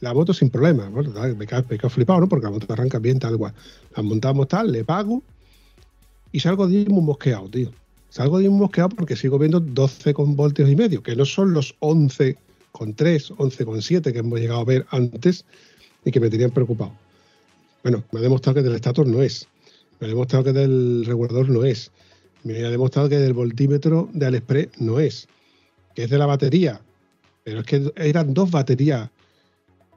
[0.00, 0.90] la moto sin problema.
[1.36, 2.28] Me quedo, flipado, ¿no?
[2.28, 3.52] Porque la moto arranca bien, tal cual.
[3.94, 5.22] La montamos tal, le pago
[6.32, 7.70] y salgo de muy mosqueado, tío.
[8.08, 11.52] Salgo de muy mosqueado porque sigo viendo 12 con voltios y medio, que no son
[11.52, 12.36] los 11
[12.72, 15.44] con 3, 11 con 7 que hemos llegado a ver antes
[16.04, 16.92] y que me tenían preocupado.
[17.82, 19.48] Bueno, me ha demostrado que del estator no es.
[19.98, 21.90] Me ha demostrado que del regulador no es.
[22.42, 25.28] Me ha demostrado que del voltímetro de Aliexpress no es.
[25.94, 26.80] Que es de la batería.
[27.44, 29.10] Pero es que eran dos baterías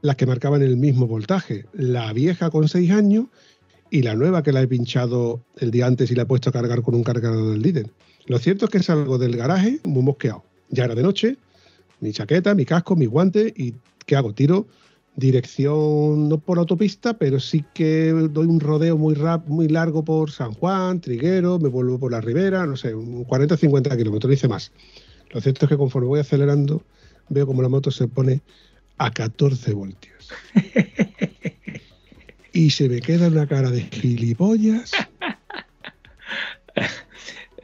[0.01, 1.65] las que marcaban el mismo voltaje.
[1.73, 3.25] La vieja con 6 años
[3.93, 6.51] y la nueva que la he pinchado el día antes y la he puesto a
[6.51, 7.91] cargar con un cargador del líder.
[8.25, 10.43] Lo cierto es que salgo del garaje muy mosqueado.
[10.69, 11.37] Ya era de noche,
[11.99, 13.75] mi chaqueta, mi casco, mi guante y
[14.07, 14.33] ¿qué hago?
[14.33, 14.65] Tiro
[15.15, 20.53] dirección no por autopista, pero sí que doy un rodeo muy rap, largo por San
[20.53, 22.95] Juan, Triguero, me vuelvo por la ribera, no sé,
[23.27, 24.71] 40 50 kilómetros, dice más.
[25.29, 26.81] Lo cierto es que conforme voy acelerando,
[27.29, 28.41] veo como la moto se pone
[28.97, 30.29] a 14 voltios.
[32.53, 34.91] y se me queda una cara de gilipollas.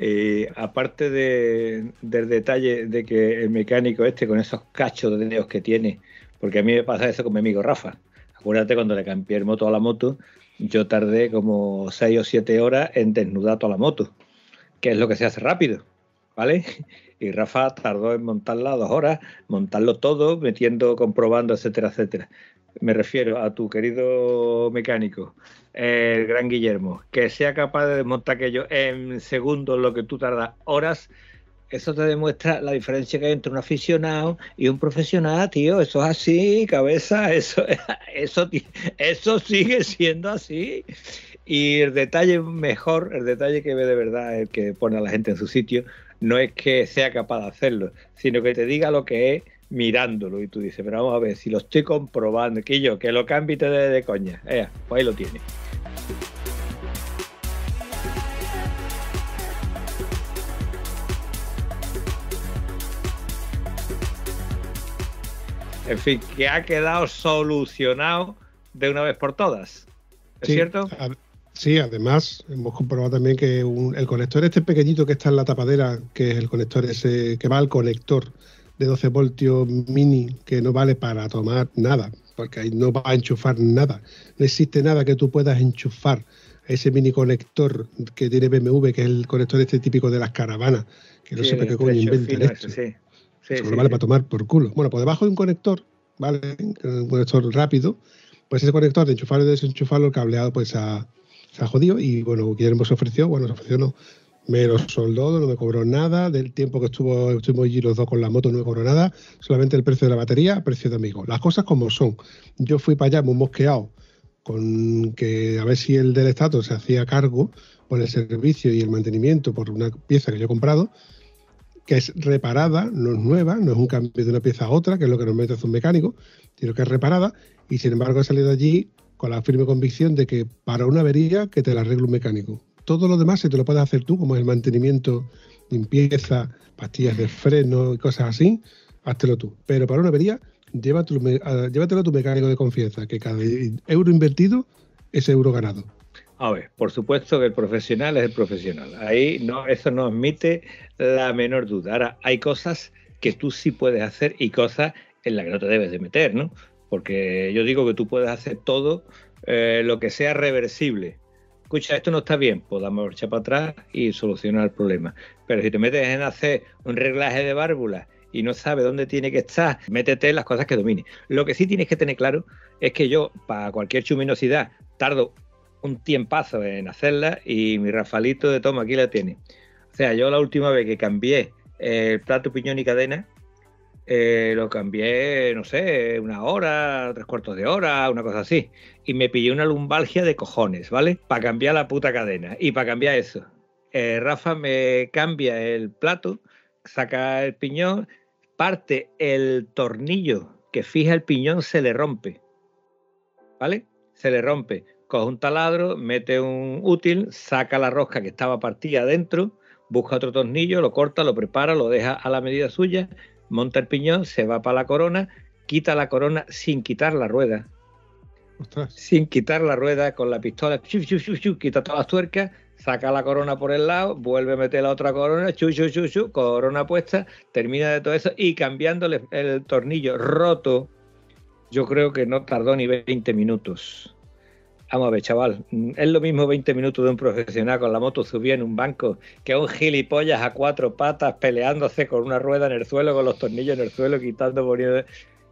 [0.01, 5.47] Eh, aparte de, del detalle de que el mecánico este con esos cachos de dedos
[5.47, 5.99] que tiene,
[6.39, 7.97] porque a mí me pasa eso con mi amigo Rafa.
[8.33, 10.17] Acuérdate cuando le cambié el moto a la moto,
[10.57, 14.13] yo tardé como 6 o 7 horas en desnudar toda la moto,
[14.79, 15.83] que es lo que se hace rápido,
[16.33, 16.63] ¿vale?
[17.21, 19.19] Y Rafa tardó en montarla dos horas,
[19.49, 22.29] montarlo todo, metiendo, comprobando, etcétera, etcétera
[22.81, 25.35] me refiero a tu querido mecánico,
[25.73, 30.51] el gran Guillermo, que sea capaz de desmontar aquello en segundos lo que tú tardas
[30.65, 31.09] horas,
[31.69, 35.79] eso te demuestra la diferencia que hay entre un aficionado y un profesional, tío.
[35.81, 37.63] Eso es así, cabeza, eso,
[38.13, 38.49] eso,
[38.97, 40.83] eso sigue siendo así.
[41.45, 45.11] Y el detalle mejor, el detalle que ve de verdad, el que pone a la
[45.11, 45.83] gente en su sitio,
[46.19, 50.41] no es que sea capaz de hacerlo, sino que te diga lo que es mirándolo
[50.41, 53.25] y tú dices, pero vamos a ver, si lo estoy comprobando, que yo, que lo
[53.25, 55.39] cambie de, de coña, eh, pues ahí lo tiene.
[65.87, 68.35] En fin, que ha quedado solucionado
[68.73, 69.87] de una vez por todas.
[70.39, 70.87] ¿Es sí, cierto?
[71.53, 75.99] sí, además hemos comprobado también que el conector este pequeñito que está en la tapadera,
[76.13, 78.25] que es el conector ese que va al conector
[78.79, 83.13] de 12 voltios mini que no vale para tomar nada, porque ahí no va a
[83.13, 84.01] enchufar nada.
[84.37, 86.25] No existe nada que tú puedas enchufar
[86.67, 90.31] a ese mini conector que tiene BMW, que es el conector este típico de las
[90.31, 90.85] caravanas,
[91.23, 92.69] que no sé qué coño inventan esto.
[92.69, 92.93] sí.
[93.41, 93.91] Sí, sí, no vale sí.
[93.91, 94.69] para tomar por culo.
[94.75, 95.83] Bueno, pues debajo de un conector,
[96.19, 96.39] ¿vale?
[96.83, 97.97] Un conector rápido,
[98.47, 101.07] pues ese conector de enchufarlo y desenchufarlo, el cableado, pues ha-
[101.51, 101.99] se ha jodido.
[101.99, 103.95] Y bueno, Guillermo se ofreció, bueno, se ofreció no.
[104.49, 106.31] Me lo soldó, no me cobró nada.
[106.31, 109.13] Del tiempo que estuvo, estuvimos allí los dos con la moto, no me cobró nada.
[109.39, 111.23] Solamente el precio de la batería, precio de amigo.
[111.27, 112.17] Las cosas como son.
[112.57, 113.91] Yo fui para allá muy mosqueado
[114.41, 117.51] con que a ver si el del Estado se hacía cargo
[117.87, 120.89] por el servicio y el mantenimiento por una pieza que yo he comprado,
[121.85, 124.97] que es reparada, no es nueva, no es un cambio de una pieza a otra,
[124.97, 126.15] que es lo que normalmente hace un mecánico,
[126.59, 127.33] sino que es reparada,
[127.69, 131.45] y sin embargo he salido allí con la firme convicción de que para una avería
[131.45, 132.63] que te la arregle un mecánico.
[132.89, 135.23] Todo lo demás se te lo puedes hacer tú, como el mantenimiento,
[135.69, 138.63] limpieza, pastillas de freno y cosas así,
[139.03, 139.55] háztelo tú.
[139.67, 140.39] Pero para una avería,
[140.73, 141.19] llévatelo,
[141.67, 143.37] llévatelo a tu mecánico de confianza, que cada
[143.85, 144.65] euro invertido
[145.11, 145.83] es euro ganado.
[146.39, 148.95] A ver, por supuesto que el profesional es el profesional.
[148.95, 150.63] Ahí no, eso no admite
[150.97, 151.93] la menor duda.
[151.93, 154.93] Ahora, hay cosas que tú sí puedes hacer y cosas
[155.25, 156.51] en las que no te debes de meter, ¿no?
[156.89, 159.03] Porque yo digo que tú puedes hacer todo
[159.45, 161.18] eh, lo que sea reversible.
[161.69, 165.13] Escucha, esto no está bien, pues damos marcha para atrás y solucionar el problema.
[165.45, 169.31] Pero si te metes en hacer un reglaje de válvulas y no sabes dónde tiene
[169.31, 171.05] que estar, métete en las cosas que domines.
[171.27, 172.43] Lo que sí tienes que tener claro
[172.81, 175.35] es que yo, para cualquier chuminosidad, tardo
[175.83, 179.37] un tiempazo en hacerla y mi Rafalito de toma aquí la tiene.
[179.93, 183.27] O sea, yo la última vez que cambié el plato, piñón y cadena,
[184.11, 188.71] eh, lo cambié, no sé, una hora, tres cuartos de hora, una cosa así.
[189.05, 191.19] Y me pillé una lumbalgia de cojones, ¿vale?
[191.27, 192.57] Para cambiar la puta cadena.
[192.59, 193.45] Y para cambiar eso.
[193.91, 196.39] eh, Rafa me cambia el plato,
[196.85, 198.07] saca el piñón,
[198.57, 202.41] parte el tornillo que fija el piñón, se le rompe.
[203.59, 203.85] ¿Vale?
[204.15, 204.85] Se le rompe.
[205.07, 209.51] Coge un taladro, mete un útil, saca la rosca que estaba partida adentro,
[209.89, 213.09] busca otro tornillo, lo corta, lo prepara, lo deja a la medida suya,
[213.49, 215.29] monta el piñón, se va para la corona,
[215.65, 217.67] quita la corona sin quitar la rueda.
[218.59, 218.93] Ostras.
[218.93, 223.71] Sin quitar la rueda con la pistola, quita todas las tuercas, saca la corona por
[223.71, 227.89] el lado, vuelve a meter la otra corona, chu, chu, chu, chu, corona puesta, termina
[227.89, 230.89] de todo eso y cambiándole el tornillo roto,
[231.71, 234.15] yo creo que no tardó ni 20 minutos.
[234.91, 237.99] Vamos a ver, chaval, mm, es lo mismo 20 minutos de un profesional con la
[237.99, 242.65] moto subida en un banco que un gilipollas a cuatro patas peleándose con una rueda
[242.65, 245.03] en el suelo, con los tornillos en el suelo, quitando, poniendo...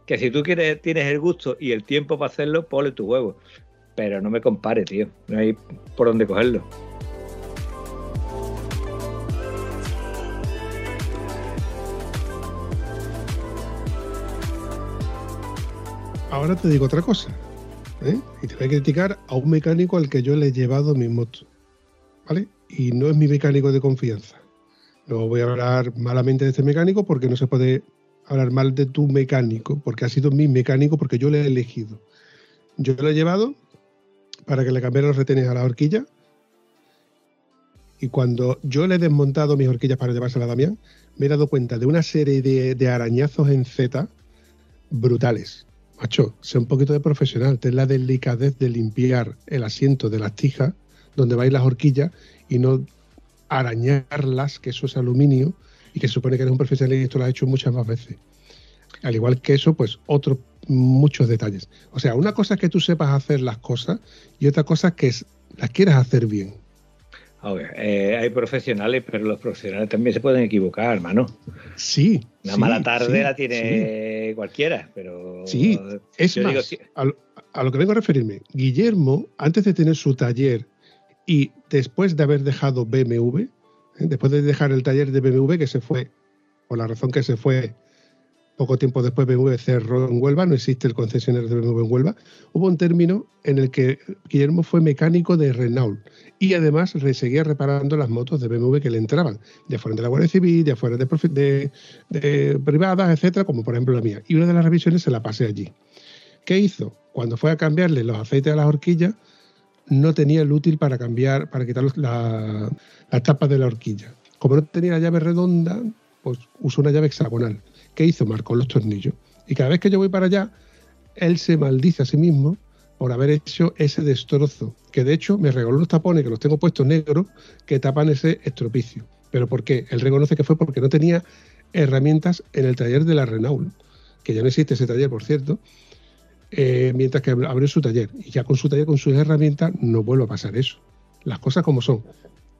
[0.06, 3.36] Que si tú quieres, tienes el gusto y el tiempo para hacerlo, ponle tu huevo.
[3.94, 5.06] Pero no me compare, tío.
[5.28, 5.54] No hay
[5.96, 6.64] por dónde cogerlo.
[16.30, 17.30] Ahora te digo otra cosa.
[18.02, 18.18] ¿Eh?
[18.42, 21.08] Y te voy a criticar a un mecánico al que yo le he llevado mi
[21.08, 21.40] moto.
[22.28, 22.48] ¿Vale?
[22.68, 24.36] Y no es mi mecánico de confianza.
[25.06, 27.82] No voy a hablar malamente de este mecánico porque no se puede
[28.26, 32.00] hablar mal de tu mecánico, porque ha sido mi mecánico, porque yo le he elegido.
[32.76, 33.54] Yo lo he llevado
[34.44, 36.04] para que le cambiara los retenes a la horquilla.
[38.00, 40.78] Y cuando yo le he desmontado mis horquillas para llevársela a Damián,
[41.16, 44.08] me he dado cuenta de una serie de, de arañazos en Z
[44.90, 45.67] brutales.
[46.00, 50.34] Macho, sé un poquito de profesional, ten la delicadez de limpiar el asiento de las
[50.34, 50.72] tijas
[51.16, 52.12] donde vais las horquillas
[52.48, 52.84] y no
[53.48, 55.52] arañarlas, que eso es aluminio
[55.94, 58.16] y que supone que eres un profesional y esto lo has hecho muchas más veces.
[59.02, 60.38] Al igual que eso, pues otros
[60.68, 61.68] muchos detalles.
[61.92, 63.98] O sea, una cosa es que tú sepas hacer las cosas
[64.38, 65.12] y otra cosa es que
[65.56, 66.54] las quieras hacer bien.
[67.40, 71.26] A ver, eh, hay profesionales, pero los profesionales también se pueden equivocar, hermano.
[71.76, 72.20] Sí.
[72.42, 75.46] Una sí, mala tarde sí, la tiene cualquiera, pero.
[75.46, 75.78] Sí,
[76.16, 77.16] es yo más, digo, sí, a, lo,
[77.52, 80.66] a lo que vengo a referirme, Guillermo, antes de tener su taller
[81.26, 83.48] y después de haber dejado BMW, ¿eh?
[83.98, 86.10] después de dejar el taller de BMW, que se fue,
[86.66, 87.74] por la razón que se fue
[88.58, 92.16] poco tiempo después BMW cerró en Huelva, no existe el concesionario de BMW en Huelva,
[92.52, 93.98] hubo un término en el que
[94.28, 96.00] Guillermo fue mecánico de Renault
[96.38, 100.08] y además seguía reparando las motos de BMW que le entraban, ya fueran de la
[100.08, 101.70] Guardia Civil, ya de, de-
[102.10, 104.22] de privadas, etcétera, como por ejemplo la mía.
[104.28, 105.72] Y una de las revisiones se la pasé allí.
[106.44, 106.94] ¿Qué hizo?
[107.12, 109.14] Cuando fue a cambiarle los aceites a las horquillas,
[109.88, 112.68] no tenía el útil para cambiar, para quitar los- la,
[113.10, 114.12] la tapa de la horquilla.
[114.38, 115.80] Como no tenía la llave redonda,
[116.22, 117.60] pues usó una llave hexagonal.
[117.98, 118.24] ¿Qué hizo?
[118.24, 119.12] Marcó los tornillos.
[119.48, 120.52] Y cada vez que yo voy para allá,
[121.16, 122.56] él se maldice a sí mismo
[122.96, 124.72] por haber hecho ese destrozo.
[124.92, 127.26] Que de hecho me regaló unos tapones que los tengo puestos negros
[127.66, 129.04] que tapan ese estropicio.
[129.32, 129.84] ¿Pero por qué?
[129.90, 131.24] Él reconoce que fue porque no tenía
[131.72, 133.72] herramientas en el taller de la Renault,
[134.22, 135.58] que ya no existe ese taller, por cierto,
[136.52, 138.10] eh, mientras que abrió su taller.
[138.16, 140.78] Y ya con su taller, con sus herramientas, no vuelve a pasar eso.
[141.24, 142.04] Las cosas como son.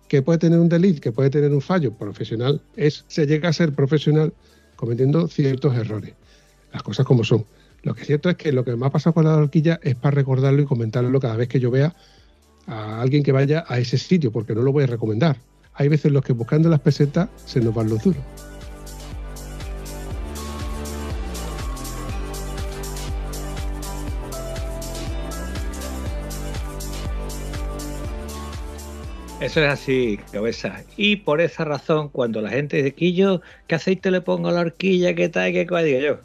[0.08, 3.52] Que puede tener un delete, que puede tener un fallo profesional, es, se llega a
[3.52, 4.32] ser profesional
[4.78, 6.14] cometiendo ciertos errores.
[6.72, 7.44] Las cosas como son.
[7.82, 9.96] Lo que es cierto es que lo que me ha pasado con la horquilla es
[9.96, 11.96] para recordarlo y comentarlo cada vez que yo vea
[12.68, 15.36] a alguien que vaya a ese sitio, porque no lo voy a recomendar.
[15.74, 18.22] Hay veces los que buscando las pesetas se nos van los duros.
[29.40, 30.82] Eso es así, cabeza.
[30.96, 34.60] Y por esa razón, cuando la gente dice, Quillo, ¿qué aceite le pongo a la
[34.62, 35.14] horquilla?
[35.14, 35.52] ¿Qué tal?
[35.52, 35.84] ¿Qué cual?
[35.84, 36.18] Digo yo,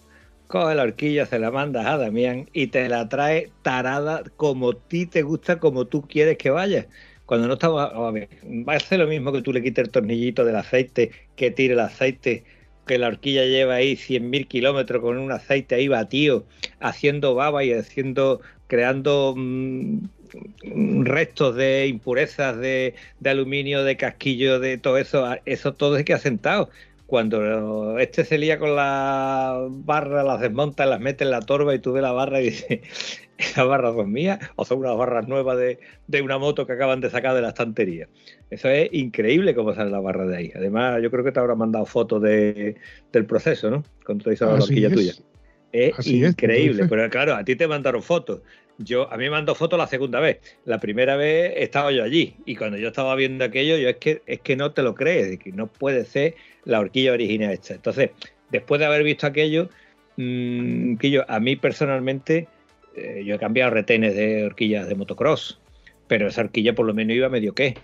[0.47, 4.79] coge la horquilla, se la mandas a Damián y te la trae tarada como a
[4.87, 6.87] ti te gusta, como tú quieres que vaya.
[7.27, 8.29] Cuando no estamos, a ver,
[8.67, 11.75] va a ser lo mismo que tú le quites el tornillito del aceite, que tire
[11.75, 12.43] el aceite,
[12.87, 16.45] que la horquilla lleva ahí 100.000 kilómetros con un aceite ahí batido,
[16.79, 19.99] haciendo baba y haciendo, creando mm,
[21.03, 26.13] restos de impurezas de, de, aluminio, de casquillo, de todo eso, eso todo es que
[26.13, 26.69] ha sentado.
[27.05, 31.79] Cuando este se lía con la barra, las desmonta, las mete en la torba y
[31.79, 32.81] tú ves la barra y dices,
[33.37, 37.01] ¿esas barras son mías o son unas barras nuevas de, de, una moto que acaban
[37.01, 38.07] de sacar de la estantería?
[38.49, 40.51] Eso es increíble cómo sale la barra de ahí.
[40.55, 42.77] Además, yo creo que te habrá mandado fotos de,
[43.11, 43.83] del proceso, ¿no?
[44.05, 45.13] Cuando te hizo la horquilla tuya.
[45.71, 48.41] Es Así increíble, es, pero claro, a ti te mandaron fotos
[48.83, 50.39] yo a mí me mandó fotos la segunda vez.
[50.65, 54.21] La primera vez estaba yo allí y cuando yo estaba viendo aquello, yo es que
[54.25, 56.35] es que no te lo crees, que no puede ser
[56.65, 57.73] la horquilla original esta.
[57.73, 58.11] Entonces,
[58.51, 59.69] después de haber visto aquello,
[60.17, 62.47] mmm, que yo a mí personalmente
[62.95, 65.59] eh, yo he cambiado retenes de horquillas de motocross,
[66.07, 67.75] pero esa horquilla por lo menos iba medio que.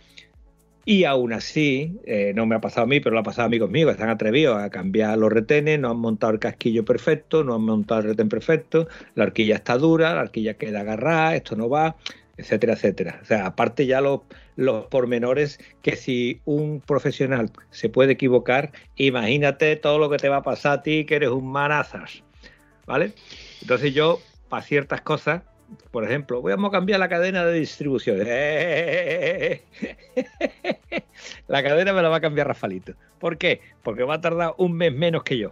[0.90, 3.46] Y aún así, eh, no me ha pasado a mí, pero lo ha pasado a
[3.46, 7.54] amigos míos, están atrevidos a cambiar los retenes, no han montado el casquillo perfecto, no
[7.54, 11.70] han montado el retén perfecto, la horquilla está dura, la horquilla queda agarrada, esto no
[11.70, 11.96] va,
[12.38, 13.20] etcétera, etcétera.
[13.22, 14.22] O sea, aparte ya los,
[14.56, 20.38] los pormenores que si un profesional se puede equivocar, imagínate todo lo que te va
[20.38, 22.24] a pasar a ti, que eres un manazas,
[22.88, 23.14] ¿vale?
[23.62, 25.44] Entonces yo, para ciertas cosas,
[25.92, 28.18] por ejemplo, voy a cambiar la cadena de distribución.
[31.48, 32.94] la cadena me la va a cambiar Rafalito.
[33.20, 33.62] ¿Por qué?
[33.84, 35.52] Porque va a tardar un mes menos que yo.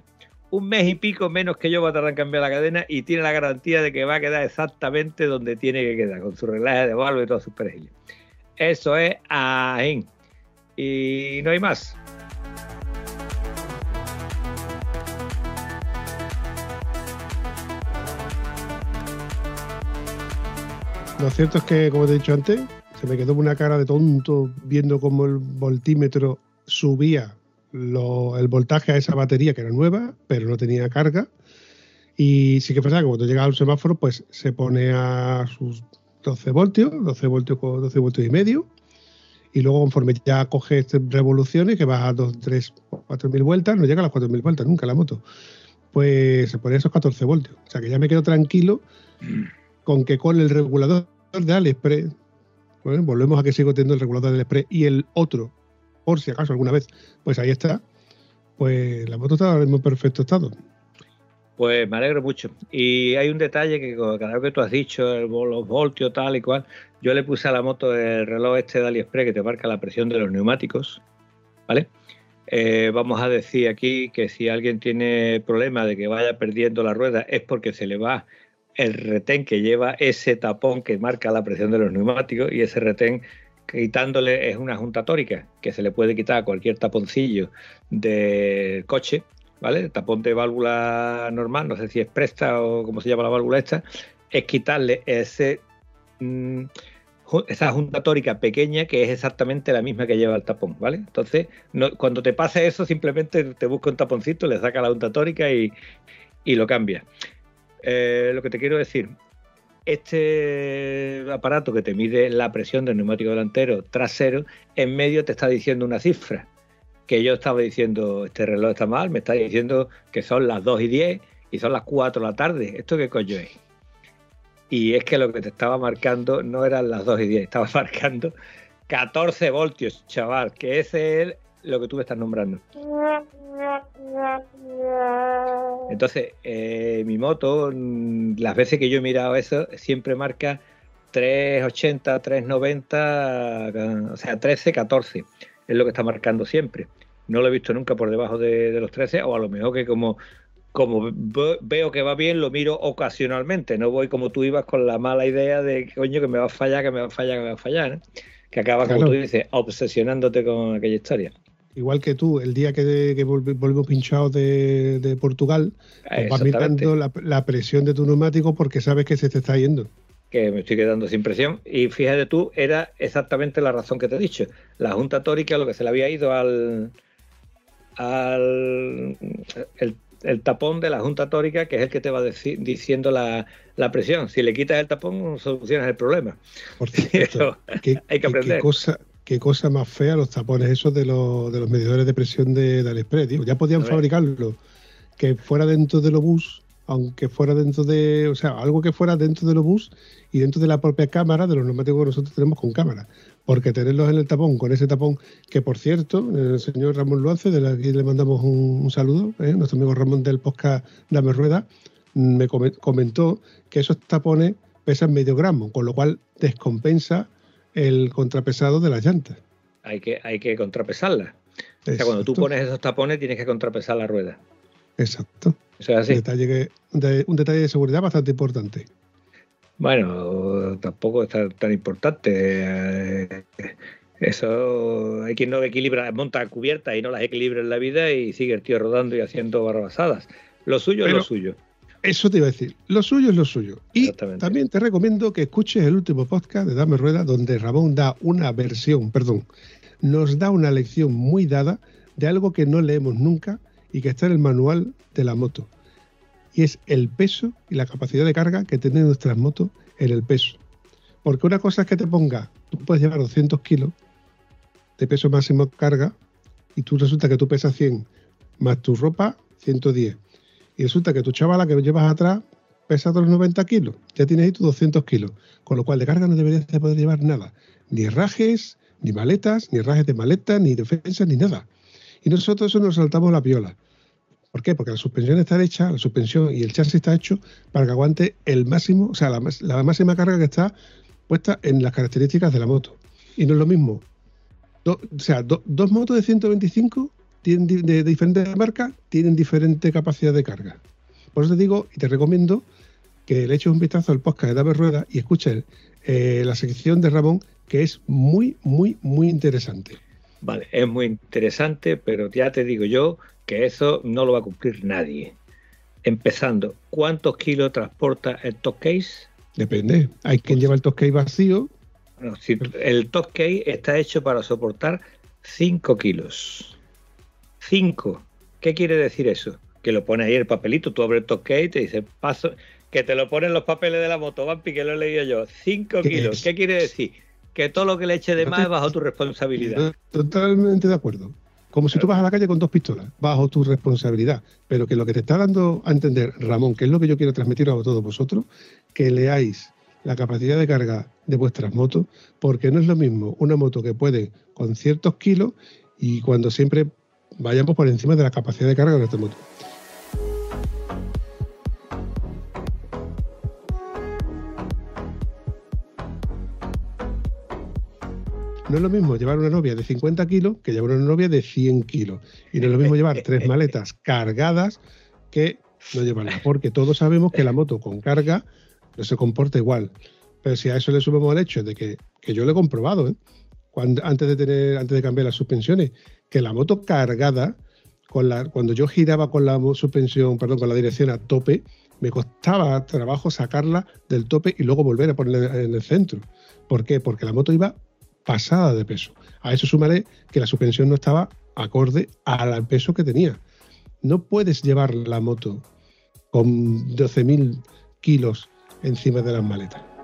[0.50, 3.02] Un mes y pico menos que yo va a tardar en cambiar la cadena y
[3.04, 6.48] tiene la garantía de que va a quedar exactamente donde tiene que quedar, con su
[6.48, 7.92] reglaje de valvo y todos sus perejillos.
[8.56, 10.06] Eso es ahí.
[10.76, 11.98] Y no hay más.
[21.20, 22.62] Lo cierto es que, como te he dicho antes,
[23.02, 27.36] se me quedó una cara de tonto viendo cómo el voltímetro subía
[27.74, 31.28] el voltaje a esa batería que era nueva, pero no tenía carga.
[32.16, 35.84] Y sí que pasa que cuando llega al semáforo, pues se pone a sus
[36.24, 38.68] 12 voltios, 12 voltios, 12 voltios y medio.
[39.54, 42.74] Y luego, conforme ya coge este revoluciones, que va a 2, 3,
[43.08, 45.22] 4 mil vueltas, no llega a las 4 mil vueltas nunca la moto,
[45.92, 47.56] pues se pone a esos 14 voltios.
[47.68, 48.82] O sea que ya me quedo tranquilo
[49.88, 52.14] con que con el regulador de AliExpress,
[52.84, 55.50] bueno, volvemos a que sigo teniendo el regulador de AliExpress y el otro,
[56.04, 56.88] por si acaso alguna vez,
[57.24, 57.82] pues ahí está,
[58.58, 60.52] pues la moto está en perfecto estado.
[61.56, 62.52] Pues me alegro mucho.
[62.70, 66.42] Y hay un detalle que cada vez que tú has dicho, los voltios tal y
[66.42, 66.66] cual,
[67.02, 69.80] yo le puse a la moto el reloj este de AliExpress que te marca la
[69.80, 71.02] presión de los neumáticos,
[71.66, 71.88] ¿vale?
[72.48, 76.94] Eh, vamos a decir aquí que si alguien tiene problema de que vaya perdiendo la
[76.94, 78.26] rueda es porque se le va
[78.78, 82.80] el retén que lleva ese tapón que marca la presión de los neumáticos y ese
[82.80, 83.24] retén
[83.68, 87.52] quitándole es una junta tórica que se le puede quitar a cualquier taponcillo
[87.90, 89.24] del coche,
[89.60, 89.90] ¿vale?
[89.90, 93.58] tapón de válvula normal, no sé si es presta o cómo se llama la válvula
[93.58, 93.84] esta,
[94.30, 95.60] es quitarle ese
[96.20, 96.66] mm,
[97.48, 100.98] esa junta tórica pequeña que es exactamente la misma que lleva el tapón, ¿vale?
[100.98, 101.48] Entonces,
[101.98, 105.74] cuando te pasa eso, simplemente te busca un taponcito, le saca la junta tórica y,
[106.46, 107.04] y lo cambia.
[107.90, 109.08] Eh, lo que te quiero decir,
[109.86, 114.46] este aparato que te mide la presión del neumático delantero trasero,
[114.76, 116.46] en medio te está diciendo una cifra.
[117.06, 120.82] Que yo estaba diciendo, este reloj está mal, me está diciendo que son las 2
[120.82, 122.76] y 10 y son las 4 de la tarde.
[122.78, 123.58] ¿Esto qué coño es?
[124.70, 127.70] Y es que lo que te estaba marcando no eran las 2 y 10, estaba
[127.74, 128.34] marcando
[128.88, 132.60] 14 voltios, chaval, que ese es lo que tú me estás nombrando.
[135.90, 140.60] Entonces, eh, mi moto, mm, las veces que yo he mirado eso, siempre marca
[141.12, 145.24] 380, 390, o sea, 13, 14.
[145.68, 146.88] Es lo que está marcando siempre.
[147.28, 149.86] No lo he visto nunca por debajo de, los 13, o a lo mejor que
[149.86, 150.18] como,
[150.72, 153.78] como veo que va bien, lo miro ocasionalmente.
[153.78, 156.50] No voy como tú ibas con la mala idea de, coño, que me va a
[156.50, 158.02] fallar, que me va a fallar, que me va a fallar.
[158.50, 161.32] Que acaba, como tú dices, obsesionándote con aquella historia.
[161.78, 165.74] Igual que tú, el día que, que volvimos pinchados de, de Portugal,
[166.14, 169.58] pues vas mirando la, la presión de tu neumático porque sabes que se te está
[169.58, 169.92] yendo.
[170.30, 171.62] que me estoy quedando sin presión.
[171.66, 174.46] Y fíjate tú, era exactamente la razón que te he dicho.
[174.78, 176.94] La junta tórica, lo que se le había ido al.
[177.96, 179.18] al
[179.76, 183.12] el, el tapón de la junta tórica, que es el que te va deci- diciendo
[183.12, 183.46] la,
[183.76, 184.30] la presión.
[184.30, 186.40] Si le quitas el tapón, solucionas el problema.
[186.78, 188.40] Por cierto, qué, hay que aprender.
[188.40, 188.98] qué cosa,
[189.28, 192.82] qué cosa más fea los tapones esos de los, de los medidores de presión de,
[192.82, 193.44] de AliExpress, tío.
[193.44, 194.56] Ya podían fabricarlo
[195.18, 199.46] que fuera dentro del obús, aunque fuera dentro de, o sea, algo que fuera dentro
[199.46, 199.92] del obús
[200.32, 203.10] y dentro de la propia cámara, de los neumáticos que nosotros tenemos con cámara.
[203.44, 205.18] Porque tenerlos en el tapón, con ese tapón,
[205.50, 209.52] que por cierto, el señor Ramón Luance, de aquí le mandamos un, un saludo, ¿eh?
[209.52, 211.68] nuestro amigo Ramón del podcast Dame Rueda,
[212.14, 213.40] me come- comentó
[213.70, 214.56] que esos tapones
[214.86, 217.28] pesan medio gramo, con lo cual descompensa
[217.78, 219.38] el contrapesado de las llantas.
[219.84, 221.34] Hay que, hay que contrapesarla.
[221.88, 224.38] O sea, cuando tú pones esos tapones, tienes que contrapesar la rueda.
[224.98, 225.56] Exacto.
[225.80, 226.12] Eso es así.
[226.14, 228.86] Un, detalle que- de- un detalle de seguridad bastante importante.
[229.78, 233.46] Bueno, tampoco es tan, tan importante.
[234.20, 238.34] Eso hay quien no equilibra, monta cubiertas y no las equilibra en la vida y
[238.34, 240.28] sigue el tío rodando y haciendo barrabasadas.
[240.66, 241.56] Lo suyo es lo suyo.
[242.08, 242.74] Eso te iba a decir.
[242.88, 243.82] Lo suyo es lo suyo.
[243.92, 248.16] Y también te recomiendo que escuches el último podcast de Dame Rueda, donde Ramón da
[248.22, 249.46] una versión, perdón,
[250.00, 251.82] nos da una lección muy dada
[252.16, 253.60] de algo que no leemos nunca
[253.92, 255.68] y que está en el manual de la moto.
[256.54, 259.70] Y es el peso y la capacidad de carga que tienen nuestras motos
[260.00, 260.56] en el peso.
[261.24, 263.92] Porque una cosa es que te ponga, tú puedes llevar 200 kilos
[264.98, 266.14] de peso máximo carga
[266.74, 268.08] y tú resulta que tú pesas 100
[268.60, 270.16] más tu ropa 110
[270.78, 272.42] y resulta que tu chavala que llevas atrás
[272.88, 275.32] pesa otros 90 kilos, ya tienes ahí tus 200 kilos,
[275.64, 277.54] con lo cual de carga no deberías de poder llevar nada,
[277.90, 281.68] ni herrajes, ni maletas, ni herrajes de maletas, ni defensas, ni nada.
[282.24, 283.76] Y nosotros eso nos saltamos la piola.
[284.52, 284.74] ¿Por qué?
[284.76, 287.40] Porque la suspensión está hecha, la suspensión y el chasis está hecho
[287.72, 290.74] para que aguante el máximo, o sea, la, máxima carga que está
[291.28, 292.96] puesta en las características de la moto.
[293.36, 294.00] Y no es lo mismo.
[294.86, 297.12] O sea, do- dos motos de 125
[297.48, 300.76] tienen de, de diferentes marcas tienen diferente capacidad de carga.
[301.34, 302.62] Por eso te digo y te recomiendo
[303.26, 305.64] que le eches un vistazo al podcast de David Rueda y escuches
[306.04, 309.96] eh, la sección de Ramón, que es muy, muy, muy interesante.
[310.42, 314.42] Vale, es muy interesante, pero ya te digo yo que eso no lo va a
[314.42, 315.34] cumplir nadie.
[316.04, 319.30] Empezando, ¿cuántos kilos transporta el top case?
[319.56, 320.10] Depende.
[320.24, 321.70] Hay quien lleva el tosque vacío.
[322.20, 325.00] Bueno, si el top case está hecho para soportar
[325.44, 326.77] 5 kilos.
[327.70, 328.22] 5.
[328.60, 329.58] ¿Qué quiere decir eso?
[329.82, 332.52] Que lo pone ahí el papelito, tú abres el case y te dice, paso,
[332.92, 335.46] que te lo ponen los papeles de la moto, Vampi, que lo he leído yo.
[335.64, 336.38] 5 ¿Qué kilos.
[336.38, 336.44] es?
[336.44, 337.12] ¿Qué quiere decir?
[337.54, 339.94] Que todo lo que le eche de más es bajo tu responsabilidad.
[340.12, 341.32] Totalmente de acuerdo.
[341.72, 344.42] Como si tú vas a la calle con dos pistolas, bajo tu responsabilidad.
[344.68, 347.18] Pero que lo que te está dando a entender, Ramón, que es lo que yo
[347.18, 348.46] quiero transmitir a todos vosotros,
[348.94, 349.72] que leáis
[350.04, 352.06] la capacidad de carga de vuestras motos,
[352.40, 355.52] porque no es lo mismo una moto que puede con ciertos kilos
[356.00, 356.88] y cuando siempre
[357.38, 359.36] vayamos por encima de la capacidad de carga de nuestra moto.
[368.70, 371.42] No es lo mismo llevar una novia de 50 kilos que llevar una novia de
[371.42, 372.22] 100 kilos.
[372.52, 374.82] Y no es lo mismo llevar tres maletas cargadas
[375.32, 375.60] que
[375.94, 376.42] no llevarlas.
[376.42, 378.44] Porque todos sabemos que la moto con carga
[378.98, 379.92] no se comporta igual.
[380.44, 383.08] Pero si a eso le sumamos el hecho de que, que yo lo he comprobado,
[383.08, 383.16] ¿eh?
[383.72, 385.92] Cuando, antes de tener, antes de cambiar las suspensiones,
[386.30, 387.56] que la moto cargada,
[388.10, 391.64] con la, cuando yo giraba con la suspensión, perdón, con la dirección a tope,
[392.00, 396.20] me costaba trabajo sacarla del tope y luego volver a ponerla en el centro.
[396.70, 397.00] ¿Por qué?
[397.00, 397.76] Porque la moto iba
[398.26, 399.14] pasada de peso.
[399.42, 403.40] A eso sumaré que la suspensión no estaba acorde al peso que tenía.
[404.02, 405.62] No puedes llevar la moto
[406.32, 407.64] con 12.000
[408.02, 408.50] kilos
[408.84, 409.97] encima de las maletas.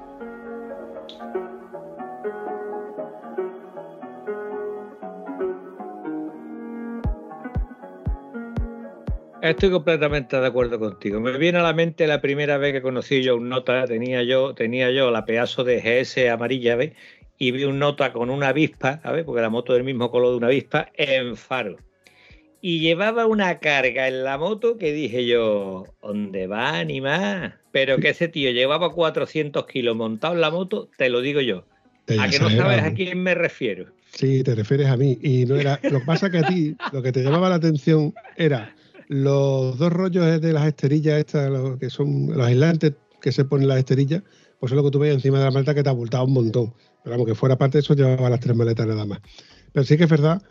[9.43, 11.19] Estoy completamente de acuerdo contigo.
[11.19, 14.55] Me viene a la mente la primera vez que conocí yo un nota, tenía yo,
[14.55, 16.93] tenía yo la pedazo de GS amarilla, ¿ves?
[17.37, 19.25] Y vi un nota con una avispa, ¿sabes?
[19.25, 21.75] Porque la moto del mismo color de una avispa, en faro.
[22.61, 27.51] Y llevaba una carga en la moto que dije yo, ¿dónde va, ni más?
[27.73, 31.65] Pero que ese tío llevaba 400 kilos montado en la moto, te lo digo yo.
[32.05, 33.87] Te A que no sabes a quién me refiero.
[34.13, 35.17] Sí, te refieres a mí.
[35.21, 35.81] Y no era.
[35.83, 38.73] Lo que pasa que a ti, lo que te llamaba la atención era
[39.07, 43.67] los dos rollos de las esterillas, estas, lo que son los aislantes que se ponen
[43.67, 44.21] las esterillas,
[44.59, 46.73] pues es lo que tú veías encima de la maleta que te abultaba un montón.
[47.03, 49.19] Pero vamos, que fuera parte de eso, llevaba las tres maletas nada más.
[49.71, 50.41] Pero sí que es verdad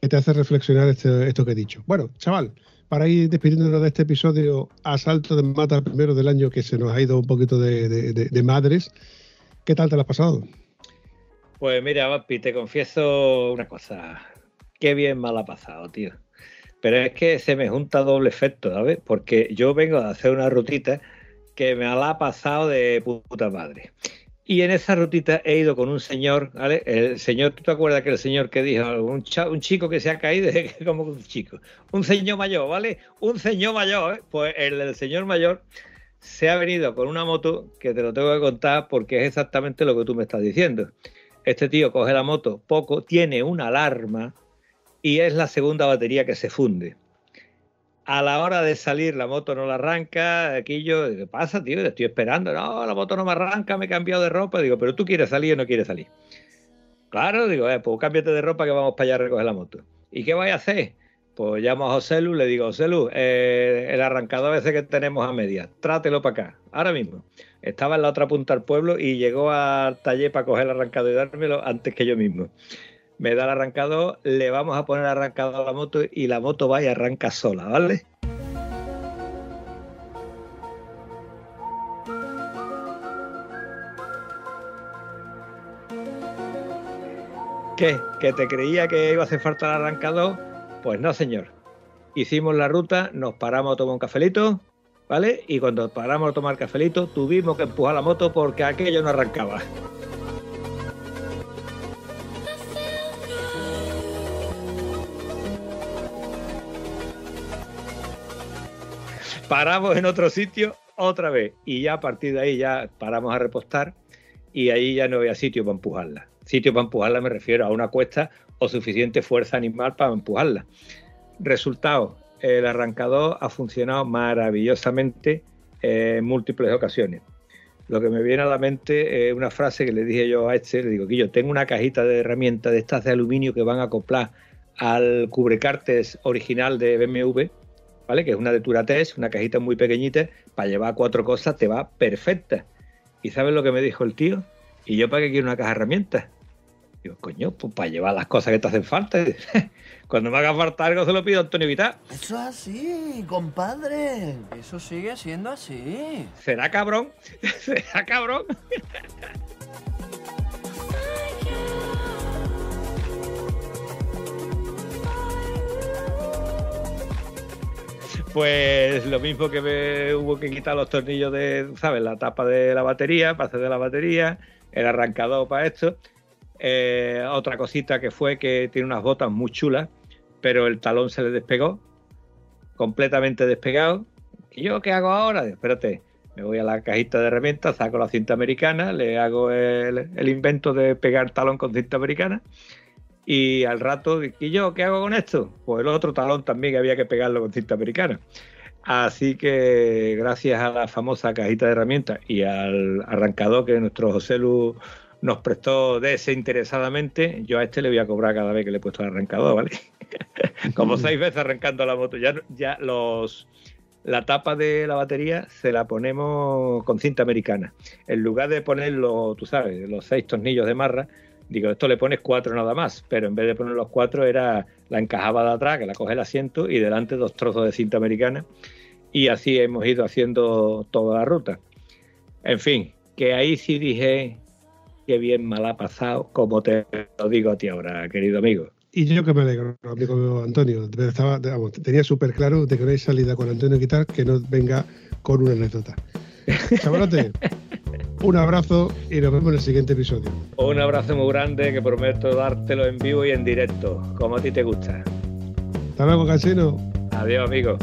[0.00, 1.82] que te hace reflexionar este- esto que he dicho.
[1.86, 2.52] Bueno, chaval,
[2.88, 6.92] para ir despidiéndonos de este episodio Asalto de Mata, primero del año que se nos
[6.92, 8.90] ha ido un poquito de, de- de- madres,
[9.64, 10.42] ¿qué tal te lo has pasado?
[11.58, 14.20] Pues mira, Vampi, te confieso una cosa.
[14.78, 16.10] Qué bien mal ha pasado, tío.
[16.82, 18.98] Pero es que se me junta doble efecto, ¿sabes?
[19.02, 21.00] Porque yo vengo a hacer una rutita
[21.54, 23.92] que me la ha pasado de puta madre.
[24.44, 26.82] Y en esa rutita he ido con un señor, ¿vale?
[26.84, 29.22] El señor, ¿tú te acuerdas que el señor que dijo, un,
[29.60, 30.50] chico que se ha caído,
[30.84, 31.60] como un chico,
[31.92, 32.98] un señor mayor, ¿vale?
[33.20, 34.22] Un señor mayor, ¿eh?
[34.28, 35.62] Pues el del señor mayor
[36.18, 39.84] se ha venido con una moto que te lo tengo que contar porque es exactamente
[39.84, 40.90] lo que tú me estás diciendo.
[41.44, 44.34] Este tío coge la moto poco, tiene una alarma
[45.02, 46.96] y es la segunda batería que se funde.
[48.04, 50.54] A la hora de salir, la moto no la arranca.
[50.54, 51.76] Aquí yo, ¿qué pasa, tío?
[51.82, 52.52] Te estoy esperando.
[52.52, 54.60] No, la moto no me arranca, me he cambiado de ropa.
[54.60, 56.08] Digo, pero tú quieres salir o no quieres salir.
[57.10, 59.80] Claro, digo, eh, pues cámbiate de ropa que vamos para allá a recoger la moto.
[60.10, 60.94] ¿Y qué vais a hacer?
[61.34, 65.70] Pues llamo a José le digo, José Lu, eh, el arrancador que tenemos a media,
[65.80, 67.24] trátelo para acá, ahora mismo.
[67.62, 71.12] Estaba en la otra punta del pueblo y llegó al taller para coger el arrancador
[71.12, 72.50] y dármelo antes que yo mismo.
[73.22, 76.68] Me da el arrancador, le vamos a poner arrancador a la moto y la moto
[76.68, 78.04] va y arranca sola, ¿vale?
[87.76, 87.96] ¿Qué?
[88.18, 90.36] ¿Que te creía que iba a hacer falta el arrancador?
[90.82, 91.46] Pues no, señor.
[92.16, 94.58] Hicimos la ruta, nos paramos a tomar un cafelito,
[95.08, 95.44] ¿vale?
[95.46, 99.62] Y cuando paramos a tomar cafelito, tuvimos que empujar la moto porque aquello no arrancaba.
[109.52, 113.38] Paramos en otro sitio otra vez y ya a partir de ahí ya paramos a
[113.38, 113.92] repostar
[114.50, 116.28] y ahí ya no había sitio para empujarla.
[116.46, 120.64] Sitio para empujarla me refiero a una cuesta o suficiente fuerza animal para empujarla.
[121.38, 125.42] Resultado, el arrancador ha funcionado maravillosamente
[125.82, 127.20] en múltiples ocasiones.
[127.88, 130.54] Lo que me viene a la mente es una frase que le dije yo a
[130.54, 133.60] este, le digo que yo tengo una cajita de herramientas de estas de aluminio que
[133.60, 134.30] van a acoplar
[134.78, 137.50] al cubrecartes original de BMW,
[138.12, 138.26] ¿vale?
[138.26, 141.88] Que es una de Turates, una cajita muy pequeñita, para llevar cuatro cosas te va
[141.88, 142.66] perfecta.
[143.22, 144.42] ¿Y sabes lo que me dijo el tío?
[144.84, 146.26] ¿Y yo para qué quiero una caja de herramientas?
[147.02, 149.24] Digo, coño, pues para llevar las cosas que te hacen falta.
[150.08, 151.96] Cuando me haga falta algo se lo pido a Antonio Vitar.
[152.10, 154.34] Eso es así, compadre.
[154.60, 156.28] Eso sigue siendo así.
[156.38, 157.08] ¿Será cabrón?
[157.60, 158.44] ¿Será cabrón?
[168.32, 172.02] Pues lo mismo que me hubo que quitar los tornillos de, ¿sabes?
[172.02, 174.38] La tapa de la batería, para hacer de la batería,
[174.72, 175.98] el arrancador para esto.
[176.58, 179.90] Eh, otra cosita que fue que tiene unas botas muy chulas,
[180.40, 181.78] pero el talón se le despegó,
[182.76, 184.06] completamente despegado.
[184.50, 185.46] ¿Y yo qué hago ahora?
[185.46, 186.00] Espérate,
[186.34, 190.72] me voy a la cajita de herramientas, saco la cinta americana, le hago el invento
[190.72, 192.40] de pegar talón con cinta americana.
[193.24, 195.52] Y al rato, ¿y yo qué hago con esto?
[195.64, 198.20] Pues el otro talón también había que pegarlo con cinta americana.
[198.82, 204.38] Así que gracias a la famosa cajita de herramientas y al arrancador que nuestro José
[204.38, 204.76] Lu
[205.20, 208.80] nos prestó desinteresadamente, yo a este le voy a cobrar cada vez que le he
[208.80, 209.70] puesto el arrancador, ¿vale?
[210.74, 212.16] Como seis veces arrancando la moto.
[212.16, 213.46] Ya, ya los
[214.04, 217.72] la tapa de la batería se la ponemos con cinta americana.
[218.08, 221.08] En lugar de ponerlo, tú sabes, los seis tornillos de marra,
[221.52, 224.66] digo, esto le pones cuatro nada más, pero en vez de poner los cuatro era
[224.88, 227.98] la encajaba de atrás, que la coge el asiento, y delante dos trozos de cinta
[227.98, 228.44] americana.
[229.12, 231.60] Y así hemos ido haciendo toda la ruta.
[232.44, 234.38] En fin, que ahí sí dije
[235.06, 236.86] que bien mal ha pasado, como te
[237.18, 238.68] lo digo a ti ahora, querido amigo.
[238.92, 240.88] Y yo que me alegro, amigo Antonio.
[240.98, 244.40] Estaba, vamos, tenía súper claro de que no hay salida con Antonio Quitar que no
[244.50, 244.84] venga
[245.22, 245.96] con una anécdota.
[246.82, 247.32] Chavalote,
[248.22, 250.30] un abrazo y nos vemos en el siguiente episodio.
[250.56, 254.50] Un abrazo muy grande que prometo dártelo en vivo y en directo, como a ti
[254.50, 255.02] te gusta.
[255.90, 256.76] Hasta luego, Casino.
[257.10, 257.76] Adiós, amigo.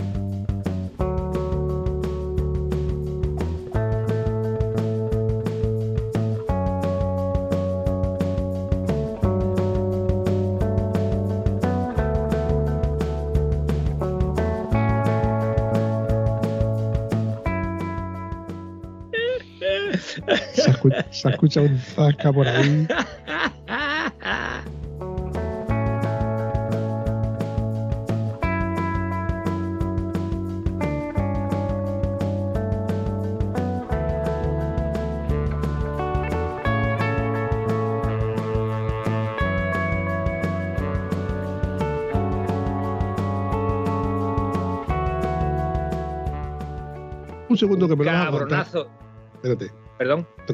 [21.21, 22.87] Se escucha, un zasca por ahí.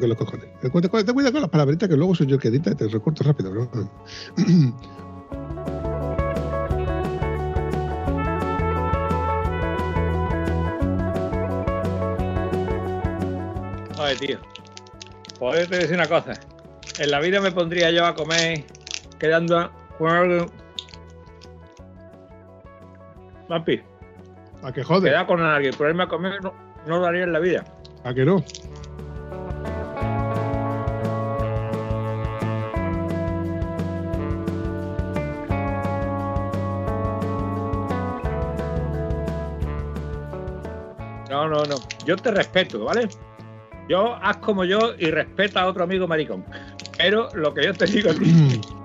[0.00, 0.46] toque los cojones.
[0.60, 0.70] Ten
[1.12, 3.70] cuida, con las palabritas que luego soy yo que edita y te recorto rápido, bro.
[13.98, 14.38] Oye, tío.
[15.38, 16.34] Podés decir una cosa.
[16.98, 18.64] En la vida me pondría yo a comer
[19.18, 20.46] quedando con algo.
[23.48, 23.80] Papi,
[24.62, 25.08] ¿A que jode?
[25.08, 26.52] quedar con alguien, ponerme a comer no,
[26.86, 27.64] no lo haría en la vida.
[28.04, 28.36] ¿A que no?
[28.36, 28.44] No,
[42.06, 43.08] Yo te respeto, ¿vale?
[43.88, 46.44] Yo haz como yo y respeta a otro amigo maricón.
[46.96, 48.60] Pero lo que yo te digo a ti,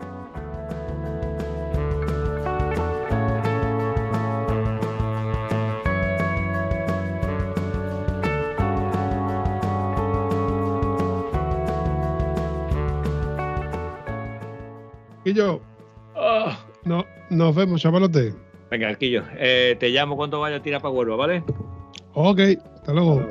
[15.24, 15.62] Y yo,
[16.16, 16.58] Ah.
[16.84, 18.34] no, nos vemos, chavalote.
[18.70, 21.44] Venga, Arquillo, eh, te llamo cuando vaya a tirar para Huelva, ¿vale?
[22.14, 22.40] Ok,
[22.82, 23.22] hasta luego.